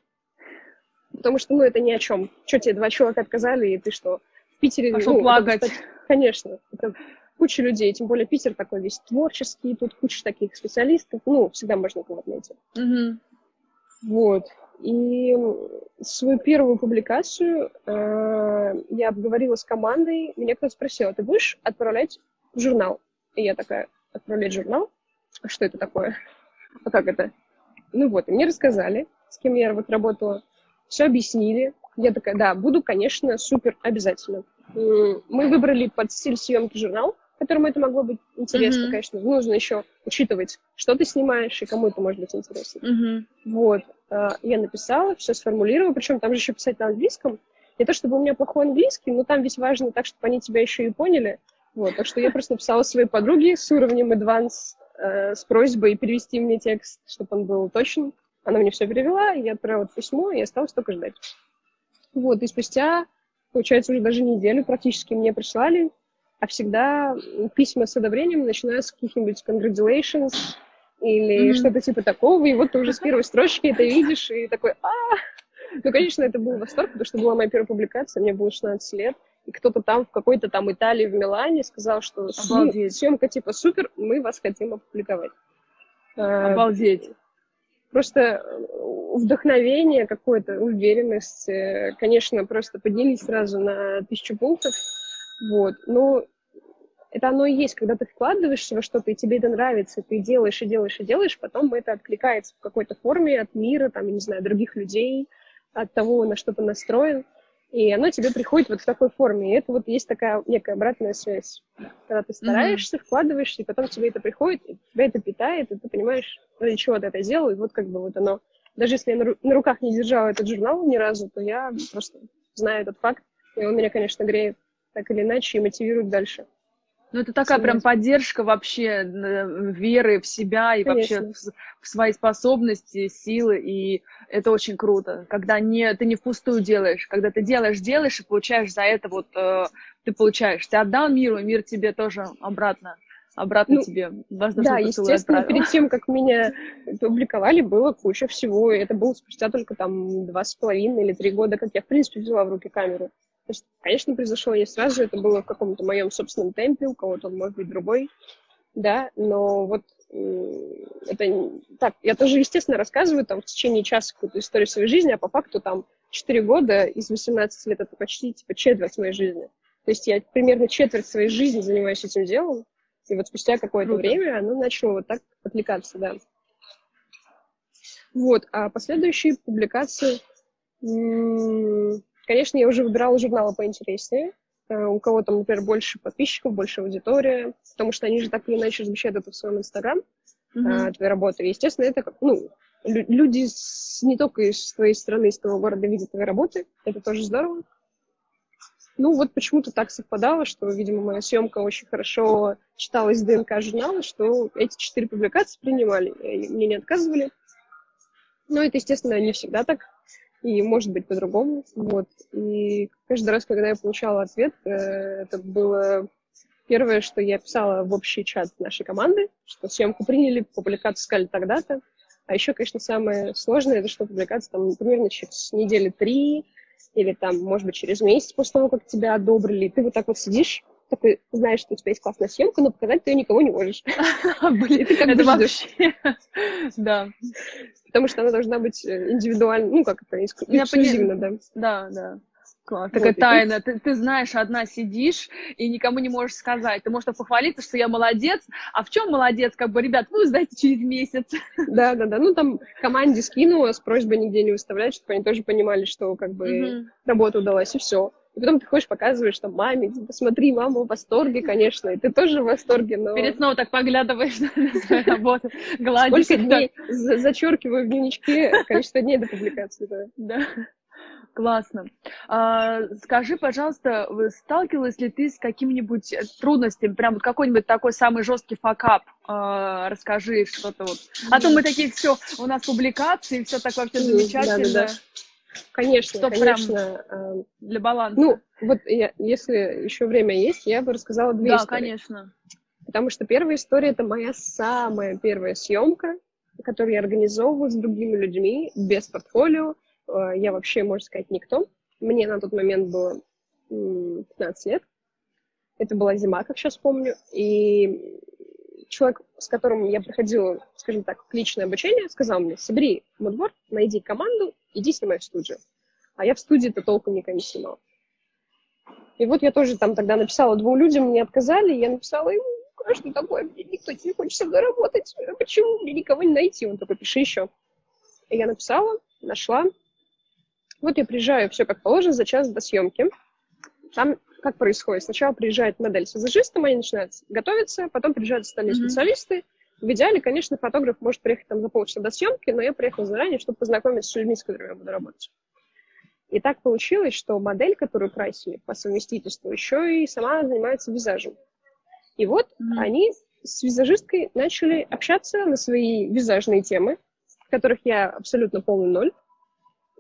Потому 1.15 1.37
что, 1.37 1.53
ну, 1.53 1.61
это 1.61 1.79
ни 1.79 1.91
о 1.91 1.97
чем. 1.97 2.29
Что 2.45 2.59
тебе 2.59 2.73
два 2.73 2.89
человека 2.89 3.21
отказали, 3.21 3.69
и 3.69 3.77
ты 3.77 3.91
что? 3.91 4.19
В 4.57 4.59
Питере... 4.59 4.91
Пошел 4.91 5.13
ну, 5.13 5.19
это, 5.19 5.23
плакать. 5.23 5.61
кстати, 5.61 5.81
конечно. 6.09 6.59
Это 6.73 6.93
куча 7.37 7.63
людей, 7.63 7.93
тем 7.93 8.07
более 8.07 8.25
Питер 8.25 8.53
такой 8.53 8.81
весь 8.81 8.99
творческий, 8.99 9.75
тут 9.75 9.93
куча 9.93 10.21
таких 10.25 10.57
специалистов, 10.57 11.21
ну, 11.25 11.49
всегда 11.51 11.77
можно 11.77 12.03
кого-то 12.03 12.29
найти. 12.29 12.53
Мгм. 12.75 13.21
Вот. 14.03 14.47
И 14.79 15.35
свою 16.01 16.39
первую 16.39 16.77
публикацию 16.77 17.71
э, 17.85 18.73
я 18.89 19.09
обговорила 19.09 19.55
с 19.55 19.63
командой. 19.63 20.33
Меня 20.35 20.55
кто-то 20.55 20.73
спросил, 20.73 21.09
а 21.09 21.13
ты 21.13 21.23
будешь 21.23 21.57
отправлять 21.63 22.19
в 22.53 22.59
журнал? 22.59 22.99
И 23.35 23.43
я 23.43 23.55
такая, 23.55 23.87
отправлять 24.11 24.53
журнал? 24.53 24.89
А 25.41 25.47
что 25.47 25.65
это 25.65 25.77
такое? 25.77 26.17
А 26.83 26.89
как 26.89 27.07
это? 27.07 27.31
Ну 27.93 28.09
вот, 28.09 28.27
и 28.27 28.31
мне 28.31 28.45
рассказали, 28.45 29.07
с 29.29 29.37
кем 29.37 29.53
я 29.53 29.73
вот 29.73 29.89
работала. 29.89 30.43
Все 30.87 31.05
объяснили. 31.05 31.73
Я 31.95 32.11
такая, 32.11 32.35
да, 32.35 32.55
буду, 32.55 32.81
конечно, 32.81 33.37
супер 33.37 33.77
обязательно. 33.83 34.43
Мы 34.73 35.47
выбрали 35.47 35.87
под 35.87 36.11
стиль 36.11 36.37
съемки 36.37 36.77
журнал, 36.77 37.15
которому 37.43 37.67
это 37.67 37.79
могло 37.79 38.03
быть 38.03 38.17
интересно, 38.37 38.83
Мгм. 38.83 38.91
конечно. 38.91 39.19
Нужно 39.19 39.53
еще 39.53 39.83
учитывать, 40.05 40.59
что 40.75 40.95
ты 40.95 41.05
снимаешь 41.05 41.61
и 41.61 41.65
кому 41.65 41.87
это 41.87 42.01
может 42.01 42.19
быть 42.19 42.33
интересно. 42.35 42.81
Мгм. 42.83 43.27
Вот, 43.45 43.81
э, 44.09 44.29
я 44.41 44.57
написала, 44.57 45.15
все 45.15 45.33
сформулировала, 45.33 45.93
причем 45.93 46.19
там 46.19 46.31
же 46.33 46.39
еще 46.39 46.53
писать 46.53 46.79
на 46.79 46.87
английском. 46.87 47.39
Не 47.79 47.85
то 47.85 47.93
чтобы 47.93 48.17
у 48.17 48.21
меня 48.21 48.33
плохой 48.33 48.65
английский, 48.65 49.11
но 49.11 49.23
там 49.23 49.41
ведь 49.41 49.57
важно 49.57 49.91
так, 49.91 50.05
чтобы 50.05 50.27
они 50.27 50.39
тебя 50.39 50.61
еще 50.61 50.85
и 50.85 50.91
поняли. 50.91 51.39
Вот, 51.75 51.95
так 51.95 52.05
что 52.05 52.19
я 52.19 52.29
просто 52.31 52.53
написала 52.53 52.83
своей 52.83 53.07
подруге 53.07 53.57
с 53.57 53.71
уровнем 53.71 54.11
advance 54.13 54.75
э, 54.99 55.33
с 55.35 55.43
просьбой 55.43 55.95
перевести 55.97 56.39
мне 56.39 56.59
текст, 56.59 56.99
чтобы 57.07 57.29
он 57.31 57.45
был 57.45 57.69
точен. 57.69 58.13
Она 58.43 58.59
мне 58.59 58.71
все 58.71 58.85
перевела, 58.87 59.31
я 59.31 59.53
отправила 59.53 59.87
письмо, 59.87 60.31
и 60.31 60.41
осталось 60.41 60.73
только 60.73 60.91
ждать. 60.91 61.13
Вот, 62.13 62.43
и 62.43 62.47
спустя, 62.47 63.05
получается, 63.53 63.91
уже 63.91 64.01
даже 64.01 64.21
неделю 64.21 64.63
практически 64.63 65.13
мне 65.15 65.33
прислали, 65.33 65.89
а 66.43 66.47
всегда 66.47 67.15
письма 67.55 67.85
с 67.85 67.95
одобрением 67.95 68.45
начинаются 68.45 68.89
с 68.89 68.91
каких-нибудь 68.91 69.41
congratulations 69.47 70.33
или 70.99 71.45
Мгм. 71.51 71.53
что-то 71.53 71.79
типа 71.79 72.01
такого, 72.01 72.45
и 72.45 72.53
вот 72.53 72.73
ты 72.73 72.79
уже 72.79 72.91
с 72.91 72.99
первой 72.99 73.23
строчки 73.23 73.67
это 73.67 73.83
видишь, 73.83 74.29
и 74.29 74.47
такой, 74.49 74.73
а 74.81 74.89
Ну, 75.81 75.91
конечно, 75.93 76.21
это 76.21 76.39
был 76.39 76.57
восторг, 76.57 76.89
потому 76.91 77.05
что 77.05 77.17
была 77.17 77.33
моя 77.35 77.49
первая 77.49 77.65
публикация, 77.65 78.19
мне 78.21 78.33
было 78.33 78.51
16 78.51 78.99
лет, 78.99 79.15
и 79.45 79.51
кто-то 79.53 79.81
там 79.81 80.05
в 80.05 80.09
какой-то 80.11 80.49
там 80.49 80.69
Италии, 80.69 81.05
в 81.05 81.13
Милане 81.13 81.63
сказал, 81.63 82.01
что 82.01 82.23
ну, 82.49 82.55
Обалдеть. 82.57 82.93
съемка 82.93 83.29
типа 83.29 83.53
супер, 83.53 83.89
мы 83.95 84.21
вас 84.21 84.41
хотим 84.41 84.73
опубликовать. 84.73 85.31
А, 86.17 86.51
Обалдеть. 86.51 87.09
просто 87.93 88.19
э, 88.19 88.65
вдохновение 89.15 90.07
какое-то, 90.07 90.59
уверенность, 90.59 91.47
э, 91.47 91.95
конечно, 91.97 92.45
просто 92.45 92.79
поднялись 92.79 93.21
сразу 93.21 93.59
на 93.61 94.01
тысячу 94.01 94.37
пунктов, 94.37 94.73
вот, 95.49 95.75
но 95.87 96.25
это 97.13 97.29
оно 97.29 97.45
и 97.45 97.53
есть, 97.53 97.75
когда 97.75 97.95
ты 97.95 98.05
вкладываешься 98.05 98.73
во 98.73 98.81
что-то, 98.81 99.11
и 99.11 99.15
тебе 99.15 99.37
это 99.37 99.47
нравится, 99.47 100.01
ты 100.01 100.17
делаешь 100.17 100.61
и 100.63 100.65
делаешь 100.65 100.99
и 100.99 101.05
делаешь, 101.05 101.39
потом 101.39 101.71
это 101.75 101.91
откликается 101.91 102.55
в 102.57 102.59
какой-то 102.59 102.95
форме 102.95 103.39
от 103.39 103.53
мира, 103.53 103.89
там, 103.89 104.07
я 104.07 104.13
не 104.13 104.19
знаю, 104.19 104.41
других 104.41 104.75
людей, 104.75 105.29
от 105.73 105.93
того, 105.93 106.25
на 106.25 106.35
что 106.35 106.53
ты 106.53 106.63
настроен, 106.63 107.23
и 107.71 107.91
оно 107.91 108.09
тебе 108.09 108.31
приходит 108.31 108.69
вот 108.69 108.81
в 108.81 108.85
такой 108.85 109.11
форме, 109.11 109.53
и 109.53 109.57
это 109.57 109.71
вот 109.71 109.87
есть 109.87 110.07
такая 110.07 110.41
некая 110.47 110.73
обратная 110.73 111.13
связь, 111.13 111.61
когда 112.07 112.23
ты 112.23 112.33
стараешься, 112.33 112.97
вкладываешься, 112.97 113.61
и 113.61 113.65
потом 113.65 113.87
тебе 113.87 114.09
это 114.09 114.19
приходит, 114.19 114.61
и 114.67 114.77
тебя 114.91 115.05
это 115.05 115.21
питает, 115.21 115.71
и 115.71 115.77
ты 115.77 115.87
понимаешь, 115.89 116.39
ради 116.59 116.77
чего 116.77 116.97
ты 116.97 117.07
это 117.07 117.21
сделал, 117.21 117.51
и 117.51 117.55
вот 117.55 117.73
как 117.73 117.87
бы 117.89 117.99
вот 117.99 118.17
оно, 118.17 118.39
даже 118.75 118.95
если 118.95 119.11
я 119.11 119.17
на, 119.17 119.23
ру- 119.23 119.37
на 119.43 119.53
руках 119.53 119.83
не 119.83 119.95
держала 119.95 120.29
этот 120.29 120.47
журнал 120.47 120.83
ни 120.87 120.97
разу, 120.97 121.29
то 121.29 121.41
я 121.41 121.71
просто 121.91 122.17
знаю 122.55 122.81
этот 122.81 122.97
факт, 122.97 123.23
и 123.55 123.63
он 123.63 123.75
меня, 123.75 123.91
конечно, 123.91 124.23
греет 124.23 124.57
так 124.93 125.11
или 125.11 125.21
иначе 125.21 125.59
и 125.59 125.61
мотивирует 125.61 126.09
дальше. 126.09 126.47
Ну, 127.13 127.19
это 127.19 127.31
такая 127.31 127.59
прям 127.59 127.79
поддержка 127.79 128.43
вообще 128.43 129.03
веры 129.03 130.19
в 130.19 130.25
себя 130.25 130.75
и 130.75 130.83
вообще 130.83 131.19
Конечно. 131.19 131.51
в, 131.51 131.81
в 131.81 131.87
свои 131.87 132.11
способности, 132.11 133.07
силы, 133.07 133.59
и 133.59 134.01
это 134.29 134.49
очень 134.49 134.75
круто, 134.77 135.27
когда 135.29 135.59
не, 135.59 135.93
ты 135.93 136.05
не 136.05 136.15
впустую 136.15 136.61
делаешь, 136.61 137.05
когда 137.07 137.29
ты 137.29 137.43
делаешь, 137.43 137.79
делаешь 137.79 138.19
и 138.19 138.25
получаешь 138.25 138.73
за 138.73 138.81
это 138.81 139.09
вот, 139.09 139.27
э, 139.35 139.65
ты 140.03 140.11
получаешь, 140.11 140.65
ты 140.65 140.77
отдал 140.77 141.07
миру, 141.09 141.37
и 141.37 141.43
мир 141.43 141.61
тебе 141.61 141.93
тоже 141.93 142.25
обратно, 142.41 142.95
обратно 143.35 143.75
Ну, 143.75 143.83
тебе 143.83 144.11
воздушный 144.31 144.71
Да, 144.71 144.79
естественно, 144.79 145.41
отправил. 145.41 145.47
перед 145.47 145.69
тем, 145.69 145.89
как 145.89 146.07
меня 146.07 146.51
публиковали, 146.99 147.61
было 147.61 147.91
куча 147.93 148.25
всего, 148.25 148.71
и 148.71 148.79
это 148.79 148.95
было 148.95 149.13
спустя 149.13 149.51
только 149.51 149.75
там 149.75 150.25
два 150.25 150.43
с 150.43 150.55
половиной 150.55 151.03
или 151.03 151.13
три 151.13 151.29
года, 151.29 151.57
как 151.57 151.69
я, 151.75 151.81
в 151.81 151.85
принципе, 151.85 152.21
взяла 152.21 152.43
в 152.43 152.49
руки 152.49 152.69
камеру. 152.69 153.11
То 153.45 153.51
есть, 153.51 153.65
конечно, 153.81 154.15
произошло 154.15 154.55
не 154.55 154.65
сразу, 154.65 155.03
это 155.03 155.17
было 155.17 155.41
в 155.41 155.45
каком-то 155.45 155.83
моем 155.83 156.11
собственном 156.11 156.53
темпе, 156.53 156.87
у 156.87 156.93
кого-то 156.93 157.27
он 157.27 157.37
может 157.37 157.55
быть 157.55 157.67
другой, 157.67 158.09
да, 158.73 159.09
но 159.17 159.65
вот 159.65 159.83
это 160.09 161.51
так, 161.79 161.95
я 162.03 162.15
тоже, 162.15 162.39
естественно, 162.39 162.77
рассказываю 162.77 163.25
там 163.25 163.41
в 163.41 163.45
течение 163.45 163.83
часа 163.83 164.13
какую-то 164.13 164.39
историю 164.39 164.67
своей 164.67 164.87
жизни, 164.87 165.11
а 165.11 165.17
по 165.17 165.27
факту 165.27 165.59
там 165.59 165.85
4 166.11 166.41
года 166.43 166.85
из 166.85 167.09
18 167.09 167.67
лет 167.67 167.81
это 167.81 167.95
почти 167.95 168.31
типа 168.31 168.55
четверть 168.55 168.97
моей 168.97 169.13
жизни. 169.13 169.49
То 169.85 169.91
есть 169.91 170.07
я 170.07 170.21
примерно 170.21 170.69
четверть 170.69 171.05
своей 171.05 171.27
жизни 171.27 171.59
занимаюсь 171.59 172.05
этим 172.05 172.23
делом, 172.23 172.65
и 173.09 173.15
вот 173.15 173.27
спустя 173.27 173.57
какое-то 173.57 173.93
Круто. 173.93 174.07
время 174.07 174.37
оно 174.37 174.57
начало 174.57 174.93
вот 174.93 175.07
так 175.07 175.21
отвлекаться, 175.43 175.97
да. 175.97 176.15
Вот, 178.13 178.47
а 178.51 178.69
последующие 178.69 179.35
публикации, 179.35 180.19
м, 180.83 182.03
конечно, 182.25 182.57
я 182.57 182.67
уже 182.67 182.83
выбирала 182.83 183.17
журналы 183.17 183.53
поинтереснее, 183.55 184.31
э, 184.69 184.83
у 184.85 184.99
кого 184.99 185.21
там, 185.23 185.39
например, 185.39 185.63
больше 185.63 185.99
подписчиков, 185.99 186.53
больше 186.53 186.81
аудитория, 186.81 187.53
потому 187.71 187.91
что 187.91 188.07
они 188.07 188.21
же 188.21 188.29
так 188.29 188.47
или 188.47 188.57
иначе 188.57 188.83
размещают 188.83 189.17
это 189.17 189.31
в 189.31 189.35
своем 189.35 189.57
инстаграм, 189.57 190.01
Мгм. 190.53 190.67
а, 190.71 190.91
твоей 190.91 191.09
работы. 191.09 191.43
И, 191.43 191.49
естественно, 191.49 191.85
это 191.85 192.03
как, 192.03 192.15
ну, 192.21 192.49
лю- 192.83 193.05
люди 193.07 193.47
с- 193.47 194.01
не 194.03 194.17
только 194.17 194.43
из 194.43 194.73
твоей 194.73 194.93
страны, 194.93 195.27
из 195.29 195.39
твоего 195.39 195.59
города 195.59 195.87
видят 195.87 196.11
твои 196.11 196.23
работы, 196.23 196.67
это 196.85 197.01
тоже 197.01 197.23
здорово. 197.23 197.63
Ну, 198.95 199.13
вот 199.15 199.33
почему-то 199.33 199.71
так 199.71 199.89
совпадало, 199.89 200.45
что, 200.45 200.69
видимо, 200.69 201.01
моя 201.01 201.21
съемка 201.21 201.57
очень 201.59 201.87
хорошо 201.87 202.57
читалась 202.75 203.21
в 203.21 203.25
ДНК 203.25 203.59
журнала, 203.59 204.03
что 204.03 204.51
эти 204.53 204.77
четыре 204.77 205.07
публикации 205.07 205.59
принимали, 205.59 206.09
и 206.21 206.47
мне 206.49 206.67
не 206.67 206.75
отказывали. 206.75 207.31
Но 208.47 208.61
это, 208.61 208.77
естественно, 208.77 209.19
не 209.19 209.31
всегда 209.31 209.63
так, 209.63 209.87
и 210.43 210.61
может 210.61 210.91
быть 210.91 211.07
по-другому. 211.07 211.63
Вот. 211.75 212.07
И 212.33 212.89
каждый 213.07 213.29
раз, 213.29 213.45
когда 213.45 213.69
я 213.69 213.75
получала 213.75 214.21
ответ, 214.21 214.53
э, 214.65 214.69
это 214.69 215.37
было 215.39 216.07
первое, 216.67 217.01
что 217.01 217.21
я 217.21 217.39
писала 217.39 217.83
в 217.83 217.93
общий 217.93 218.23
чат 218.23 218.49
нашей 218.59 218.83
команды, 218.83 219.29
что 219.45 219.69
съемку 219.69 220.05
приняли, 220.05 220.41
публикацию 220.41 221.03
сказали 221.03 221.27
тогда-то. 221.27 221.79
А 222.25 222.33
еще, 222.33 222.53
конечно, 222.53 222.79
самое 222.79 223.33
сложное, 223.35 223.79
это 223.79 223.87
что 223.87 224.05
публикация 224.05 224.51
там 224.51 224.75
примерно 224.75 225.09
через 225.09 225.51
недели 225.51 225.89
три 225.89 226.45
или 226.93 227.13
там, 227.13 227.39
может 227.39 227.65
быть, 227.65 227.75
через 227.75 228.01
месяц 228.01 228.33
после 228.33 228.53
того, 228.53 228.69
как 228.69 228.85
тебя 228.85 229.15
одобрили. 229.15 229.69
Ты 229.69 229.81
вот 229.81 229.93
так 229.93 230.07
вот 230.07 230.17
сидишь, 230.17 230.63
такой 230.95 231.21
знаешь, 231.31 231.61
что 231.61 231.73
у 231.73 231.77
тебя 231.77 231.91
есть 231.91 232.01
классная 232.01 232.27
съемка, 232.27 232.61
но 232.61 232.71
показать 232.71 233.03
ты 233.03 233.11
ее 233.11 233.15
никого 233.15 233.41
не 233.41 233.51
можешь. 233.51 233.83
Блин, 234.41 234.87
это 234.89 235.23
вообще... 235.23 235.93
Да. 236.77 237.09
Потому 237.87 238.07
что 238.07 238.21
она 238.21 238.31
должна 238.31 238.59
быть 238.59 238.85
э, 238.85 239.11
индивидуально, 239.11 239.67
ну, 239.67 239.83
как 239.83 240.01
это, 240.03 240.23
эксклюзивно, 240.23 241.15
да. 241.15 241.31
Да, 241.55 241.89
да. 241.91 242.19
Класс. 242.65 242.91
Такая 242.91 243.11
вот, 243.11 243.19
тайна. 243.19 243.61
Ты, 243.61 243.79
ты 243.79 243.93
знаешь, 243.93 244.35
одна 244.35 244.65
сидишь 244.65 245.29
и 245.57 245.67
никому 245.67 245.99
не 245.99 246.07
можешь 246.07 246.37
сказать. 246.37 246.83
Ты 246.83 246.89
можешь 246.89 247.05
похвалиться, 247.05 247.61
что 247.61 247.77
я 247.77 247.89
молодец. 247.89 248.41
А 248.71 248.83
в 248.83 248.89
чем 248.89 249.11
молодец? 249.11 249.53
Как 249.55 249.69
бы, 249.71 249.81
ребят, 249.81 250.07
вы 250.09 250.23
узнаете 250.23 250.55
через 250.55 250.79
месяц. 250.79 251.25
Да, 251.67 251.95
да, 251.95 252.05
да. 252.05 252.19
Ну, 252.19 252.33
там 252.33 252.59
команде 252.81 253.21
скинула 253.21 253.71
с 253.71 253.79
просьбой 253.79 254.17
нигде 254.17 254.43
не 254.43 254.51
выставлять, 254.51 254.93
чтобы 254.93 255.13
они 255.13 255.23
тоже 255.23 255.43
понимали, 255.43 255.85
что 255.85 256.15
как 256.15 256.33
бы 256.33 256.79
угу. 256.81 256.89
работа 257.05 257.39
удалась, 257.39 257.75
и 257.75 257.79
все. 257.79 258.13
И 258.35 258.39
потом 258.39 258.59
ты 258.59 258.65
ходишь, 258.65 258.87
показываешь 258.87 259.37
там 259.39 259.53
маме, 259.53 259.91
посмотри, 260.07 260.49
типа, 260.49 260.61
мама 260.61 260.81
в 260.81 260.87
восторге, 260.87 261.41
конечно, 261.43 261.89
и 261.89 261.97
ты 261.97 262.11
тоже 262.11 262.41
в 262.41 262.45
восторге, 262.45 262.97
но... 262.97 263.13
Перед 263.13 263.35
сном 263.35 263.55
так 263.55 263.69
поглядываешь 263.69 264.39
на 264.39 264.49
свою 264.81 265.03
работу, 265.05 265.49
гладишь. 265.77 266.25
Сколько 266.25 266.43
дней, 266.43 266.71
зачеркиваю 266.89 267.85
в 267.85 267.89
дневничке 267.89 268.63
количество 268.67 269.01
дней 269.01 269.17
до 269.17 269.27
публикации, 269.27 269.85
да. 269.85 270.05
Да. 270.17 270.47
Классно. 271.33 271.85
А, 272.27 272.81
скажи, 273.03 273.37
пожалуйста, 273.37 274.07
сталкивалась 274.29 274.99
ли 274.99 275.09
ты 275.09 275.29
с 275.29 275.39
какими-нибудь 275.39 276.13
трудностями, 276.39 276.93
прям 276.93 277.15
вот 277.15 277.23
какой-нибудь 277.23 277.65
такой 277.65 277.91
самый 277.91 278.23
жесткий 278.23 278.55
факап? 278.55 279.03
А, 279.25 279.89
расскажи 279.89 280.45
что-то 280.45 280.85
вот. 280.85 280.97
А 281.31 281.39
то 281.39 281.49
мы 281.49 281.63
такие, 281.63 281.91
все, 281.91 282.17
у 282.37 282.45
нас 282.45 282.63
публикации, 282.63 283.43
все 283.43 283.59
так 283.59 283.75
вообще 283.75 283.99
замечательно. 283.99 284.73
Да, 284.73 284.81
да, 284.81 284.87
да. 284.87 284.93
Конечно, 285.71 286.19
что 286.19 286.29
конечно. 286.29 287.05
Прям 287.09 287.45
для 287.59 287.79
баланса. 287.79 288.19
Ну, 288.19 288.39
вот 288.61 288.79
я, 288.85 289.11
если 289.17 289.83
еще 289.85 290.07
время 290.07 290.35
есть, 290.35 290.65
я 290.65 290.81
бы 290.81 290.93
рассказала 290.93 291.33
две 291.33 291.49
да, 291.49 291.57
истории. 291.57 291.67
Да, 291.67 291.79
конечно. 291.79 292.33
Потому 292.85 293.09
что 293.09 293.25
первая 293.25 293.55
история— 293.55 293.87
это 293.89 294.03
моя 294.03 294.33
самая 294.33 295.17
первая 295.17 295.55
съемка, 295.55 296.17
которую 296.63 296.93
я 296.93 296.99
организовываю 296.99 297.71
с 297.71 297.75
другими 297.75 298.17
людьми, 298.17 298.71
без 298.75 299.07
портфолио, 299.07 299.75
Э, 300.07 300.31
я 300.35 300.51
вообще, 300.51 300.83
можно 300.83 301.05
сказать, 301.05 301.29
никто. 301.29 301.67
Мне 301.99 302.27
на 302.27 302.39
тот 302.39 302.51
момент 302.51 302.89
было 302.89 303.21
15 303.69 304.65
лет. 304.67 304.83
Это 305.77 305.95
была 305.95 306.15
зима, 306.15 306.43
как 306.43 306.57
сейчас 306.57 306.77
помню. 306.77 307.15
И 307.31 308.19
человек, 308.93 309.21
с 309.37 309.47
которым 309.47 309.85
я 309.85 310.01
проходила, 310.01 310.65
скажем 310.75 311.03
так, 311.03 311.25
личное 311.31 311.65
обучение, 311.65 312.09
сказал 312.09 312.39
мне, 312.39 312.57
собери 312.57 313.03
мудборд, 313.19 313.53
найди 313.69 313.99
команду, 313.99 314.53
иди 314.73 314.91
снимай 314.91 315.19
в 315.19 315.23
студию. 315.23 315.57
А 316.15 316.25
я 316.25 316.35
в 316.35 316.39
студии-то 316.39 316.81
толком 316.81 317.15
никогда 317.15 317.33
не 317.33 317.41
снимала. 317.41 317.79
И 319.17 319.25
вот 319.25 319.41
я 319.41 319.51
тоже 319.51 319.77
там 319.77 319.95
тогда 319.95 320.15
написала 320.15 320.55
двум 320.55 320.77
людям, 320.77 321.05
мне 321.05 321.21
отказали, 321.21 321.73
я 321.73 321.89
написала 321.89 322.29
ему, 322.29 322.43
а 322.85 322.93
что 322.93 323.11
такое, 323.13 323.43
мне 323.43 323.63
никто 323.63 323.91
не 323.91 324.13
хочет 324.13 324.37
со 324.37 324.45
мной 324.45 324.61
работать, 324.61 325.15
почему 325.39 325.79
мне 325.79 325.93
никого 325.93 326.23
не 326.23 326.33
найти? 326.33 326.65
Он 326.65 326.77
такой, 326.77 326.95
пиши 326.95 327.19
еще. 327.19 327.49
И 328.29 328.37
я 328.37 328.47
написала, 328.47 328.99
нашла, 329.21 329.65
вот 330.81 330.97
я 330.97 331.05
приезжаю, 331.05 331.49
все 331.49 331.65
как 331.65 331.81
положено, 331.81 332.13
за 332.13 332.25
час 332.25 332.49
до 332.49 332.59
съемки. 332.59 333.05
Там 333.95 334.17
как 334.43 334.57
происходит? 334.57 335.03
Сначала 335.03 335.33
приезжает 335.33 335.79
модель 335.79 336.05
с 336.05 336.13
визажистом, 336.13 336.65
они 336.65 336.77
начинают 336.77 337.13
готовиться, 337.29 337.87
потом 337.91 338.13
приезжают 338.13 338.45
остальные 338.45 338.73
mm-hmm. 338.73 338.87
специалисты. 338.87 339.43
В 339.81 339.91
идеале, 339.91 340.21
конечно, 340.21 340.57
фотограф 340.57 340.97
может 340.99 341.21
приехать 341.21 341.47
там 341.47 341.61
за 341.61 341.69
полчаса 341.69 342.01
до 342.01 342.11
съемки, 342.11 342.51
но 342.51 342.61
я 342.61 342.73
приехала 342.73 343.05
заранее, 343.05 343.39
чтобы 343.39 343.57
познакомиться 343.57 344.11
с 344.11 344.15
людьми, 344.15 344.35
с 344.35 344.43
которыми 344.43 344.69
я 344.69 344.75
буду 344.75 344.91
работать. 344.91 345.31
И 346.29 346.39
так 346.39 346.61
получилось, 346.61 347.13
что 347.13 347.39
модель, 347.39 347.75
которую 347.75 348.11
красили 348.11 348.59
по 348.65 348.73
совместительству, 348.73 349.51
еще 349.51 350.03
и 350.03 350.07
сама 350.07 350.43
занимается 350.43 350.91
визажем. 350.91 351.35
И 352.17 352.25
вот 352.25 352.47
mm-hmm. 352.47 352.79
они 352.79 353.13
с 353.43 353.63
визажисткой 353.63 354.31
начали 354.33 354.87
общаться 354.89 355.45
на 355.45 355.55
свои 355.57 356.07
визажные 356.09 356.61
темы, 356.61 356.97
в 357.47 357.49
которых 357.49 357.79
я 357.83 358.09
абсолютно 358.09 358.61
полный 358.61 358.89
ноль. 358.89 359.11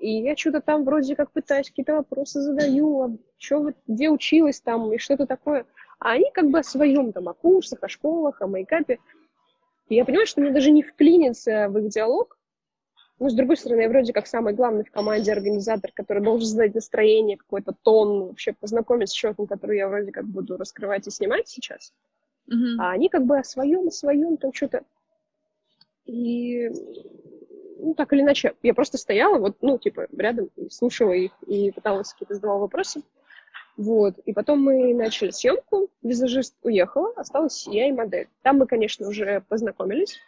И 0.03 0.21
я 0.21 0.35
что-то 0.35 0.59
там 0.59 0.83
вроде 0.83 1.15
как 1.15 1.31
пытаюсь, 1.31 1.69
какие-то 1.69 1.95
вопросы 1.95 2.41
задаю, 2.41 3.01
а 3.01 3.11
что 3.37 3.59
вы, 3.59 3.73
где 3.87 4.09
училась 4.09 4.59
там, 4.59 4.91
и 4.91 4.97
что-то 4.97 5.25
такое. 5.25 5.65
А 5.97 6.11
они 6.11 6.29
как 6.33 6.49
бы 6.49 6.59
о 6.59 6.63
своем 6.63 7.13
там, 7.13 7.29
о 7.29 7.33
курсах, 7.33 7.79
о 7.81 7.87
школах, 7.87 8.41
о 8.41 8.47
мейкапе. 8.47 8.99
И 9.87 9.95
я 9.95 10.03
понимаю, 10.03 10.27
что 10.27 10.41
мне 10.41 10.51
даже 10.51 10.71
не 10.71 10.83
вклиниться 10.83 11.69
в 11.69 11.77
их 11.77 11.87
диалог. 11.87 12.37
Но, 13.17 13.29
с 13.29 13.33
другой 13.33 13.55
стороны, 13.55 13.79
я 13.79 13.87
вроде 13.87 14.11
как 14.11 14.27
самый 14.27 14.53
главный 14.53 14.83
в 14.83 14.91
команде 14.91 15.31
организатор, 15.31 15.93
который 15.93 16.21
должен 16.21 16.49
задать 16.49 16.75
настроение, 16.75 17.37
какой-то 17.37 17.71
тон, 17.71 18.27
вообще 18.27 18.51
познакомить 18.51 19.09
с 19.09 19.13
человеком, 19.13 19.47
который 19.47 19.77
я 19.77 19.87
вроде 19.87 20.11
как 20.11 20.25
буду 20.25 20.57
раскрывать 20.57 21.07
и 21.07 21.11
снимать 21.11 21.47
сейчас. 21.47 21.93
Mm-hmm. 22.51 22.75
А 22.77 22.91
они 22.91 23.07
как 23.07 23.23
бы 23.23 23.37
о 23.37 23.43
своем, 23.45 23.87
о 23.87 23.91
своем, 23.91 24.35
там 24.35 24.51
что-то. 24.51 24.83
И 26.03 26.69
ну, 27.83 27.93
так 27.93 28.13
или 28.13 28.21
иначе, 28.21 28.53
я 28.63 28.73
просто 28.73 28.97
стояла, 28.97 29.37
вот, 29.37 29.57
ну, 29.61 29.77
типа, 29.77 30.07
рядом, 30.17 30.49
и 30.55 30.69
слушала 30.69 31.11
их, 31.11 31.31
и 31.45 31.71
пыталась 31.71 32.13
какие-то 32.13 32.35
задавала 32.35 32.59
вопросы. 32.59 33.03
Вот, 33.75 34.17
и 34.19 34.33
потом 34.33 34.61
мы 34.61 34.93
начали 34.93 35.31
съемку, 35.31 35.89
визажист 36.01 36.55
уехала, 36.63 37.11
осталась 37.15 37.67
я 37.67 37.89
и 37.89 37.91
модель. 37.91 38.29
Там 38.41 38.59
мы, 38.59 38.67
конечно, 38.67 39.07
уже 39.07 39.43
познакомились 39.49 40.19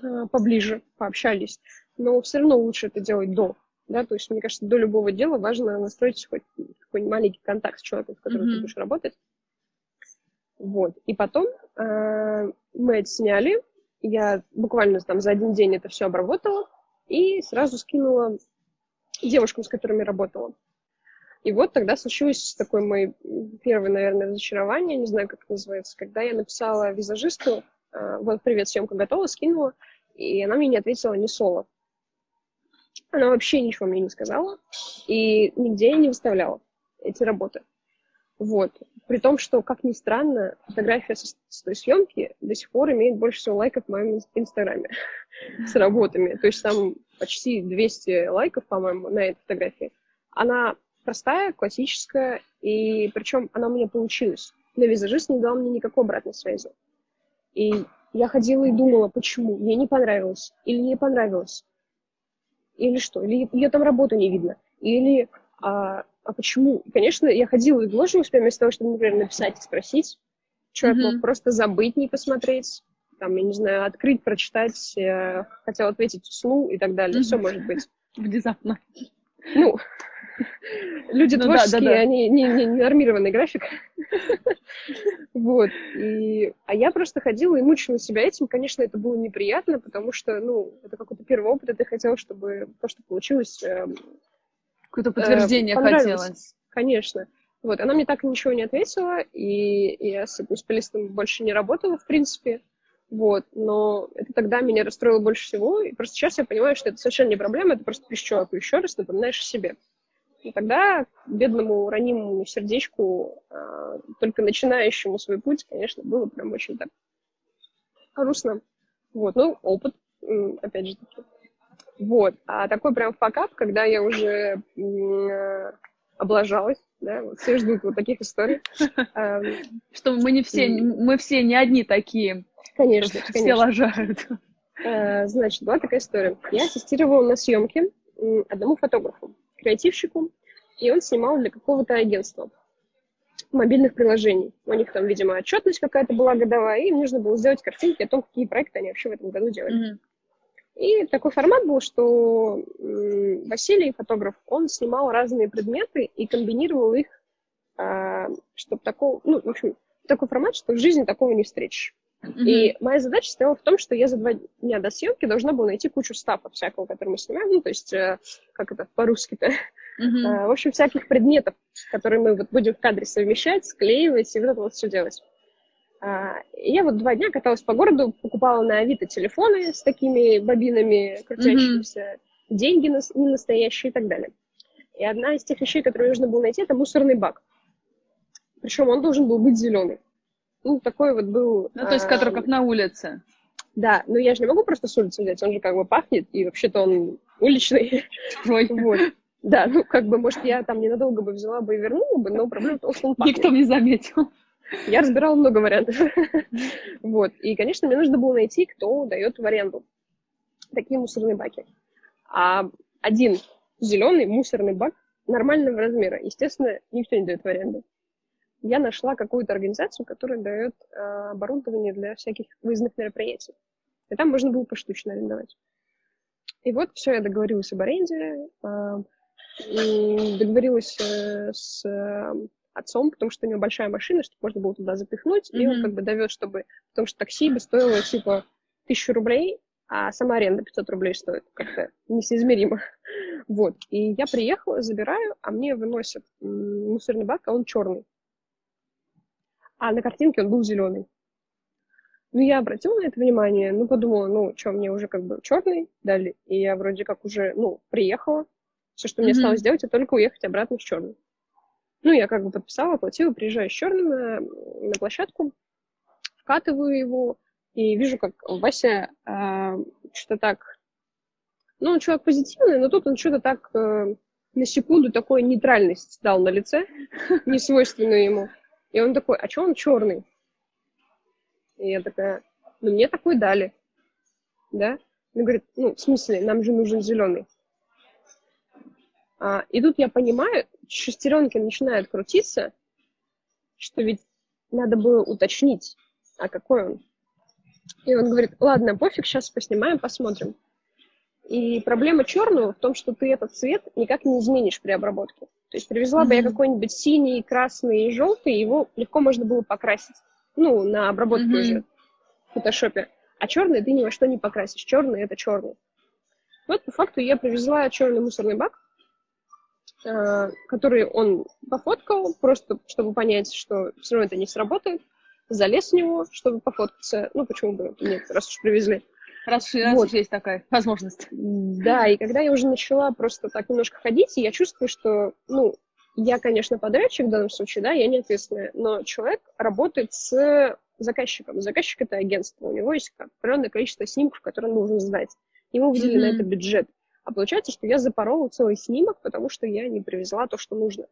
э, 0.00 0.26
поближе, 0.30 0.82
пообщались, 0.96 1.60
но 1.98 2.20
все 2.22 2.38
равно 2.38 2.56
лучше 2.56 2.86
это 2.86 3.00
делать 3.00 3.34
до, 3.34 3.56
да, 3.88 4.06
то 4.06 4.14
есть, 4.14 4.30
мне 4.30 4.40
кажется, 4.40 4.64
до 4.64 4.78
любого 4.78 5.12
дела 5.12 5.36
важно 5.38 5.78
настроить 5.78 6.26
хоть 6.30 6.42
какой-нибудь 6.78 7.10
маленький 7.10 7.40
контакт 7.42 7.80
с 7.80 7.82
человеком, 7.82 8.16
с 8.16 8.20
которым 8.20 8.48
mm-hmm. 8.48 8.54
ты 8.54 8.60
будешь 8.60 8.76
работать. 8.76 9.14
Вот, 10.58 10.96
и 11.06 11.14
потом 11.14 11.48
э, 11.76 12.52
мы 12.72 12.98
отсняли, 12.98 13.62
я 14.02 14.42
буквально 14.52 15.00
там 15.00 15.20
за 15.20 15.30
один 15.30 15.52
день 15.52 15.76
это 15.76 15.88
все 15.88 16.06
обработала 16.06 16.68
и 17.08 17.40
сразу 17.42 17.78
скинула 17.78 18.36
девушкам, 19.22 19.64
с 19.64 19.68
которыми 19.68 20.02
работала. 20.02 20.52
И 21.44 21.52
вот 21.52 21.72
тогда 21.72 21.96
случилось 21.96 22.54
такое 22.54 22.82
мое 22.82 23.14
первое, 23.62 23.90
наверное, 23.90 24.28
разочарование, 24.28 24.96
не 24.96 25.06
знаю, 25.06 25.28
как 25.28 25.42
это 25.42 25.52
называется, 25.52 25.96
когда 25.96 26.22
я 26.22 26.34
написала 26.34 26.92
визажисту, 26.92 27.64
а, 27.92 28.18
вот, 28.18 28.42
привет, 28.42 28.68
съемка 28.68 28.94
готова, 28.94 29.26
скинула, 29.26 29.74
и 30.14 30.42
она 30.44 30.56
мне 30.56 30.68
не 30.68 30.76
ответила 30.76 31.14
ни 31.14 31.26
слова. 31.26 31.66
Она 33.10 33.28
вообще 33.28 33.60
ничего 33.60 33.86
мне 33.86 34.00
не 34.00 34.08
сказала, 34.08 34.58
и 35.06 35.52
нигде 35.56 35.90
я 35.90 35.96
не 35.96 36.08
выставляла 36.08 36.60
эти 37.00 37.24
работы. 37.24 37.62
Вот. 38.38 38.72
При 39.08 39.18
том, 39.18 39.36
что, 39.36 39.62
как 39.62 39.84
ни 39.84 39.92
странно, 39.92 40.56
фотография 40.66 41.16
с, 41.16 41.36
с 41.48 41.62
той 41.62 41.74
съемки 41.74 42.34
до 42.40 42.54
сих 42.54 42.70
пор 42.70 42.92
имеет 42.92 43.16
больше 43.16 43.40
всего 43.40 43.56
лайков 43.56 43.84
в 43.84 43.88
моем 43.90 44.20
инстаграме 44.34 44.88
с 45.66 45.74
работами. 45.74 46.34
То 46.36 46.46
есть 46.46 46.62
там 46.62 46.94
почти 47.18 47.62
200 47.62 48.28
лайков, 48.28 48.64
по-моему, 48.66 49.08
на 49.10 49.20
этой 49.20 49.40
фотографии. 49.40 49.92
Она 50.30 50.76
простая, 51.04 51.52
классическая, 51.52 52.40
и 52.60 53.08
причем 53.08 53.50
она 53.52 53.66
у 53.66 53.74
меня 53.74 53.88
получилась. 53.88 54.54
Но 54.76 54.84
визажист 54.86 55.28
не 55.28 55.40
дал 55.40 55.56
мне 55.56 55.70
никакой 55.70 56.04
обратной 56.04 56.34
связи. 56.34 56.70
И 57.54 57.84
я 58.12 58.28
ходила 58.28 58.64
и 58.64 58.72
думала, 58.72 59.08
почему. 59.08 59.56
Мне 59.56 59.74
не 59.74 59.86
понравилось. 59.86 60.52
Или 60.64 60.78
не 60.78 60.96
понравилось. 60.96 61.64
Или 62.76 62.98
что? 62.98 63.22
Или 63.22 63.48
ее 63.52 63.68
там 63.68 63.82
работу 63.82 64.16
не 64.16 64.30
видно. 64.30 64.56
Или 64.80 65.28
а, 65.62 66.04
а 66.24 66.32
почему? 66.32 66.82
конечно, 66.92 67.26
я 67.26 67.46
ходила 67.46 67.82
и 67.82 67.88
вложилась 67.88 68.30
прямо 68.30 68.44
вместо 68.44 68.60
того, 68.60 68.72
чтобы, 68.72 68.92
например, 68.92 69.16
написать 69.16 69.58
и 69.58 69.62
спросить. 69.62 70.18
Человек 70.72 70.98
mm-hmm. 70.98 71.12
мог 71.12 71.20
просто 71.20 71.50
забыть, 71.50 71.96
не 71.96 72.08
посмотреть, 72.08 72.82
там, 73.18 73.36
я 73.36 73.42
не 73.42 73.52
знаю, 73.52 73.84
открыть, 73.84 74.22
прочитать, 74.22 74.96
э, 74.96 75.44
хотел 75.64 75.88
ответить 75.88 76.24
вслух 76.24 76.72
и 76.72 76.78
так 76.78 76.94
далее. 76.94 77.20
Mm-hmm. 77.20 77.24
Все 77.24 77.38
может 77.38 77.66
быть. 77.66 77.88
Внезапно. 78.16 78.78
Ну, 79.54 79.76
люди 81.12 81.36
ну, 81.36 81.44
творческие, 81.44 81.80
да, 81.80 81.86
да, 81.86 81.94
да. 81.94 82.00
они 82.00 82.28
не, 82.28 82.42
не, 82.42 82.64
не 82.66 82.82
нормированный 82.82 83.30
график. 83.30 83.62
вот. 85.34 85.70
И, 85.96 86.52
а 86.66 86.74
я 86.74 86.90
просто 86.90 87.20
ходила 87.20 87.56
и 87.56 87.62
мучила 87.62 87.98
себя 87.98 88.22
этим. 88.22 88.46
Конечно, 88.46 88.82
это 88.82 88.98
было 88.98 89.16
неприятно, 89.16 89.78
потому 89.78 90.12
что, 90.12 90.40
ну, 90.40 90.74
это 90.82 90.96
какой-то 90.96 91.24
первый 91.24 91.52
опыт, 91.52 91.70
и 91.70 91.74
ты 91.74 91.84
хотел, 91.84 92.16
чтобы 92.16 92.68
то, 92.80 92.88
что 92.88 93.02
получилось, 93.02 93.62
эм, 93.62 93.94
Какое-то 94.92 95.10
э, 95.10 95.12
подтверждение 95.14 95.74
э, 95.74 95.80
хотелось. 95.80 96.54
Конечно. 96.68 97.26
Вот, 97.62 97.80
она 97.80 97.94
мне 97.94 98.04
так 98.04 98.24
ничего 98.24 98.52
не 98.52 98.62
ответила, 98.62 99.20
и 99.20 100.08
я 100.08 100.26
с 100.26 100.38
этим 100.40 100.56
специалистом 100.56 101.08
больше 101.08 101.44
не 101.44 101.52
работала, 101.52 101.96
в 101.96 102.04
принципе. 102.06 102.60
Вот, 103.08 103.44
но 103.52 104.08
это 104.14 104.32
тогда 104.32 104.60
меня 104.60 104.84
расстроило 104.84 105.20
больше 105.20 105.44
всего, 105.44 105.80
и 105.80 105.92
просто 105.92 106.16
сейчас 106.16 106.38
я 106.38 106.44
понимаю, 106.44 106.76
что 106.76 106.88
это 106.88 106.98
совершенно 106.98 107.28
не 107.28 107.36
проблема, 107.36 107.74
это 107.74 107.84
просто 107.84 108.06
пишешь 108.08 108.24
человеку 108.24 108.56
еще 108.56 108.78
раз, 108.78 108.96
напоминаешь 108.96 109.38
о 109.38 109.44
себе. 109.44 109.76
И 110.42 110.50
тогда 110.50 111.06
бедному 111.26 111.88
ранимому 111.88 112.44
сердечку, 112.46 113.42
а, 113.50 113.98
только 114.18 114.42
начинающему 114.42 115.18
свой 115.18 115.40
путь, 115.40 115.64
конечно, 115.64 116.02
было 116.02 116.26
прям 116.26 116.52
очень 116.52 116.78
так 116.78 116.88
грустно. 118.14 118.60
Вот, 119.14 119.36
ну, 119.36 119.58
опыт, 119.62 119.94
опять 120.62 120.88
же 120.88 120.96
таки. 120.96 121.22
Вот. 122.02 122.34
А 122.46 122.68
такой 122.68 122.94
прям 122.94 123.12
факап, 123.14 123.54
когда 123.54 123.84
я 123.84 124.02
уже 124.02 124.62
э, 124.76 125.72
облажалась, 126.18 126.82
Да, 127.00 127.22
вот 127.22 127.40
все 127.40 127.58
ждут 127.58 127.82
вот 127.82 127.94
таких 127.94 128.20
историй. 128.20 128.60
Что 129.92 130.12
мы 130.12 130.32
не 130.32 130.42
все, 130.42 130.68
мы 130.68 131.16
все 131.16 131.42
не 131.42 131.54
одни 131.54 131.84
такие. 131.84 132.44
Конечно, 132.76 133.20
Все 133.30 133.54
лажают. 133.54 134.26
А, 134.84 135.26
значит, 135.26 135.62
была 135.62 135.78
такая 135.78 136.00
история. 136.00 136.36
Я 136.50 136.64
ассистировала 136.64 137.28
на 137.28 137.36
съемке 137.36 137.90
одному 138.48 138.76
фотографу, 138.76 139.34
креативщику, 139.56 140.30
и 140.78 140.90
он 140.90 141.00
снимал 141.00 141.38
для 141.38 141.50
какого-то 141.50 141.94
агентства 141.94 142.50
мобильных 143.52 143.94
приложений. 143.94 144.52
У 144.66 144.72
них 144.72 144.92
там, 144.92 145.06
видимо, 145.06 145.34
отчетность 145.34 145.80
какая-то 145.80 146.14
была 146.14 146.34
годовая, 146.34 146.80
и 146.80 146.88
им 146.88 146.98
нужно 146.98 147.20
было 147.20 147.36
сделать 147.36 147.62
картинки 147.62 148.02
о 148.02 148.08
том, 148.08 148.22
какие 148.22 148.46
проекты 148.46 148.78
они 148.78 148.88
вообще 148.88 149.10
в 149.10 149.12
этом 149.12 149.30
году 149.30 149.50
делали. 149.50 149.92
Mm-hmm. 149.92 149.98
И 150.76 151.06
такой 151.06 151.30
формат 151.30 151.66
был, 151.66 151.80
что 151.80 152.62
Василий, 152.78 153.92
фотограф, 153.96 154.34
он 154.46 154.68
снимал 154.68 155.10
разные 155.10 155.48
предметы 155.48 156.04
и 156.04 156.26
комбинировал 156.26 156.94
их, 156.94 157.06
а, 157.76 158.28
чтобы 158.54 158.82
такого, 158.82 159.20
ну, 159.24 159.40
в 159.40 159.48
общем, 159.48 159.76
такой 160.06 160.28
формат, 160.28 160.56
что 160.56 160.72
в 160.72 160.78
жизни 160.78 161.04
такого 161.04 161.32
не 161.32 161.42
встретишь. 161.42 161.94
Mm-hmm. 162.24 162.44
И 162.44 162.76
моя 162.80 163.00
задача 163.00 163.30
стояла 163.30 163.56
в 163.56 163.62
том, 163.62 163.78
что 163.78 163.94
я 163.94 164.06
за 164.06 164.16
два 164.16 164.32
дня 164.60 164.78
до 164.78 164.90
съемки 164.90 165.26
должна 165.26 165.52
была 165.52 165.68
найти 165.68 165.88
кучу 165.88 166.14
стафа 166.14 166.48
всякого, 166.50 166.86
который 166.86 167.10
мы 167.10 167.18
снимаем, 167.18 167.48
ну, 167.50 167.60
то 167.60 167.68
есть, 167.68 167.92
э, 167.92 168.18
как 168.52 168.70
это 168.70 168.86
по-русски-то, 168.94 169.46
mm-hmm. 169.48 170.46
в 170.46 170.50
общем, 170.50 170.70
всяких 170.70 171.08
предметов, 171.08 171.54
которые 171.90 172.20
мы 172.20 172.36
вот 172.36 172.48
будем 172.50 172.74
в 172.74 172.78
кадре 172.80 173.06
совмещать, 173.06 173.66
склеивать 173.66 174.34
и 174.36 174.40
вот 174.40 174.46
это 174.46 174.60
вот 174.60 174.74
все 174.74 174.88
делать. 174.88 175.20
А, 176.04 176.42
и 176.56 176.72
я 176.72 176.82
вот 176.82 176.96
два 176.96 177.14
дня 177.14 177.30
каталась 177.30 177.62
по 177.62 177.74
городу, 177.74 178.12
покупала 178.22 178.60
на 178.62 178.78
Авито 178.78 179.06
телефоны 179.06 179.72
с 179.72 179.84
такими 179.84 180.40
бобинами 180.40 181.22
крутящимися, 181.24 182.00
mm-hmm. 182.00 182.56
деньги 182.56 182.88
не 182.88 183.28
настоящие 183.30 183.90
и 183.90 183.92
так 183.92 184.08
далее. 184.08 184.30
И 184.98 185.04
одна 185.04 185.34
из 185.34 185.44
тех 185.44 185.60
вещей, 185.60 185.80
которые 185.80 186.08
нужно 186.08 186.26
было 186.26 186.42
найти, 186.42 186.62
это 186.62 186.74
мусорный 186.74 187.14
бак. 187.14 187.40
Причем 188.60 188.88
он 188.88 189.00
должен 189.00 189.28
был 189.28 189.38
быть 189.38 189.56
зеленый. 189.56 190.00
Ну, 190.64 190.80
такой 190.80 191.14
вот 191.14 191.26
был... 191.26 191.70
Ну, 191.72 191.84
то 191.84 191.94
есть, 191.94 192.08
который 192.08 192.34
как 192.34 192.48
на 192.48 192.62
улице. 192.62 193.22
Да, 193.76 194.02
но 194.08 194.18
я 194.18 194.34
же 194.34 194.42
не 194.42 194.48
могу 194.48 194.64
просто 194.64 194.88
с 194.88 194.98
улицы 194.98 195.22
взять, 195.22 195.42
он 195.42 195.52
же 195.52 195.60
как 195.60 195.76
бы 195.76 195.84
пахнет, 195.84 196.26
и 196.32 196.44
вообще-то 196.44 196.82
он 196.82 197.18
уличный. 197.38 198.04
Ой. 198.48 198.66
Вот. 198.68 198.98
Да, 199.42 199.66
ну, 199.66 199.84
как 199.84 200.06
бы, 200.06 200.18
может, 200.18 200.44
я 200.44 200.64
там 200.64 200.80
ненадолго 200.80 201.22
бы 201.22 201.32
взяла 201.32 201.60
бы 201.60 201.76
и 201.76 201.78
вернула 201.78 202.18
бы, 202.18 202.30
но 202.30 202.48
проблема 202.48 202.78
в 202.78 202.80
том, 202.80 202.92
что 202.92 203.08
он 203.08 203.14
пахнет. 203.14 203.36
Никто 203.36 203.50
не 203.50 203.64
заметил. 203.64 204.30
Я 204.86 205.00
разбирала 205.00 205.34
много 205.34 205.58
вариантов. 205.58 205.96
вот. 207.02 207.32
И, 207.40 207.56
конечно, 207.56 207.88
мне 207.88 207.96
нужно 207.96 208.18
было 208.18 208.34
найти, 208.34 208.66
кто 208.66 209.06
дает 209.06 209.38
в 209.38 209.46
аренду 209.46 209.84
такие 210.74 210.98
мусорные 210.98 211.36
баки. 211.36 211.64
А 212.28 212.68
один 213.00 213.36
зеленый 213.80 214.26
мусорный 214.26 214.74
бак 214.74 214.94
нормального 215.26 215.78
размера, 215.78 216.20
естественно, 216.22 216.78
никто 216.90 217.16
не 217.16 217.24
дает 217.24 217.42
в 217.42 217.46
аренду. 217.46 217.84
Я 218.62 218.78
нашла 218.78 219.16
какую-то 219.16 219.52
организацию, 219.52 220.06
которая 220.06 220.38
дает 220.38 220.74
э, 220.90 221.00
оборудование 221.32 221.92
для 221.92 222.14
всяких 222.14 222.46
выездных 222.62 222.92
мероприятий. 222.96 223.54
И 224.08 224.14
там 224.14 224.30
можно 224.30 224.50
было 224.50 224.64
поштучно 224.64 225.12
арендовать. 225.12 225.56
И 226.62 226.72
вот 226.72 226.90
все, 226.94 227.14
я 227.14 227.20
договорилась 227.20 227.72
об 227.72 227.82
аренде, 227.82 228.48
э, 228.62 229.02
договорилась 230.38 230.96
э, 231.00 231.52
с 231.52 231.84
отцом, 232.74 233.10
потому 233.10 233.30
что 233.30 233.46
у 233.46 233.50
него 233.50 233.60
большая 233.60 233.88
машина, 233.88 234.22
чтобы 234.22 234.38
можно 234.42 234.60
было 234.60 234.74
туда 234.74 234.96
запихнуть, 234.96 235.50
mm-hmm. 235.52 235.58
и 235.58 235.66
он 235.66 235.82
как 235.82 235.92
бы 235.94 236.02
довез, 236.02 236.30
чтобы... 236.30 236.64
Потому 236.90 237.06
что 237.06 237.18
такси 237.18 237.50
бы 237.50 237.60
стоило, 237.60 238.00
типа, 238.00 238.44
тысячу 238.86 239.12
рублей, 239.12 239.60
а 239.88 240.10
сама 240.12 240.36
аренда 240.36 240.62
500 240.62 240.90
рублей 240.90 241.14
стоит. 241.14 241.44
Как-то 241.54 241.90
несоизмеримо. 242.08 242.80
вот. 243.48 243.76
И 243.90 244.12
я 244.12 244.24
приехала, 244.24 244.82
забираю, 244.82 245.34
а 245.42 245.50
мне 245.50 245.74
выносят 245.74 246.24
мусорный 246.40 247.24
бак, 247.24 247.42
а 247.46 247.52
он 247.52 247.64
черный. 247.64 248.04
А 249.78 249.92
на 249.92 250.00
картинке 250.00 250.42
он 250.42 250.50
был 250.50 250.62
зеленый. 250.62 251.06
Ну, 252.32 252.40
я 252.40 252.58
обратила 252.58 252.98
на 252.98 253.08
это 253.08 253.20
внимание, 253.20 253.72
ну, 253.72 253.86
подумала, 253.86 254.26
ну, 254.26 254.54
что, 254.56 254.72
мне 254.72 254.90
уже 254.90 255.06
как 255.06 255.22
бы 255.24 255.40
черный 255.42 255.90
дали, 256.02 256.34
и 256.46 256.58
я 256.58 256.76
вроде 256.76 257.04
как 257.04 257.24
уже, 257.26 257.52
ну, 257.54 257.82
приехала. 257.90 258.46
Все, 258.94 259.08
что 259.08 259.20
mm-hmm. 259.20 259.24
мне 259.24 259.32
осталось 259.32 259.60
сделать, 259.60 259.84
это 259.84 259.98
только 259.98 260.14
уехать 260.14 260.42
обратно 260.44 260.78
с 260.78 260.82
черным. 260.82 261.14
Ну, 262.02 262.12
я 262.12 262.26
как 262.26 262.44
бы 262.44 262.50
подписала, 262.50 262.94
оплатила, 262.94 263.32
приезжаю 263.32 263.70
с 263.70 263.72
черным 263.72 264.08
на, 264.08 264.40
на 264.40 264.92
площадку, 264.98 265.52
вкатываю 266.36 266.98
его, 266.98 267.36
и 267.74 267.96
вижу, 267.96 268.18
как 268.18 268.34
Вася 268.42 269.10
э, 269.24 269.84
что-то 270.12 270.38
так... 270.38 270.78
Ну, 271.80 271.90
он 271.90 272.00
человек 272.00 272.24
позитивный, 272.24 272.78
но 272.78 272.88
тут 272.88 273.06
он 273.06 273.16
что-то 273.16 273.40
так 273.40 273.70
э, 273.74 274.14
на 274.54 274.66
секунду 274.66 275.10
такой 275.10 275.42
нейтральность 275.42 276.20
дал 276.22 276.40
на 276.40 276.48
лице, 276.48 276.86
не 277.46 277.58
свойственную 277.58 278.24
ему. 278.24 278.48
И 278.92 279.00
он 279.00 279.14
такой, 279.14 279.38
а 279.38 279.48
что 279.48 279.62
он 279.62 279.74
черный? 279.74 280.24
И 281.78 281.90
я 281.90 282.02
такая, 282.02 282.42
ну, 282.80 282.92
мне 282.92 283.08
такой 283.08 283.36
дали. 283.36 283.72
Да? 284.70 284.98
Он 285.34 285.42
говорит, 285.42 285.64
ну, 285.76 285.94
в 285.94 286.00
смысле, 286.00 286.42
нам 286.42 286.62
же 286.62 286.72
нужен 286.72 287.00
зеленый. 287.00 287.46
А, 289.38 289.64
и 289.70 289.80
тут 289.80 289.94
я 289.98 290.08
понимаю, 290.08 290.66
шестеренки 290.88 291.58
начинают 291.58 292.08
крутиться, 292.08 292.72
что 293.76 294.02
ведь 294.02 294.20
надо 294.70 294.96
было 294.96 295.22
уточнить, 295.22 295.96
а 296.38 296.48
какой 296.48 296.84
он. 296.84 297.04
И 298.04 298.14
он 298.14 298.30
говорит, 298.30 298.52
ладно, 298.60 298.96
пофиг, 298.96 299.26
сейчас 299.26 299.50
поснимаем, 299.50 299.98
посмотрим. 299.98 300.54
И 301.44 301.80
проблема 301.80 302.24
черного 302.24 302.72
в 302.72 302.78
том, 302.78 302.94
что 302.94 303.14
ты 303.14 303.32
этот 303.32 303.54
цвет 303.54 303.82
никак 303.96 304.24
не 304.24 304.38
изменишь 304.38 304.80
при 304.80 304.92
обработке. 304.92 305.46
То 305.70 305.76
есть 305.76 305.88
привезла 305.88 306.24
mm-hmm. 306.24 306.28
бы 306.28 306.34
я 306.34 306.42
какой-нибудь 306.42 306.92
синий, 306.92 307.42
красный 307.42 308.08
и 308.08 308.12
желтый, 308.12 308.54
его 308.54 308.88
легко 308.96 309.20
можно 309.20 309.44
было 309.44 309.62
покрасить. 309.62 310.16
Ну, 310.54 310.82
на 310.82 311.08
обработке 311.08 311.46
mm-hmm. 311.46 311.60
уже 311.60 311.84
в 312.48 312.52
фотошопе. 312.54 313.08
А 313.38 313.48
черный 313.48 313.82
ты 313.82 313.92
ни 313.92 314.04
во 314.04 314.10
что 314.10 314.26
не 314.26 314.38
покрасишь. 314.38 314.84
Черный 314.84 315.22
это 315.22 315.34
черный. 315.34 315.74
Вот 316.68 316.84
по 316.84 316.92
факту 316.92 317.20
я 317.20 317.36
привезла 317.36 317.90
черный 317.90 318.20
мусорный 318.20 318.54
бак, 318.54 318.78
который 320.68 321.04
он 321.04 321.46
пофоткал, 321.70 322.34
просто 322.40 322.78
чтобы 322.86 323.12
понять, 323.12 323.52
что 323.52 323.92
все 324.00 324.16
равно 324.16 324.26
это 324.26 324.36
не 324.36 324.46
сработает, 324.46 325.02
залез 325.48 325.90
в 325.90 325.94
него, 325.94 326.26
чтобы 326.30 326.60
пофоткаться. 326.60 327.30
Ну, 327.34 327.46
почему 327.46 327.72
бы 327.72 327.94
нет, 328.00 328.30
раз 328.30 328.48
уж 328.48 328.60
привезли. 328.62 329.04
Раз, 329.46 329.74
раз 329.74 329.94
вот. 329.94 330.12
есть 330.12 330.30
такая 330.30 330.64
возможность. 330.70 331.26
Да, 331.30 332.06
и 332.06 332.16
когда 332.16 332.40
я 332.40 332.52
уже 332.52 332.68
начала 332.68 333.10
просто 333.10 333.48
так 333.48 333.68
немножко 333.68 333.98
ходить, 333.98 334.36
я 334.36 334.52
чувствую, 334.52 334.88
что, 334.88 335.32
ну, 335.48 335.74
я, 336.14 336.38
конечно, 336.38 336.78
подрядчик 336.78 337.26
в 337.26 337.30
данном 337.30 337.50
случае, 337.50 337.82
да, 337.82 337.92
я 337.92 338.06
не 338.06 338.18
ответственная, 338.18 338.70
но 338.74 339.02
человек 339.02 339.40
работает 339.58 340.12
с 340.12 340.76
заказчиком. 340.98 341.60
Заказчик— 341.60 342.00
это 342.02 342.16
агентство, 342.16 342.68
у 342.68 342.72
него 342.72 342.92
есть 342.92 343.12
определенное 343.18 343.70
количество 343.70 344.06
снимков, 344.06 344.40
которые 344.42 344.72
нужно 344.72 345.00
сдать. 345.00 345.30
Ему 345.72 345.90
выделили 345.90 346.18
mm-hmm. 346.18 346.32
на 346.32 346.34
это 346.34 346.42
бюджет. 346.44 346.86
А 347.24 347.32
получается, 347.32 347.72
что 347.72 347.86
я 347.86 347.98
запорола 347.98 348.48
целый 348.48 348.76
снимок, 348.76 349.20
потому 349.22 349.48
что 349.48 349.66
я 349.66 349.88
не 349.88 350.00
привезла 350.00 350.46
то, 350.46 350.58
что 350.58 350.74
нужно. 350.74 351.06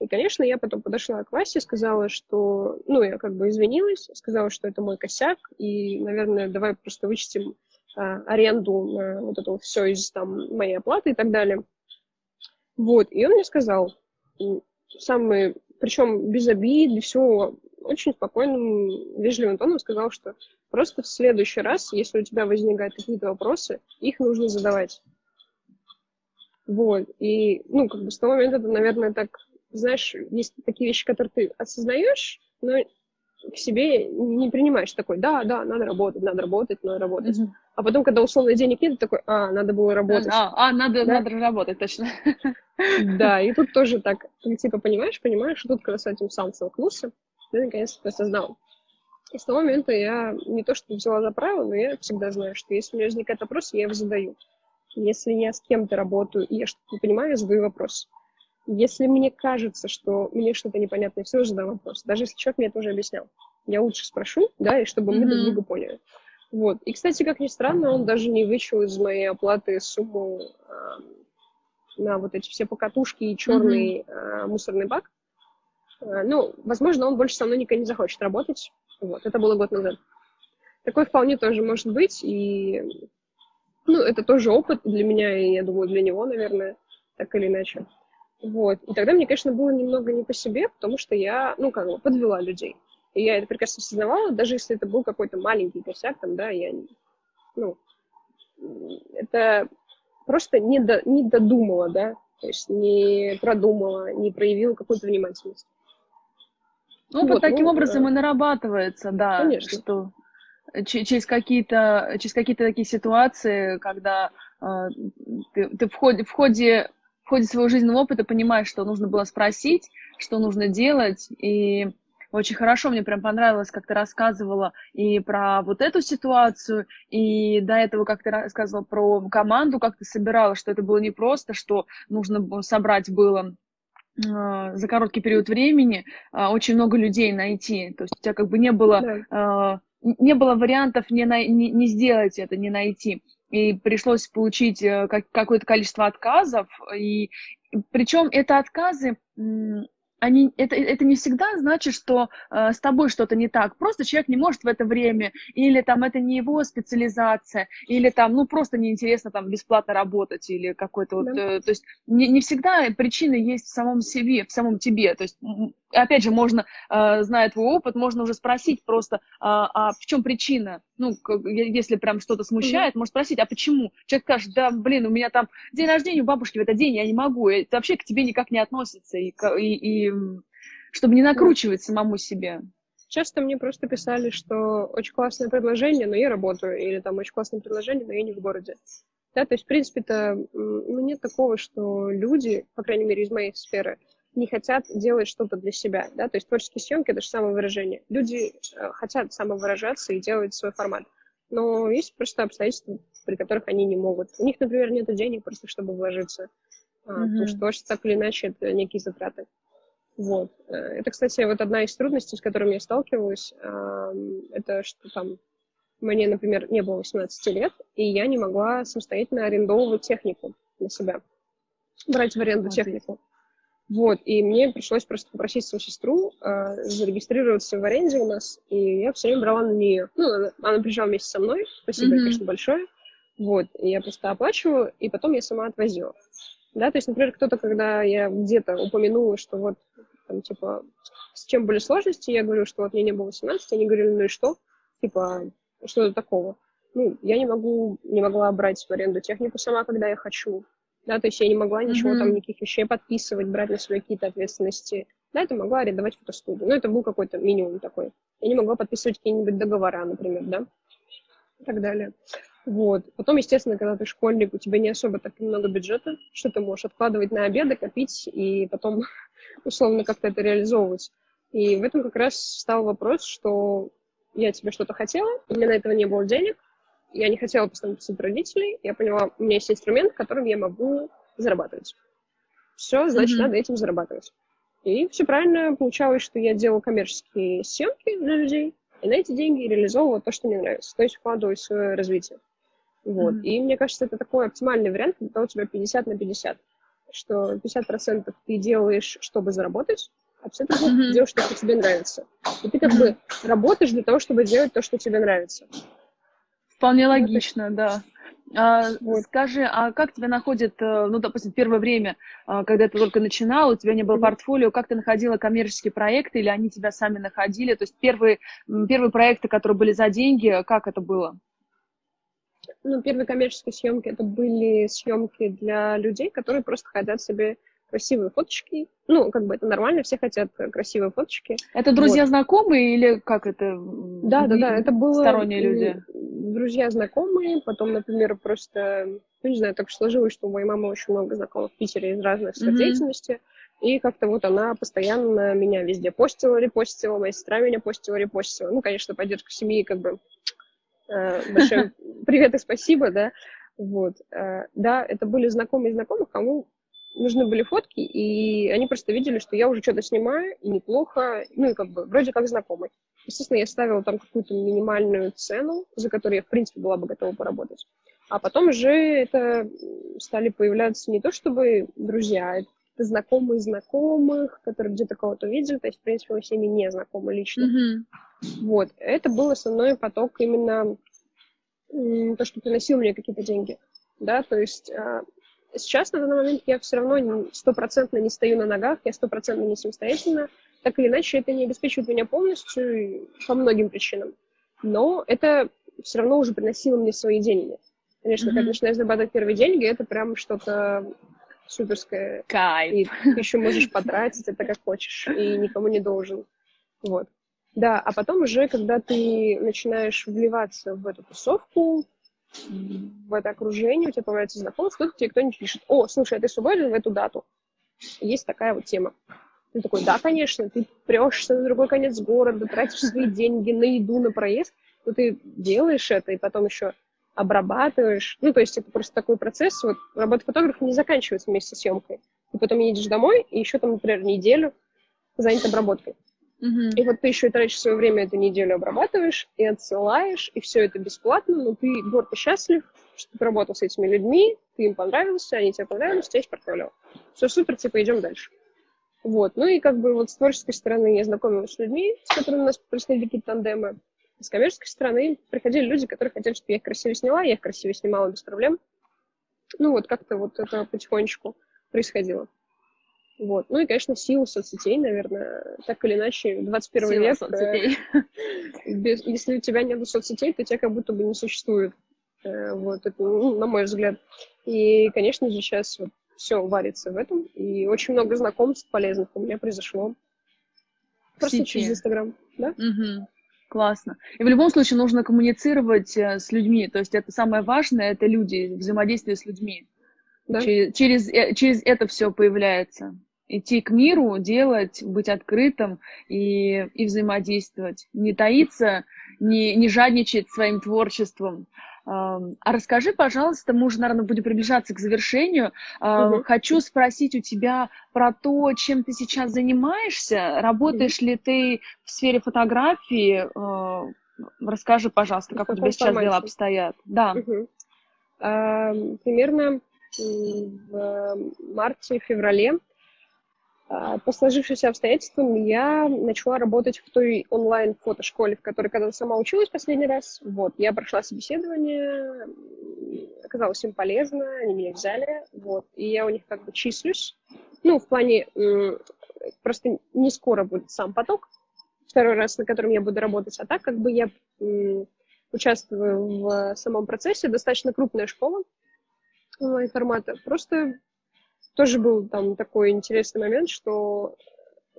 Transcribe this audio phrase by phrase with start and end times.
[0.00, 2.80] И, конечно, я потом подошла к Васе, сказала, что...
[2.86, 7.54] Ну, я как бы извинилась, сказала, что это мой косяк, и, наверное, давай просто вычтем
[7.96, 11.62] а, аренду на вот это все из там моей оплаты и так далее.
[12.76, 13.94] Вот, и он мне сказал,
[14.88, 20.34] самый, причем без обид, всего, очень спокойным, вежливым тоном сказал, что
[20.70, 25.02] просто в следующий раз, если у тебя возникают какие-то вопросы, их нужно задавать.
[26.66, 27.08] Вот.
[27.18, 29.36] И, ну, как бы с того момента, это, наверное, так,
[29.72, 32.78] знаешь, есть такие вещи, которые ты осознаешь, но
[33.50, 37.38] к себе не принимаешь такой, да, да, надо работать, надо работать, надо работать.
[37.38, 37.50] Mm-hmm.
[37.74, 40.28] А потом, когда условно денег нет, ты такой, а, надо было работать.
[40.30, 41.14] А, а надо, да?
[41.14, 42.06] надо работать, точно.
[43.16, 46.52] Да, и тут тоже так, ты типа понимаешь, понимаешь, и тут, когда с этим сам
[46.52, 47.10] столкнулся,
[47.50, 48.56] ты наконец-то осознал.
[49.32, 52.54] И с того момента я не то что взяла за правило, но я всегда знаю,
[52.54, 54.36] что если у меня возникает вопрос, я его задаю.
[54.94, 58.08] Если я с кем-то работаю, и я что-то не понимаю, я задаю вопрос.
[58.66, 62.02] Если мне кажется, что мне что-то непонятно, я все задам вопрос.
[62.04, 63.26] Даже если человек мне это уже объяснял.
[63.66, 65.18] Я лучше спрошу, да, и чтобы mm-hmm.
[65.18, 66.00] мы друг друга поняли.
[66.52, 66.78] Вот.
[66.84, 72.18] И, кстати, как ни странно, он даже не вычел из моей оплаты сумму э, на
[72.18, 74.42] вот эти все покатушки и черный mm-hmm.
[74.42, 75.10] э, мусорный бак.
[76.00, 78.70] Э, ну, возможно, он больше со мной никогда не захочет работать.
[79.00, 79.96] Вот, это было год назад.
[80.84, 83.08] Такое вполне тоже может быть, и
[83.86, 86.76] ну, это тоже опыт для меня, и я думаю, для него, наверное,
[87.16, 87.86] так или иначе.
[88.42, 88.78] Вот.
[88.84, 91.98] И тогда мне, конечно, было немного не по себе, потому что я, ну, как бы,
[91.98, 92.76] подвела людей.
[93.14, 96.72] И я это прекрасно осознавала, даже если это был какой-то маленький косяк, там, да, я,
[97.56, 97.76] ну,
[99.14, 99.68] это
[100.26, 105.66] просто не, до, не додумала, да, то есть не продумала, не проявила какую-то внимательность.
[107.12, 108.08] Ну, вот, таким ну, образом да.
[108.08, 109.78] и нарабатывается, да, Конечно.
[109.78, 110.10] что
[110.84, 114.30] через какие-то через какие-то такие ситуации, когда
[114.60, 114.88] э,
[115.54, 116.90] ты, ты в ходе, в ходе
[117.24, 121.88] в ходе своего жизненного опыта понимаешь, что нужно было спросить, что нужно делать, и
[122.32, 127.74] очень хорошо, мне прям понравилось, как ты рассказывала и про вот эту ситуацию, и до
[127.74, 132.62] этого, как ты рассказывала про команду, как ты собирала, что это было непросто, что нужно
[132.62, 133.54] собрать было
[134.26, 137.92] а, за короткий период времени а, очень много людей найти.
[137.92, 139.80] То есть у тебя как бы не было, да.
[140.02, 143.22] Не было вариантов не, на, не, не сделать это, не найти.
[143.50, 146.68] И пришлось получить э, какое-то количество отказов.
[146.96, 147.30] И
[147.90, 149.18] причем это отказы
[150.22, 153.76] они, это, это не всегда значит, что э, с тобой что-то не так.
[153.76, 158.34] Просто человек не может в это время, или там это не его специализация, или там,
[158.34, 161.54] ну, просто неинтересно там бесплатно работать, или какой-то вот, да.
[161.54, 165.12] э, то есть не, не всегда причина есть в самом себе, в самом тебе.
[165.16, 165.38] То есть
[165.92, 170.22] опять же, можно, э, зная твой опыт, можно уже спросить просто, а, а в чем
[170.22, 170.82] причина?
[171.02, 172.98] Ну, если прям что-то смущает, mm-hmm.
[172.98, 173.92] можно спросить, а почему?
[174.06, 177.04] Человек скажет, да, блин, у меня там день рождения у бабушки в этот день, я
[177.04, 177.48] не могу.
[177.48, 179.18] Это вообще к тебе никак не относится.
[179.18, 180.12] И, и, и
[180.92, 181.84] чтобы не накручивать mm-hmm.
[181.84, 182.60] самому себе.
[183.08, 187.60] Часто мне просто писали, что очень классное предложение, но я работаю, или там очень классное
[187.60, 188.76] предложение, но я не в городе.
[189.34, 193.52] Да, то есть, в принципе-то, ну, нет такого, что люди, по крайней мере, из моей
[193.54, 193.98] сферы,
[194.34, 198.02] не хотят делать что-то для себя, да, то есть творческие съемки— это же самовыражение.
[198.08, 201.04] Люди э, хотят самовыражаться и делать свой формат,
[201.50, 204.30] но есть просто обстоятельства, при которых они не могут.
[204.38, 207.06] У них, например, нет денег просто, чтобы вложиться, mm-hmm.
[207.06, 209.46] потому что творчество так или иначе это некие затраты.
[210.16, 210.50] Вот.
[210.68, 213.54] Э, это, кстати, вот одна из трудностей, с которыми я сталкивалась,
[214.52, 215.38] это что там
[216.02, 221.20] мне, например, не было 18 лет, и я не могла самостоятельно арендовывать технику для себя,
[222.08, 223.20] брать в аренду вот технику.
[223.92, 229.00] Вот, и мне пришлось просто попросить свою сестру э, зарегистрироваться в аренде у нас, и
[229.00, 230.08] я все время брала на нее.
[230.16, 232.18] Ну, она, она приезжала вместе со мной, спасибо, mm-hmm.
[232.18, 232.86] конечно, большое.
[233.38, 236.14] Вот, и я просто оплачиваю, и потом я сама отвозила.
[236.72, 239.74] Да, то есть, например, кто-то, когда я где-то упомянула, что вот,
[240.26, 240.86] там, типа,
[241.34, 244.22] с чем были сложности, я говорю, что вот мне не было 18, они говорили, ну
[244.22, 244.56] и что?
[245.02, 245.50] Типа,
[245.84, 246.56] что-то такого.
[246.94, 250.64] Ну, я не могу, не могла брать в аренду технику сама, когда я хочу
[251.06, 252.18] да, то есть я не могла ничего mm-hmm.
[252.18, 255.08] там, никаких вещей подписывать, брать на себя какие-то ответственности.
[255.32, 256.68] Да, это могла арендовать фотостудию.
[256.68, 258.12] Ну, это был какой-то минимум такой.
[258.40, 260.66] Я не могла подписывать какие-нибудь договора, например, да,
[261.58, 262.12] и так далее.
[262.64, 263.02] Вот.
[263.16, 266.84] Потом, естественно, когда ты школьник, у тебя не особо так много бюджета, что ты можешь
[266.84, 269.02] откладывать на обеды, копить и потом
[269.64, 271.10] условно как-то это реализовывать.
[271.50, 273.90] И в этом как раз стал вопрос, что
[274.34, 276.56] я тебе что-то хотела, у меня на этого не было денег,
[277.14, 278.78] я не хотела постоянно писать родителей.
[278.82, 281.94] Я поняла, у меня есть инструмент, которым я могу зарабатывать.
[282.76, 283.42] Все, значит, mm-hmm.
[283.42, 284.32] надо этим зарабатывать.
[284.84, 289.66] И все правильно получалось, что я делала коммерческие съемки для людей, и на эти деньги
[289.66, 292.38] реализовывала то, что мне нравится, то есть вкладываю в свое развитие.
[293.04, 293.34] Вот.
[293.34, 293.42] Mm-hmm.
[293.42, 296.58] И мне кажется, это такой оптимальный вариант, когда у тебя 50 на 50.
[297.12, 300.10] Что 50% ты делаешь, чтобы заработать,
[300.42, 300.68] а 50% mm-hmm.
[300.68, 302.26] ты делаешь, что тебе нравится.
[302.62, 302.98] И ты как mm-hmm.
[302.98, 305.66] бы работаешь для того, чтобы делать то, что тебе нравится.
[306.82, 308.02] Вполне логично, да.
[308.56, 309.22] А, вот.
[309.22, 313.70] Скажи, а как тебя находит, э, ну, допустим, первое время, а, когда ты только начинал,
[313.70, 317.74] у тебя не было портфолио, как ты находила коммерческие проекты, или они тебя сами находили?
[317.74, 321.38] То есть первые, первые проекты, которые были за деньги, как это было?
[322.82, 327.58] Ну, первые коммерческие съемки это были съемки для людей, которые просто хотят себе
[327.92, 328.88] красивые фоточки.
[329.06, 331.56] Ну, как бы это нормально, все хотят красивые фоточки.
[331.74, 332.30] Это друзья вот.
[332.30, 333.78] знакомые или как это?
[334.22, 335.20] Да, да, да, это было...
[335.20, 336.02] Сторонние люди.
[336.14, 339.08] Друзья знакомые, потом, например, просто,
[339.42, 342.20] ну, не знаю, так сложилось, что у моей мамы очень много знакомых в Питере из
[342.20, 342.76] разных сфер mm-hmm.
[342.76, 343.40] деятельности,
[343.82, 348.70] и как-то вот она постоянно меня везде постила, репостила, моя сестра меня постила, репостила.
[348.70, 350.18] Ну, конечно, поддержка семьи, как бы,
[351.08, 351.90] э, большой
[352.26, 353.32] привет и спасибо, да.
[353.76, 356.68] Вот, э, да, это были знакомые знакомых, кому
[357.14, 361.70] нужны были фотки, и они просто видели, что я уже что-то снимаю, и неплохо, ну
[361.70, 362.90] и как бы вроде как знакомый.
[363.26, 367.34] Естественно, я ставила там какую-то минимальную цену, за которую я, в принципе, была бы готова
[367.34, 367.86] поработать.
[368.28, 369.68] А потом уже это
[370.18, 372.62] стали появляться не то чтобы друзья,
[372.96, 377.34] знакомые знакомых, которые где-то кого-то видели, то есть, в принципе, мы с ними не знакомы
[377.34, 377.64] лично.
[377.64, 378.22] Mm-hmm.
[378.62, 380.96] Вот, это был основной поток именно
[381.88, 383.78] то, что приносил мне какие-то деньги,
[384.18, 385.22] да, то есть а,
[385.76, 389.76] сейчас на данный момент я все равно стопроцентно не стою на ногах, я стопроцентно не
[389.76, 390.48] самостоятельна,
[390.82, 394.34] так или иначе это не обеспечивает меня полностью по многим причинам,
[394.82, 395.68] но это
[396.02, 397.76] все равно уже приносило мне свои деньги.
[398.22, 398.54] Конечно, mm-hmm.
[398.54, 401.12] когда начинаешь зарабатывать первые деньги, это прям что-то
[401.66, 402.44] суперское.
[402.46, 402.92] Кайф.
[402.92, 403.04] И
[403.34, 406.44] ты еще можешь потратить это как хочешь, и никому не должен.
[407.02, 407.28] Вот.
[407.74, 412.04] Да, а потом уже, когда ты начинаешь вливаться в эту тусовку,
[412.68, 416.48] в это окружение, у тебя появляется знакомство, кто-то тебе кто-нибудь пишет, о, слушай, а ты
[416.48, 417.44] свободен в эту дату?
[418.20, 419.14] Есть такая вот тема.
[419.72, 424.18] Ты такой, да, конечно, ты прешься на другой конец города, тратишь свои деньги на еду,
[424.20, 424.74] на проезд,
[425.06, 426.92] но ты делаешь это, и потом еще
[427.34, 428.36] обрабатываешь.
[428.42, 429.82] Ну, то есть это просто такой процесс.
[429.82, 432.20] Вот работа фотографа не заканчивается вместе со съемкой.
[432.52, 434.74] Ты потом едешь домой, и еще там, например, неделю
[435.38, 436.14] занят обработкой.
[436.62, 436.90] Mm-hmm.
[436.94, 441.00] И вот ты еще тратишь свое время эту неделю обрабатываешь и отсылаешь, и все это
[441.00, 442.84] бесплатно, но ты горд и счастлив,
[443.16, 446.50] что ты работал с этими людьми, ты им понравился, они тебе понравились, у тебя есть
[446.50, 446.90] портфолио.
[447.34, 448.50] Все супер, типа, идем дальше.
[449.24, 449.56] Вот.
[449.56, 452.66] Ну и как бы вот с творческой стороны я знакомилась с людьми, с которыми у
[452.66, 453.96] нас происходили какие-то тандемы.
[454.40, 457.94] С коммерческой стороны приходили люди, которые хотели, чтобы я их красиво сняла, я их красиво
[457.94, 458.78] снимала без проблем.
[459.78, 461.56] Ну вот как-то вот это потихонечку
[461.90, 462.48] происходило.
[463.38, 463.66] Вот.
[463.70, 467.32] Ну и, конечно, сила соцсетей, наверное, так или иначе, 21 сила век.
[467.32, 467.98] Э, соцсетей.
[468.94, 471.92] Без, если у тебя нет соцсетей, то тебя как будто бы не существует.
[472.44, 474.20] Э, вот, это, ну, на мой взгляд.
[474.64, 477.42] И, конечно же, сейчас вот все варится в этом.
[477.54, 480.14] И очень много знакомств полезных у меня произошло.
[481.38, 482.70] Просто через Инстаграм, да?
[482.70, 483.26] Угу.
[483.68, 484.18] Классно.
[484.38, 486.88] И в любом случае нужно коммуницировать э, с людьми.
[486.88, 489.86] То есть это самое важное, это люди, взаимодействие с людьми.
[490.48, 490.60] Да?
[490.60, 493.14] Через, через, через это все появляется
[493.48, 498.08] идти к миру, делать, быть открытым и, и взаимодействовать.
[498.12, 499.04] Не таиться,
[499.40, 501.66] не, не жадничать своим творчеством.
[502.04, 505.72] А расскажи, пожалуйста, мы уже, наверное, будем приближаться к завершению.
[506.00, 506.42] Угу.
[506.44, 510.60] Хочу спросить у тебя про то, чем ты сейчас занимаешься.
[510.60, 511.26] Работаешь угу.
[511.26, 513.46] ли ты в сфере фотографии?
[513.54, 514.06] А,
[514.60, 516.96] расскажи, пожалуйста, как у тебя сейчас дела обстоят.
[517.04, 517.34] Да.
[517.34, 517.68] Угу.
[518.40, 519.80] А, примерно
[520.18, 522.78] в марте-феврале
[523.88, 529.68] а, по сложившимся обстоятельствам я начала работать в той онлайн-фотошколе, в которой когда сама училась
[529.68, 530.40] последний раз.
[530.42, 532.46] Вот, я прошла собеседование,
[533.44, 537.36] оказалось им полезно, они меня взяли, вот, и я у них как бы числюсь.
[537.82, 538.46] Ну, в плане,
[539.62, 541.50] просто не скоро будет сам поток,
[542.06, 544.30] второй раз, на котором я буду работать, а так как бы я
[545.52, 548.62] участвую в самом процессе, достаточно крупная школа
[549.62, 550.98] онлайн-формата, просто
[551.74, 554.36] тоже был там такой интересный момент, что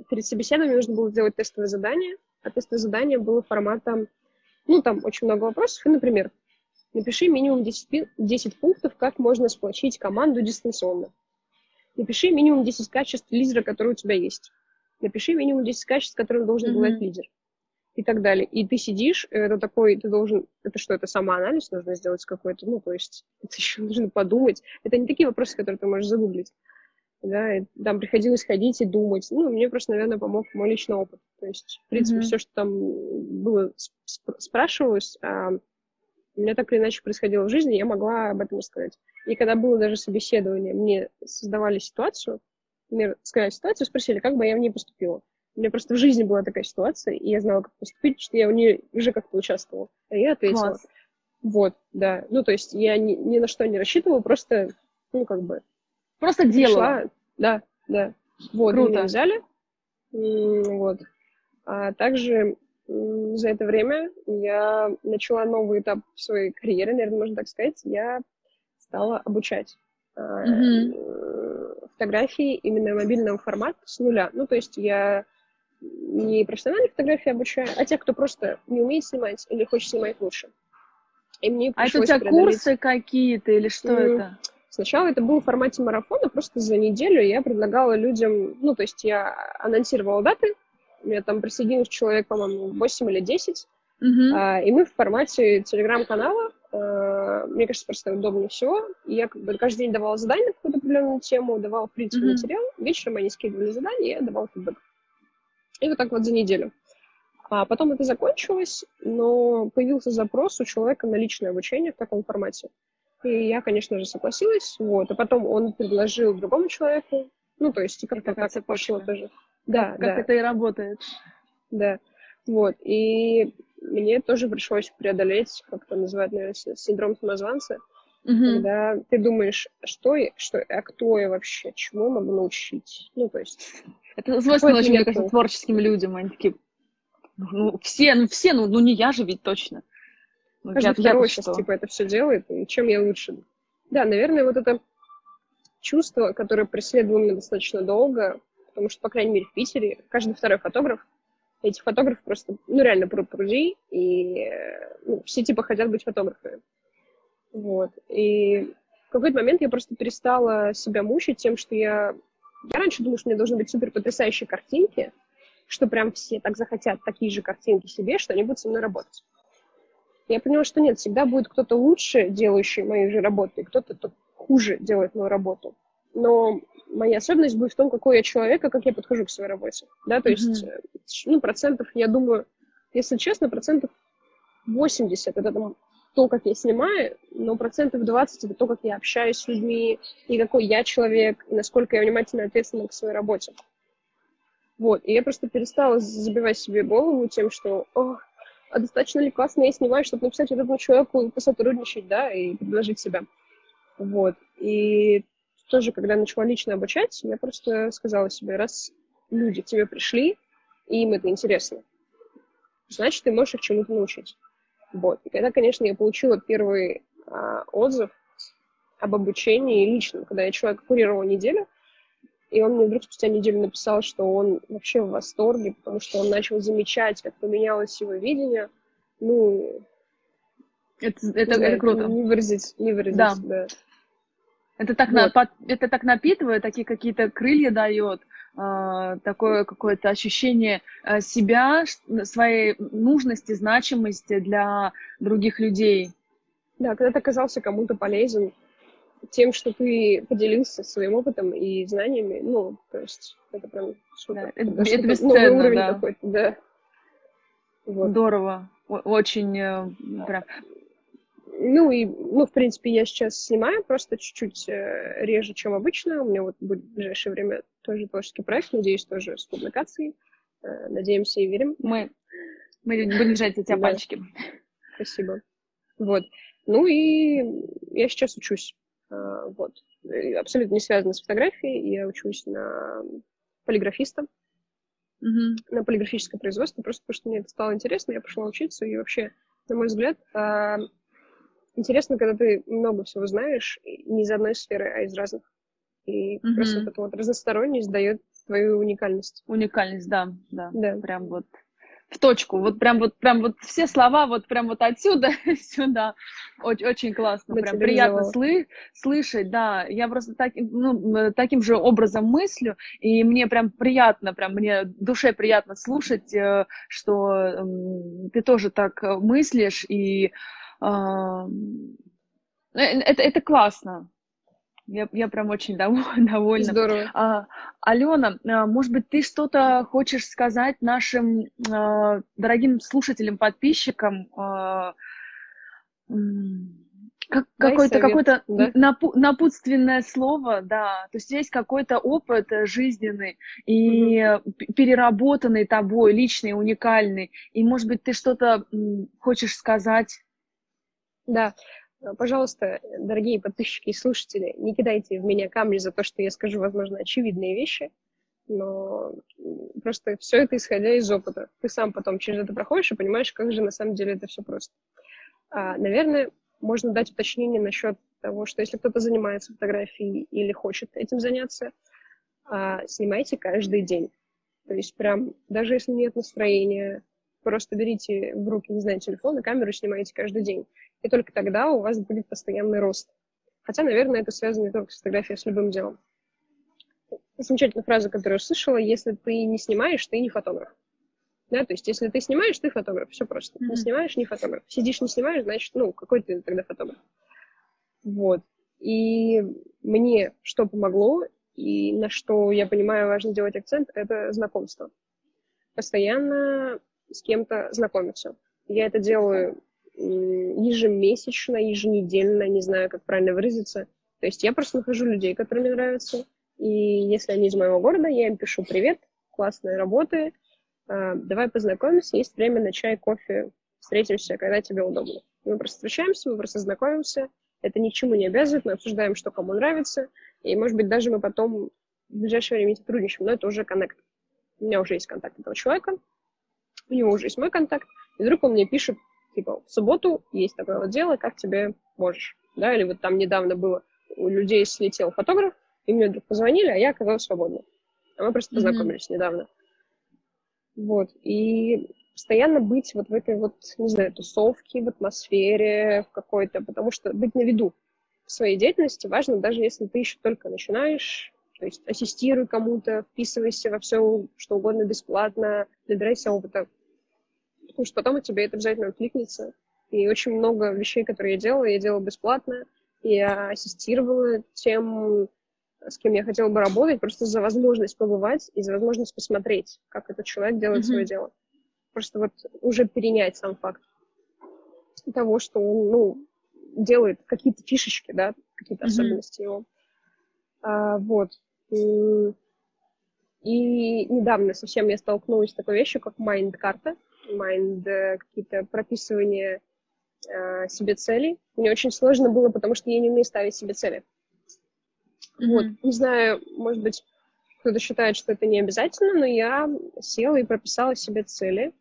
[0.09, 4.07] перед собеседованием нужно было сделать тестовое задание, а тестовое задание было форматом,
[4.67, 6.31] ну, там очень много вопросов, и, например,
[6.93, 11.11] напиши минимум 10, 10 пунктов, как можно сплочить команду дистанционно.
[11.95, 14.51] Напиши минимум 10 качеств лидера, которые у тебя есть.
[14.99, 16.75] Напиши минимум 10 качеств, которым должен mm-hmm.
[16.75, 17.25] обладать лидер.
[17.95, 18.45] И так далее.
[18.45, 22.79] И ты сидишь, это такой, ты должен, это что, это самоанализ нужно сделать какой-то, ну,
[22.79, 24.63] то есть это еще нужно подумать.
[24.83, 26.51] Это не такие вопросы, которые ты можешь загуглить
[27.23, 29.27] да, и там приходилось ходить и думать.
[29.31, 31.19] Ну, мне просто, наверное, помог мой личный опыт.
[31.39, 32.23] То есть, в принципе, mm-hmm.
[32.23, 33.71] все, что там было,
[34.05, 35.51] сп- спрашивалось, а,
[36.35, 38.99] у меня так или иначе происходило в жизни, я могла об этом рассказать.
[39.25, 42.41] И когда было даже собеседование, мне создавали ситуацию,
[42.89, 45.21] мне сказали ситуацию, спросили, как бы я в ней поступила.
[45.55, 48.47] У меня просто в жизни была такая ситуация, и я знала, как поступить, что я
[48.47, 49.87] в ней уже как-то участвовала.
[50.09, 50.61] А я ответила.
[50.61, 50.87] Класс.
[51.43, 52.25] Вот, да.
[52.29, 54.69] Ну, то есть я ни, ни на что не рассчитывала, просто,
[55.11, 55.61] ну, как бы,
[56.23, 57.09] Просто делала.
[57.37, 58.13] Да, да.
[58.53, 58.91] Вот, Круто.
[58.91, 59.43] меня взяли.
[60.13, 61.01] Вот.
[61.65, 62.55] А также
[62.87, 67.81] за это время я начала новый этап своей карьеры, наверное, можно так сказать.
[67.83, 68.21] Я
[68.77, 69.77] стала обучать
[70.17, 71.89] mm-hmm.
[71.89, 74.29] фотографии именно мобильного формата с нуля.
[74.31, 75.25] Ну, то есть я
[75.83, 80.49] не профессиональные фотографии обучаю, а тех, кто просто не умеет снимать или хочет снимать лучше.
[81.41, 82.45] И мне а это у тебя преодолеть...
[82.45, 84.15] курсы какие-то или что mm-hmm.
[84.15, 84.37] это?
[84.69, 89.03] Сначала это было в формате марафона, просто за неделю я предлагала людям, ну, то есть
[89.03, 90.55] я анонсировала даты,
[91.03, 93.67] у меня там присоединилось человек, по-моему, 8 или 10,
[94.01, 94.07] uh-huh.
[94.33, 99.43] а, и мы в формате телеграм-канала, а, мне кажется, просто удобнее всего, и я как
[99.43, 102.31] бы каждый день давала задание на какую-то определенную тему, давала, в принципе, uh-huh.
[102.31, 104.75] материал, вечером они скидывали задание, и я давала фидбэк.
[105.79, 106.71] И вот так вот за неделю.
[107.49, 112.69] А потом это закончилось, но появился запрос у человека на личное обучение в таком формате.
[113.23, 114.75] И я, конечно же, согласилась.
[114.79, 115.11] Вот.
[115.11, 119.29] А потом он предложил другому человеку, Ну, то есть, как-то так пошло тоже.
[119.65, 120.19] Да, как да.
[120.19, 120.99] это и работает.
[121.71, 121.99] Да.
[122.47, 122.75] Вот.
[122.81, 127.77] И мне тоже пришлось преодолеть, как это называют, наверное, синдром самозванца,
[128.23, 128.53] Мгм.
[128.53, 133.11] когда ты думаешь, что я, что, а кто я вообще, чему могу научить?
[133.15, 133.83] Ну, то есть,
[134.15, 136.15] Это свойственно очень, мне кажется, творческим людям.
[136.15, 136.55] Они такие,
[137.37, 139.83] ну, все, ну, все, ну, ну не я же ведь точно.
[140.63, 141.53] Ну, каждый я- второй я-то сейчас, что?
[141.55, 143.35] типа, это все делает, и чем я лучше?
[143.89, 144.79] Да, наверное, вот это
[145.81, 150.57] чувство, которое преследовало меня достаточно долго, потому что, по крайней мере, в Питере каждый второй
[150.59, 151.05] фотограф,
[151.61, 156.61] эти фотографы просто, ну, реально пруд пруди, и э, ну, все, типа, хотят быть фотографами.
[157.53, 157.91] Вот.
[158.09, 158.73] И
[159.07, 162.15] в какой-то момент я просто перестала себя мучить тем, что я...
[162.73, 165.11] Я раньше думала, что у меня должны быть супер потрясающие картинки,
[165.67, 169.23] что прям все так захотят такие же картинки себе, что они будут со мной работать.
[170.27, 174.11] Я поняла, что нет, всегда будет кто-то лучше, делающий мою же работу, и кто-то кто
[174.35, 175.75] хуже делает мою работу.
[176.13, 179.49] Но моя особенность будет в том, какой я человек, и как я подхожу к своей
[179.49, 179.85] работе.
[180.05, 180.71] Да, то есть, Мгм.
[180.71, 180.79] э,
[181.25, 182.45] ну, процентов, я думаю,
[182.93, 183.89] если честно, процентов
[184.65, 185.75] 80 это там
[186.13, 190.37] то, как я снимаю, но процентов 20 это то, как я общаюсь с людьми, и
[190.37, 193.53] какой я человек, и насколько я внимательно ответственна к своей работе.
[194.77, 198.17] Вот, и я просто перестала забивать себе голову тем, что, о,
[198.69, 203.23] а достаточно ли классно я снимаю, чтобы написать этому человеку, посотрудничать, да, и предложить себя.
[203.97, 205.25] Вот, и
[205.69, 208.91] тоже, когда начала лично обучать, я просто сказала себе, раз
[209.31, 210.37] люди к тебе пришли,
[210.87, 211.81] и им это интересно,
[212.87, 214.37] значит, ты можешь их чему-то научить.
[214.93, 215.19] Вот.
[215.23, 218.11] И когда, конечно, я получила первый а, отзыв
[218.99, 221.67] об обучении лично, когда я человека курировала неделю,
[222.51, 226.29] и он мне вдруг спустя неделю написал, что он вообще в восторге, потому что он
[226.29, 228.69] начал замечать, как поменялось его видение.
[229.19, 229.81] Ну,
[230.99, 232.05] Это, это, знаю, это круто.
[232.05, 233.33] Не выразить, не выразить, Да.
[233.43, 233.67] да.
[234.77, 235.33] Это так, Вот.
[235.33, 238.21] на- это так напитывает, такие какие-то крылья дает,
[238.55, 241.85] такое какое-то ощущение а, себя,
[242.23, 246.11] своей нужности, значимости для других людей.
[246.77, 248.51] Да, когда ты оказался кому-то полезен
[249.29, 254.51] тем, что ты поделился своим опытом и знаниями, ну, то есть это прям супер.
[254.55, 255.93] Да, это- бесценно, новый уровень да.
[255.93, 256.55] какой-то, да.
[257.85, 258.09] Вот.
[258.09, 258.69] Здорово.
[258.87, 259.89] Очень э,
[260.27, 260.43] прям.
[261.65, 266.21] Ну и, ну, в принципе, я сейчас снимаю просто чуть-чуть э, реже, чем обычно.
[266.21, 270.13] У меня вот будет в ближайшее время тоже творческий проект, надеюсь, тоже с публикацией.
[270.61, 271.75] Э, надеемся и верим.
[271.79, 272.11] Мы,
[272.83, 274.21] мы будем жать за тебя пальчики.
[274.95, 275.41] Спасибо.
[275.97, 276.23] Вот.
[276.67, 277.37] Ну и
[277.91, 278.75] я сейчас учусь.
[279.09, 279.71] А, Вот.
[280.37, 281.91] Абсолютно не связано с фотографией.
[281.93, 283.03] Я учусь на
[283.63, 284.25] полиграфиста,
[285.21, 285.55] Мгм.
[285.71, 289.31] на полиграфическое производство, просто потому что мне это стало интересно, я пошла учиться, и вообще,
[289.69, 290.79] на мой взгляд, а,
[291.75, 295.43] интересно, когда ты много всего знаешь, не из одной сферы, а из разных.
[296.05, 296.55] И Мгм.
[296.55, 299.43] просто вот эта вот разносторонность дает твою уникальность.
[299.47, 300.69] Уникальность, да, да.
[300.73, 300.97] Да.
[300.97, 301.45] Прям вот
[302.09, 302.59] в точку.
[302.59, 306.13] Вот прям вот прям вот все слова вот прям вот отсюда сюда.
[306.61, 307.55] Очень, очень классно.
[307.55, 309.85] Прям приятно слы- слышать, да.
[309.87, 315.33] Я просто так, ну, таким же образом мыслю, и мне прям приятно, прям мне душе
[315.33, 317.65] приятно слушать, э, что
[318.31, 320.31] ты тоже так э, мыслишь, и
[322.73, 324.09] это, это классно.
[324.85, 326.65] Я, я прям очень дов- довольна.
[326.65, 327.11] Здорово.
[327.13, 327.45] А,
[327.81, 334.27] Алена, а, может быть, ты что-то хочешь сказать нашим а, дорогим слушателям, подписчикам?
[336.09, 336.83] м,
[337.29, 338.71] как- какое-то какое-то да?
[338.75, 341.07] напу- напутственное слово, да.
[341.11, 347.31] То есть есть какой-то опыт э, жизненный и э, п- переработанный тобой, личный, уникальный.
[347.53, 348.65] И, может быть, ты что-то
[349.19, 350.19] хочешь сказать?
[351.27, 351.55] Да.
[352.03, 356.31] А, Пожалуйста, дорогие подписчики и слушатели, не кидайте в меня камни за то, что я
[356.31, 357.91] скажу, возможно, очевидные вещи,
[358.47, 359.13] но
[359.81, 361.49] просто все это исходя из опыта.
[361.61, 364.41] Ты сам потом через это проходишь и понимаешь, как же на самом деле это все
[364.41, 364.73] просто.
[365.49, 371.19] А, наверное, можно дать уточнение насчет того, что если кто-то занимается фотографией или хочет этим
[371.19, 371.71] заняться,
[372.45, 374.11] а, снимайте каждый день.
[374.67, 377.03] То есть прям, даже если нет настроения,
[377.43, 380.65] просто берите в руки, не знаю, телефон и камеру снимайте каждый день.
[381.03, 383.09] И только тогда у вас будет постоянный рост.
[383.61, 385.99] Хотя, наверное, это связано не только с фотографией, а с любым делом.
[387.37, 390.73] Замечательная фраза, которую я услышала, если ты не снимаешь, ты не фотограф.
[391.49, 393.59] Да, то есть, если ты снимаешь, ты фотограф, все просто.
[393.59, 393.75] Не Мгм.
[393.75, 394.63] снимаешь, не фотограф.
[394.67, 396.97] Сидишь, не снимаешь, значит, ну, какой ты тогда фотограф.
[398.03, 398.41] Вот.
[398.79, 399.41] И
[399.81, 401.23] мне что помогло,
[401.55, 404.89] и на что, я понимаю, важно делать акцент, это знакомство.
[405.75, 406.79] Постоянно
[407.11, 408.35] с кем-то знакомиться.
[408.67, 409.61] Я это делаю
[409.95, 413.87] ежемесячно, еженедельно, не знаю, как правильно выразиться.
[414.19, 416.25] То есть я просто нахожу людей, которые мне нравятся,
[416.57, 418.99] И если они из моего города, я им пишу «Привет,
[419.31, 420.33] классные работы,
[420.87, 425.21] э, давай познакомимся, есть время на чай, кофе, встретимся, когда тебе удобно».
[425.43, 427.27] Мы просто встречаемся, мы просто знакомимся,
[427.61, 430.07] это ни к чему не обязывает, мы обсуждаем, что кому нравится,
[430.41, 431.69] и, может быть, даже мы потом
[432.09, 433.97] в ближайшее время сотрудничаем, но это уже коннект.
[434.59, 435.97] У меня уже есть контакт этого человека,
[436.89, 437.87] у него уже есть мой контакт,
[438.19, 438.97] и вдруг он мне пишет,
[439.33, 443.55] типа, в субботу есть такое вот дело, как тебе можешь, да, или вот там недавно
[443.55, 443.83] было,
[444.15, 445.53] у людей слетел фотограф,
[445.85, 447.61] и мне вдруг позвонили, а я оказалась свободна.
[448.17, 449.13] А мы просто познакомились mm-hmm.
[449.13, 449.47] недавно.
[450.75, 456.61] Вот, и постоянно быть вот в этой вот, не знаю, тусовке, в атмосфере в какой-то,
[456.63, 457.73] потому что быть на виду
[458.25, 463.69] в своей деятельности важно, даже если ты еще только начинаешь, то есть ассистируй кому-то, вписывайся
[463.69, 466.67] во все, что угодно бесплатно, набирайся опыта,
[467.73, 469.53] потому что потом у тебя это обязательно откликнется.
[469.89, 472.65] И очень много вещей, которые я делала, я делала бесплатно,
[473.01, 475.27] я ассистировала тем,
[475.81, 480.09] с кем я хотела бы работать, просто за возможность побывать и за возможность посмотреть, как
[480.09, 480.87] этот человек делает mm-hmm.
[480.87, 481.31] свое дело.
[481.93, 483.81] Просто вот уже перенять сам факт
[485.13, 486.27] того, что он, ну,
[486.75, 488.87] делает какие-то фишечки, да, какие-то mm-hmm.
[488.87, 489.63] особенности его.
[490.61, 491.39] А, вот.
[491.69, 492.33] И,
[493.41, 496.95] и недавно совсем я столкнулась с такой вещью, как майнд-карта,
[497.31, 499.61] майнд, э, какие-то прописывания
[500.27, 501.37] э, себе целей.
[501.55, 504.03] Мне очень сложно было, потому что я не умею ставить себе цели.
[505.39, 505.47] Mm-hmm.
[505.47, 507.03] Вот, не знаю, может быть,
[507.59, 509.69] кто-то считает, что это не обязательно, но я
[509.99, 511.73] села и прописала себе цели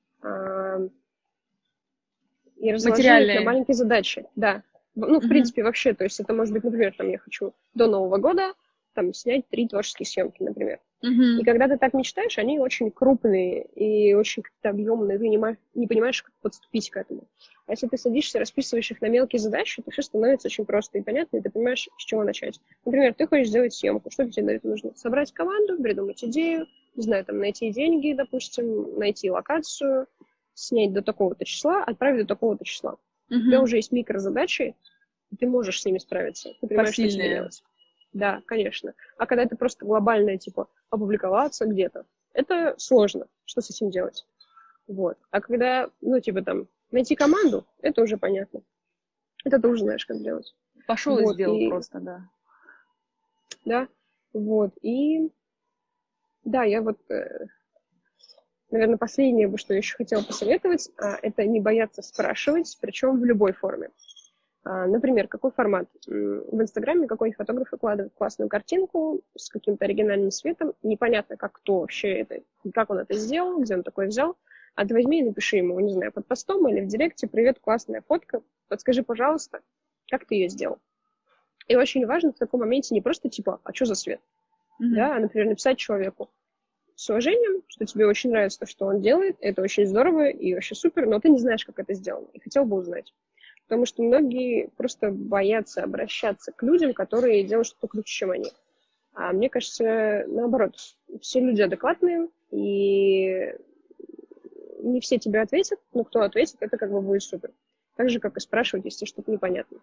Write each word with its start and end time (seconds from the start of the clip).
и 2.63 2.73
разложила 2.73 3.19
их 3.19 3.41
на 3.41 3.45
маленькие 3.45 3.75
задачи. 3.75 4.25
Да. 4.37 4.63
Ну, 4.95 5.19
в 5.19 5.25
mm-hmm. 5.25 5.29
принципе, 5.29 5.65
вообще, 5.65 5.95
то 5.95 6.05
есть 6.05 6.21
это 6.21 6.33
может 6.33 6.55
быть, 6.55 6.63
например, 6.63 6.95
там 6.97 7.09
я 7.09 7.19
хочу 7.19 7.55
до 7.75 7.89
Нового 7.89 8.19
года 8.19 8.55
там 8.95 9.13
снять 9.15 9.49
три 9.49 9.69
творческие 9.69 10.07
съемки, 10.07 10.43
например. 10.43 10.81
Mm-hmm. 11.05 11.41
И 11.41 11.45
когда 11.45 11.67
ты 11.67 11.79
так 11.79 11.95
мечтаешь, 11.95 12.39
они 12.39 12.61
очень 12.61 12.91
крупные 12.91 13.65
и 13.65 14.15
очень 14.15 14.43
как-то 14.43 14.71
объемные, 14.71 15.19
ты 15.19 15.29
не, 15.29 15.41
не 15.75 15.87
понимаешь, 15.87 16.23
как 16.23 16.33
подступить 16.41 16.91
к 16.91 16.97
этому. 16.97 17.27
А 17.67 17.73
если 17.73 17.89
ты 17.89 17.97
садишься, 17.97 18.39
расписываешь 18.39 18.91
их 18.91 19.01
на 19.01 19.07
мелкие 19.07 19.41
задачи, 19.41 19.83
то 19.83 19.91
все 19.91 20.03
становится 20.03 20.47
очень 20.47 20.65
просто 20.65 20.99
и 20.99 21.03
понятно, 21.03 21.39
и 21.39 21.41
ты 21.41 21.51
понимаешь, 21.51 21.89
с 21.99 22.05
чего 22.05 22.23
начать. 22.23 22.61
Например, 22.85 23.15
ты 23.15 23.27
хочешь 23.27 23.49
сделать 23.49 23.75
съемку, 23.75 24.11
что 24.11 24.31
тебе 24.31 24.45
для 24.45 24.55
этого 24.57 24.73
нужно? 24.73 24.95
Собрать 24.95 25.33
команду, 25.33 25.83
придумать 25.83 26.23
идею, 26.23 26.67
не 26.95 27.03
знаю, 27.03 27.25
там, 27.25 27.39
найти 27.39 27.71
деньги, 27.71 28.13
допустим, 28.13 28.99
найти 28.99 29.31
локацию, 29.31 30.07
снять 30.55 30.93
до 30.93 31.03
такого-то 31.03 31.45
числа, 31.45 31.83
отправить 31.83 32.23
до 32.23 32.35
такого-то 32.35 32.65
числа. 32.65 32.97
Угу. 33.31 33.39
У 33.39 33.43
тебя 33.43 33.63
уже 33.63 33.77
есть 33.77 33.93
микрозадачи, 33.93 34.77
и 35.31 35.37
ты 35.37 35.47
можешь 35.47 35.81
с 35.81 35.85
ними 35.85 35.99
справиться. 35.99 36.55
Ты 36.61 36.67
понимаешь, 36.69 36.93
что 36.93 37.09
тебе 37.09 37.29
делать. 37.29 37.63
Да, 38.13 38.43
конечно. 38.47 38.95
А 39.17 39.27
когда 39.27 39.43
это 39.43 39.57
просто 39.57 39.85
глобальное, 39.85 40.37
типа, 40.37 40.69
опубликоваться 40.91 41.67
где-то, 41.67 42.05
это 42.33 42.75
сложно. 42.79 43.27
Что 43.45 43.61
с 43.61 43.71
этим 43.71 43.91
делать? 43.91 44.27
Вот. 44.87 45.17
А 45.31 45.41
когда, 45.41 45.91
ну, 46.01 46.21
типа, 46.21 46.43
там, 46.43 46.69
найти 46.91 47.17
команду, 47.17 47.67
это 47.81 48.03
уже 48.03 48.17
понятно. 48.19 48.63
Это 49.45 49.59
ты 49.59 49.69
уже 49.69 49.83
знаешь, 49.83 50.07
как 50.07 50.23
делать. 50.23 50.55
Пошел 50.87 51.15
вот, 51.15 51.33
и 51.33 51.35
сделал 51.35 51.57
и... 51.57 51.69
просто, 51.69 52.01
да. 52.01 52.29
Да, 53.65 53.89
вот. 54.33 54.73
И 54.83 55.31
да, 56.45 56.65
я 56.65 56.83
вот, 56.83 56.99
э, 57.11 57.47
наверное, 58.71 58.99
последнее, 58.99 59.55
что 59.57 59.75
я 59.75 59.79
еще 59.79 59.97
хотела 59.97 60.23
посоветовать, 60.23 60.91
а, 60.99 61.17
это 61.23 61.45
не 61.45 61.61
бояться 61.61 62.03
спрашивать, 62.03 62.77
причем 62.81 63.21
в 63.21 63.25
любой 63.25 63.53
форме. 63.53 63.91
А, 64.65 64.87
например, 64.87 65.29
какой 65.29 65.51
формат? 65.51 65.89
В 66.07 66.61
Инстаграме 66.61 67.07
какой 67.07 67.33
фотограф 67.33 67.73
выкладывает 67.73 68.13
классную 68.15 68.49
картинку 68.49 69.21
с 69.37 69.49
каким-то 69.49 69.85
оригинальным 69.85 70.31
светом, 70.31 70.75
непонятно, 70.83 71.37
как 71.37 71.53
кто 71.53 71.81
вообще 71.81 72.21
это, 72.21 72.43
как 72.73 72.91
он 72.91 72.99
это 72.99 73.15
сделал, 73.15 73.61
где 73.61 73.75
он 73.75 73.83
такой 73.83 74.07
взял, 74.07 74.37
а 74.75 74.87
ты 74.87 74.95
возьми 74.95 75.21
и 75.21 75.25
напиши 75.25 75.57
ему, 75.57 75.79
не 75.81 75.93
знаю, 75.93 76.13
под 76.13 76.27
постом 76.27 76.67
или 76.69 76.81
в 76.81 76.87
директе, 76.87 77.27
привет, 77.27 77.59
классная 77.61 78.03
фотка, 78.07 78.43
подскажи, 78.69 79.03
пожалуйста, 79.03 79.61
как 80.11 80.27
ты 80.27 80.37
ее 80.37 80.49
сделал. 80.49 80.79
И 81.69 81.77
очень 81.77 82.07
важно 82.07 82.33
в 82.33 82.39
таком 82.39 82.61
моменте 82.61 82.95
не 82.95 83.01
просто 83.01 83.29
типа, 83.29 83.61
а 83.65 83.75
что 83.75 83.87
за 83.87 83.95
свет? 83.95 84.21
mm-hmm. 84.83 84.95
да, 84.95 85.17
а, 85.17 85.21
например, 85.21 85.49
написать 85.49 85.79
человеку 85.79 86.31
с 86.95 87.09
уважением, 87.11 87.63
что 87.69 87.85
тебе 87.85 88.07
очень 88.07 88.31
нравится 88.31 88.61
то, 88.61 88.67
что 88.67 88.87
он 88.87 89.01
делает, 89.01 89.37
это 89.41 89.63
очень 89.63 89.87
здорово 89.87 90.29
и 90.29 90.55
вообще 90.55 90.75
супер, 90.75 91.07
но 91.07 91.21
ты 91.21 91.31
не 91.31 91.39
знаешь, 91.39 91.65
как 91.65 91.79
это 91.79 91.95
сделано, 91.95 92.29
и 92.33 92.41
хотел 92.41 92.65
бы 92.65 92.77
узнать. 92.77 93.13
Потому 93.73 93.87
что 93.87 94.03
многие 94.03 94.69
просто 94.77 95.11
боятся 95.11 95.83
обращаться 95.83 96.53
к 96.53 96.63
людям, 96.63 96.93
которые 96.93 97.43
делают 97.43 97.69
что-то 97.69 97.89
круче, 97.89 98.13
чем 98.13 98.31
они. 98.31 98.53
А 99.15 99.33
мне 99.33 99.49
кажется, 99.49 100.27
наоборот, 100.29 100.77
все 101.23 101.41
люди 101.41 101.63
адекватные, 101.63 102.29
и 102.51 103.55
не 104.81 105.01
все 105.01 105.19
тебе 105.19 105.41
ответят, 105.41 105.79
но 105.95 106.05
кто 106.05 106.21
ответит, 106.21 106.57
это 106.61 106.77
как 106.77 106.93
бы 106.93 107.01
будет 107.01 107.23
супер. 107.23 107.51
Так 107.97 108.11
же, 108.11 108.21
как 108.21 108.37
и 108.37 108.41
спрашивать, 108.41 108.85
если 108.85 109.07
что-то 109.07 109.33
непонятно. 109.33 109.79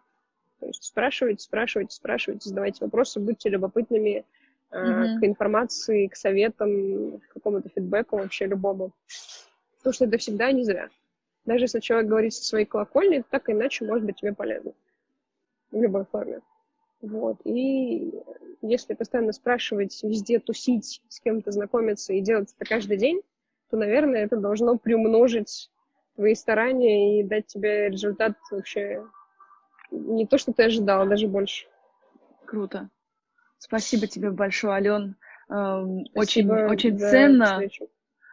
То 0.60 0.68
есть 0.68 0.84
спрашивайте, 0.84 1.44
спрашивайте, 1.44 1.96
спрашивайте, 1.96 2.48
задавайте 2.48 2.86
вопросы, 2.86 3.20
будьте 3.20 3.50
любопытными, 3.50 4.24
mm-hmm. 4.70 5.20
к 5.20 5.24
информации, 5.24 6.06
к 6.06 6.16
советам, 6.16 7.22
к 7.22 7.34
какому-то 7.34 7.70
фидбэку 7.70 8.18
вообще 8.18 8.46
любому. 8.46 8.92
Потому 9.80 9.94
что 9.96 10.06
это 10.06 10.20
всегда 10.20 10.52
не 10.52 10.64
зря. 10.64 10.90
Даже 11.46 11.66
если 11.66 11.80
человек 11.80 12.10
говорит 12.10 12.34
со 12.34 12.44
своей 12.44 12.66
колокольни, 12.66 13.24
так 13.30 13.50
или 13.50 13.56
иначе 13.56 13.86
может 13.86 14.06
быть 14.06 14.18
тебе 14.18 14.34
полезно. 14.34 14.74
В 15.72 15.82
любой 15.82 16.06
форме. 16.06 16.42
Вот. 17.02 17.38
И 17.46 18.14
если 18.62 18.94
постоянно 18.94 19.32
спрашивать, 19.32 20.04
везде 20.04 20.40
тусить, 20.40 21.02
с 21.08 21.20
кем-то 21.20 21.52
знакомиться 21.52 22.14
и 22.14 22.22
делать 22.22 22.54
это 22.56 22.68
каждый 22.70 22.98
день, 22.98 23.22
то, 23.70 23.78
наверное, 23.78 24.26
это 24.26 24.36
должно 24.36 24.78
приумножить 24.78 25.70
твои 26.16 26.36
старания 26.36 27.20
и 27.20 27.24
дать 27.24 27.48
тебе 27.48 27.90
результат 27.90 28.34
вообще 28.52 29.06
не 29.92 30.28
то, 30.28 30.38
что 30.38 30.54
ты 30.54 30.64
ожидала, 30.64 31.06
даже 31.06 31.28
больше. 31.28 31.68
Круто. 32.46 32.90
Спасибо 33.58 34.08
тебе 34.08 34.32
большое, 34.32 34.74
Ален. 34.74 35.16
Эм, 35.50 36.06
очень, 36.16 36.50
очень 36.52 37.00
ценно. 37.00 37.46
Встречу. 37.46 37.90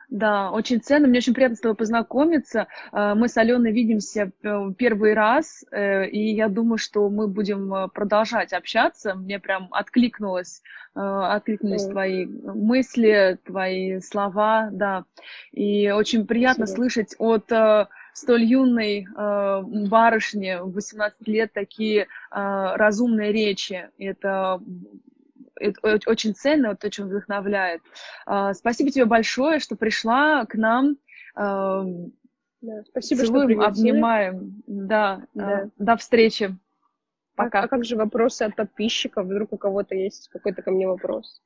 Да, 0.09 0.51
очень 0.51 0.81
ценно. 0.81 1.09
Мне 1.09 1.19
очень 1.19 1.35
приятно 1.35 1.57
с 1.57 1.61
тобой 1.61 1.75
познакомиться. 1.77 2.69
Э, 2.93 3.15
мы 3.15 3.29
с 3.29 3.37
Аленой 3.37 3.73
видимся 3.73 4.31
первый 4.77 5.15
раз, 5.15 5.65
э, 5.71 6.09
и 6.09 6.35
я 6.35 6.49
думаю, 6.49 6.79
что 6.79 7.09
мы 7.09 7.27
будем 7.27 7.75
э, 7.75 7.89
продолжать 7.89 8.53
общаться. 8.53 9.15
Мне 9.15 9.41
прям 9.41 9.69
откликнулось, 9.71 10.63
откликнулись 10.95 11.87
mm. 11.87 11.91
твои 11.91 12.27
мысли, 12.27 13.39
твои 13.45 14.01
слова, 14.01 14.69
да. 14.73 15.05
И 15.53 15.91
очень 15.91 16.27
приятно 16.27 16.67
Спасибо. 16.67 16.83
слышать 16.83 17.15
от 17.19 17.53
столь 18.13 18.45
юной 18.45 19.07
барышни 19.89 20.59
в 20.63 20.73
18 20.73 21.29
лет 21.29 21.53
такие 21.53 22.07
разумные 22.31 23.31
речи. 23.33 23.91
Это 23.99 24.61
это 25.59 26.11
очень 26.11 26.35
ценно, 26.35 26.71
вот 26.71 26.85
очень 26.85 27.05
вдохновляет. 27.05 27.83
А, 28.27 28.55
спасибо 28.55 28.91
тебе 28.91 29.05
большое, 29.05 29.59
что 29.59 29.77
пришла 29.77 30.45
к 30.47 30.55
нам. 30.55 30.97
Да, 31.35 32.83
спасибо, 32.89 33.23
Целуем, 33.23 33.61
что 33.61 33.69
обнимаем. 33.69 34.63
Да, 34.67 35.23
да. 35.35 35.59
А, 35.59 35.69
до 35.77 35.97
встречи. 35.97 36.57
Пока. 37.37 37.61
А, 37.61 37.65
а 37.65 37.69
как 37.69 37.85
же 37.85 37.97
вопросы 37.97 38.43
от 38.43 38.57
подписчиков? 38.57 39.27
Вдруг 39.27 39.53
у 39.53 39.59
кого-то 39.59 39.95
есть 39.95 40.29
какой-то 40.29 40.63
ко 40.63 40.71
мне 40.71 40.89
вопрос? 40.89 41.43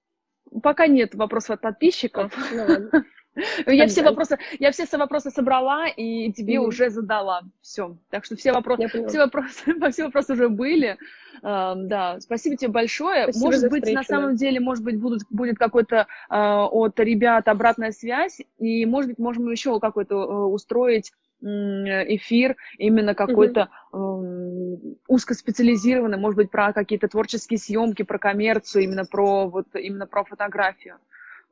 Пока 0.63 0.87
нет 0.87 1.15
вопросов 1.15 1.51
от 1.51 1.61
подписчиков. 1.61 2.33
Ну, 2.53 2.65
ладно. 2.65 3.05
Я 3.67 3.87
все 3.87 4.03
вопросы, 4.03 4.39
я 4.59 4.73
все 4.73 4.87
вопросы 4.97 5.31
собрала 5.31 5.87
и 5.89 6.33
тебе 6.33 6.57
mm-hmm. 6.57 6.67
уже 6.67 6.91
задала. 6.91 7.43
Все. 7.61 7.97
Так 8.11 8.25
что 8.25 8.37
все 8.37 8.53
вопросы, 8.53 8.89
все 9.07 9.19
вопросы, 9.19 9.75
все 9.93 10.05
вопросы 10.05 10.33
уже 10.33 10.49
были. 10.49 10.99
Uh, 11.43 11.75
да, 11.87 12.21
спасибо 12.21 12.57
тебе 12.57 12.71
большое. 12.71 13.25
Спасибо 13.25 13.45
может 13.47 13.71
быть, 13.71 13.85
встречу, 13.85 13.97
на 13.97 14.03
самом 14.05 14.31
да. 14.33 14.37
деле, 14.37 14.61
может 14.61 14.85
быть, 14.85 15.01
будут, 15.01 15.23
будет 15.31 15.59
какой-то 15.59 16.07
uh, 16.29 16.67
от 16.67 16.99
ребят 17.01 17.49
обратная 17.49 17.93
связь, 17.93 18.43
и, 18.59 18.85
может 18.85 19.11
быть, 19.11 19.19
можем 19.19 19.51
еще 19.51 19.81
какой-то 19.81 20.17
uh, 20.17 20.45
устроить 20.47 21.13
эфир 21.43 22.57
именно 22.77 23.15
какой-то 23.15 23.71
mm-hmm. 23.95 24.99
узкоспециализированный, 25.09 26.19
может 26.19 26.37
быть, 26.37 26.51
про 26.51 26.75
какие-то 26.75 27.09
творческие 27.09 27.59
съемки, 27.59 28.03
про 28.03 28.19
коммерцию, 28.19 28.85
именно 28.85 29.07
про 29.07 29.49
вот 29.49 29.65
именно 29.73 30.07
про 30.07 30.25
фотографию. 30.25 30.99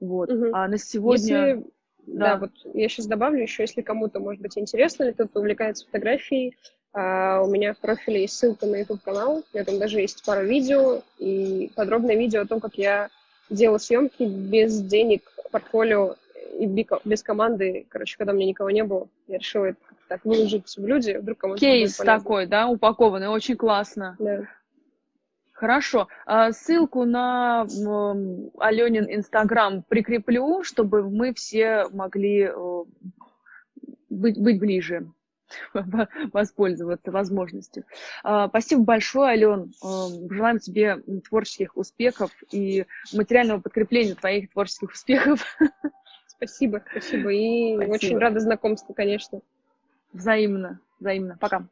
Вот. 0.00 0.30
Mm-hmm. 0.30 0.50
А 0.52 0.68
на 0.68 0.78
сегодня. 0.78 1.46
Если... 1.46 1.64
Да. 2.06 2.24
да, 2.24 2.36
вот 2.38 2.50
я 2.72 2.88
сейчас 2.88 3.06
добавлю 3.06 3.42
еще, 3.42 3.64
если 3.64 3.82
кому-то, 3.82 4.18
может 4.18 4.40
быть, 4.40 4.56
интересно, 4.56 5.04
или 5.04 5.12
кто-то 5.12 5.40
увлекается 5.40 5.84
фотографией, 5.84 6.56
а, 6.94 7.42
у 7.42 7.50
меня 7.50 7.74
в 7.74 7.78
профиле 7.78 8.22
есть 8.22 8.34
ссылка 8.34 8.66
на 8.66 8.76
YouTube 8.76 9.02
канал, 9.02 9.44
у 9.52 9.56
меня 9.56 9.64
там 9.64 9.78
даже 9.78 10.00
есть 10.00 10.24
пара 10.24 10.42
видео 10.42 11.02
и 11.18 11.70
подробное 11.76 12.16
видео 12.16 12.42
о 12.42 12.46
том, 12.46 12.60
как 12.60 12.76
я 12.76 13.10
делала 13.50 13.78
съемки 13.78 14.22
без 14.22 14.80
денег, 14.80 15.30
портфолио 15.50 16.16
и 16.58 16.66
без 16.66 17.22
команды, 17.22 17.86
короче, 17.88 18.16
когда 18.16 18.32
у 18.32 18.36
меня 18.36 18.46
никого 18.46 18.70
не 18.70 18.84
было, 18.84 19.08
я 19.26 19.38
решила 19.38 19.66
это 19.66 19.78
так 20.08 20.24
выложить 20.24 20.74
в 20.76 20.86
люди, 20.86 21.12
вдруг 21.12 21.38
кому-то 21.38 21.60
Кейс 21.60 21.96
такой, 21.96 22.46
да, 22.46 22.68
упакованный, 22.68 23.28
очень 23.28 23.56
классно. 23.56 24.16
Да. 24.18 24.48
Хорошо. 25.58 26.06
А 26.24 26.52
ссылку 26.52 27.04
на 27.04 27.62
Аленин 28.60 29.06
Инстаграм 29.12 29.82
прикреплю, 29.82 30.62
чтобы 30.62 31.10
мы 31.10 31.34
все 31.34 31.88
могли 31.90 32.42
э, 32.42 32.84
быть, 34.08 34.38
быть 34.40 34.60
ближе 34.60 35.08
воспользоваться 36.32 37.10
возможностью. 37.10 37.84
А, 38.22 38.46
спасибо 38.46 38.84
большое, 38.84 39.30
Ален. 39.30 39.72
Э, 39.82 40.32
желаем 40.32 40.60
тебе 40.60 40.98
творческих 41.28 41.76
успехов 41.76 42.30
и 42.52 42.86
материального 43.12 43.60
подкрепления 43.60 44.14
твоих 44.14 44.52
творческих 44.52 44.92
успехов. 44.92 45.44
Спасибо, 46.28 46.84
спасибо. 46.92 47.32
И 47.32 47.74
спасибо. 47.74 47.94
очень 47.94 48.18
рада 48.18 48.38
знакомству, 48.38 48.94
конечно. 48.94 49.40
Взаимно, 50.12 50.78
взаимно. 51.00 51.36
Пока. 51.40 51.66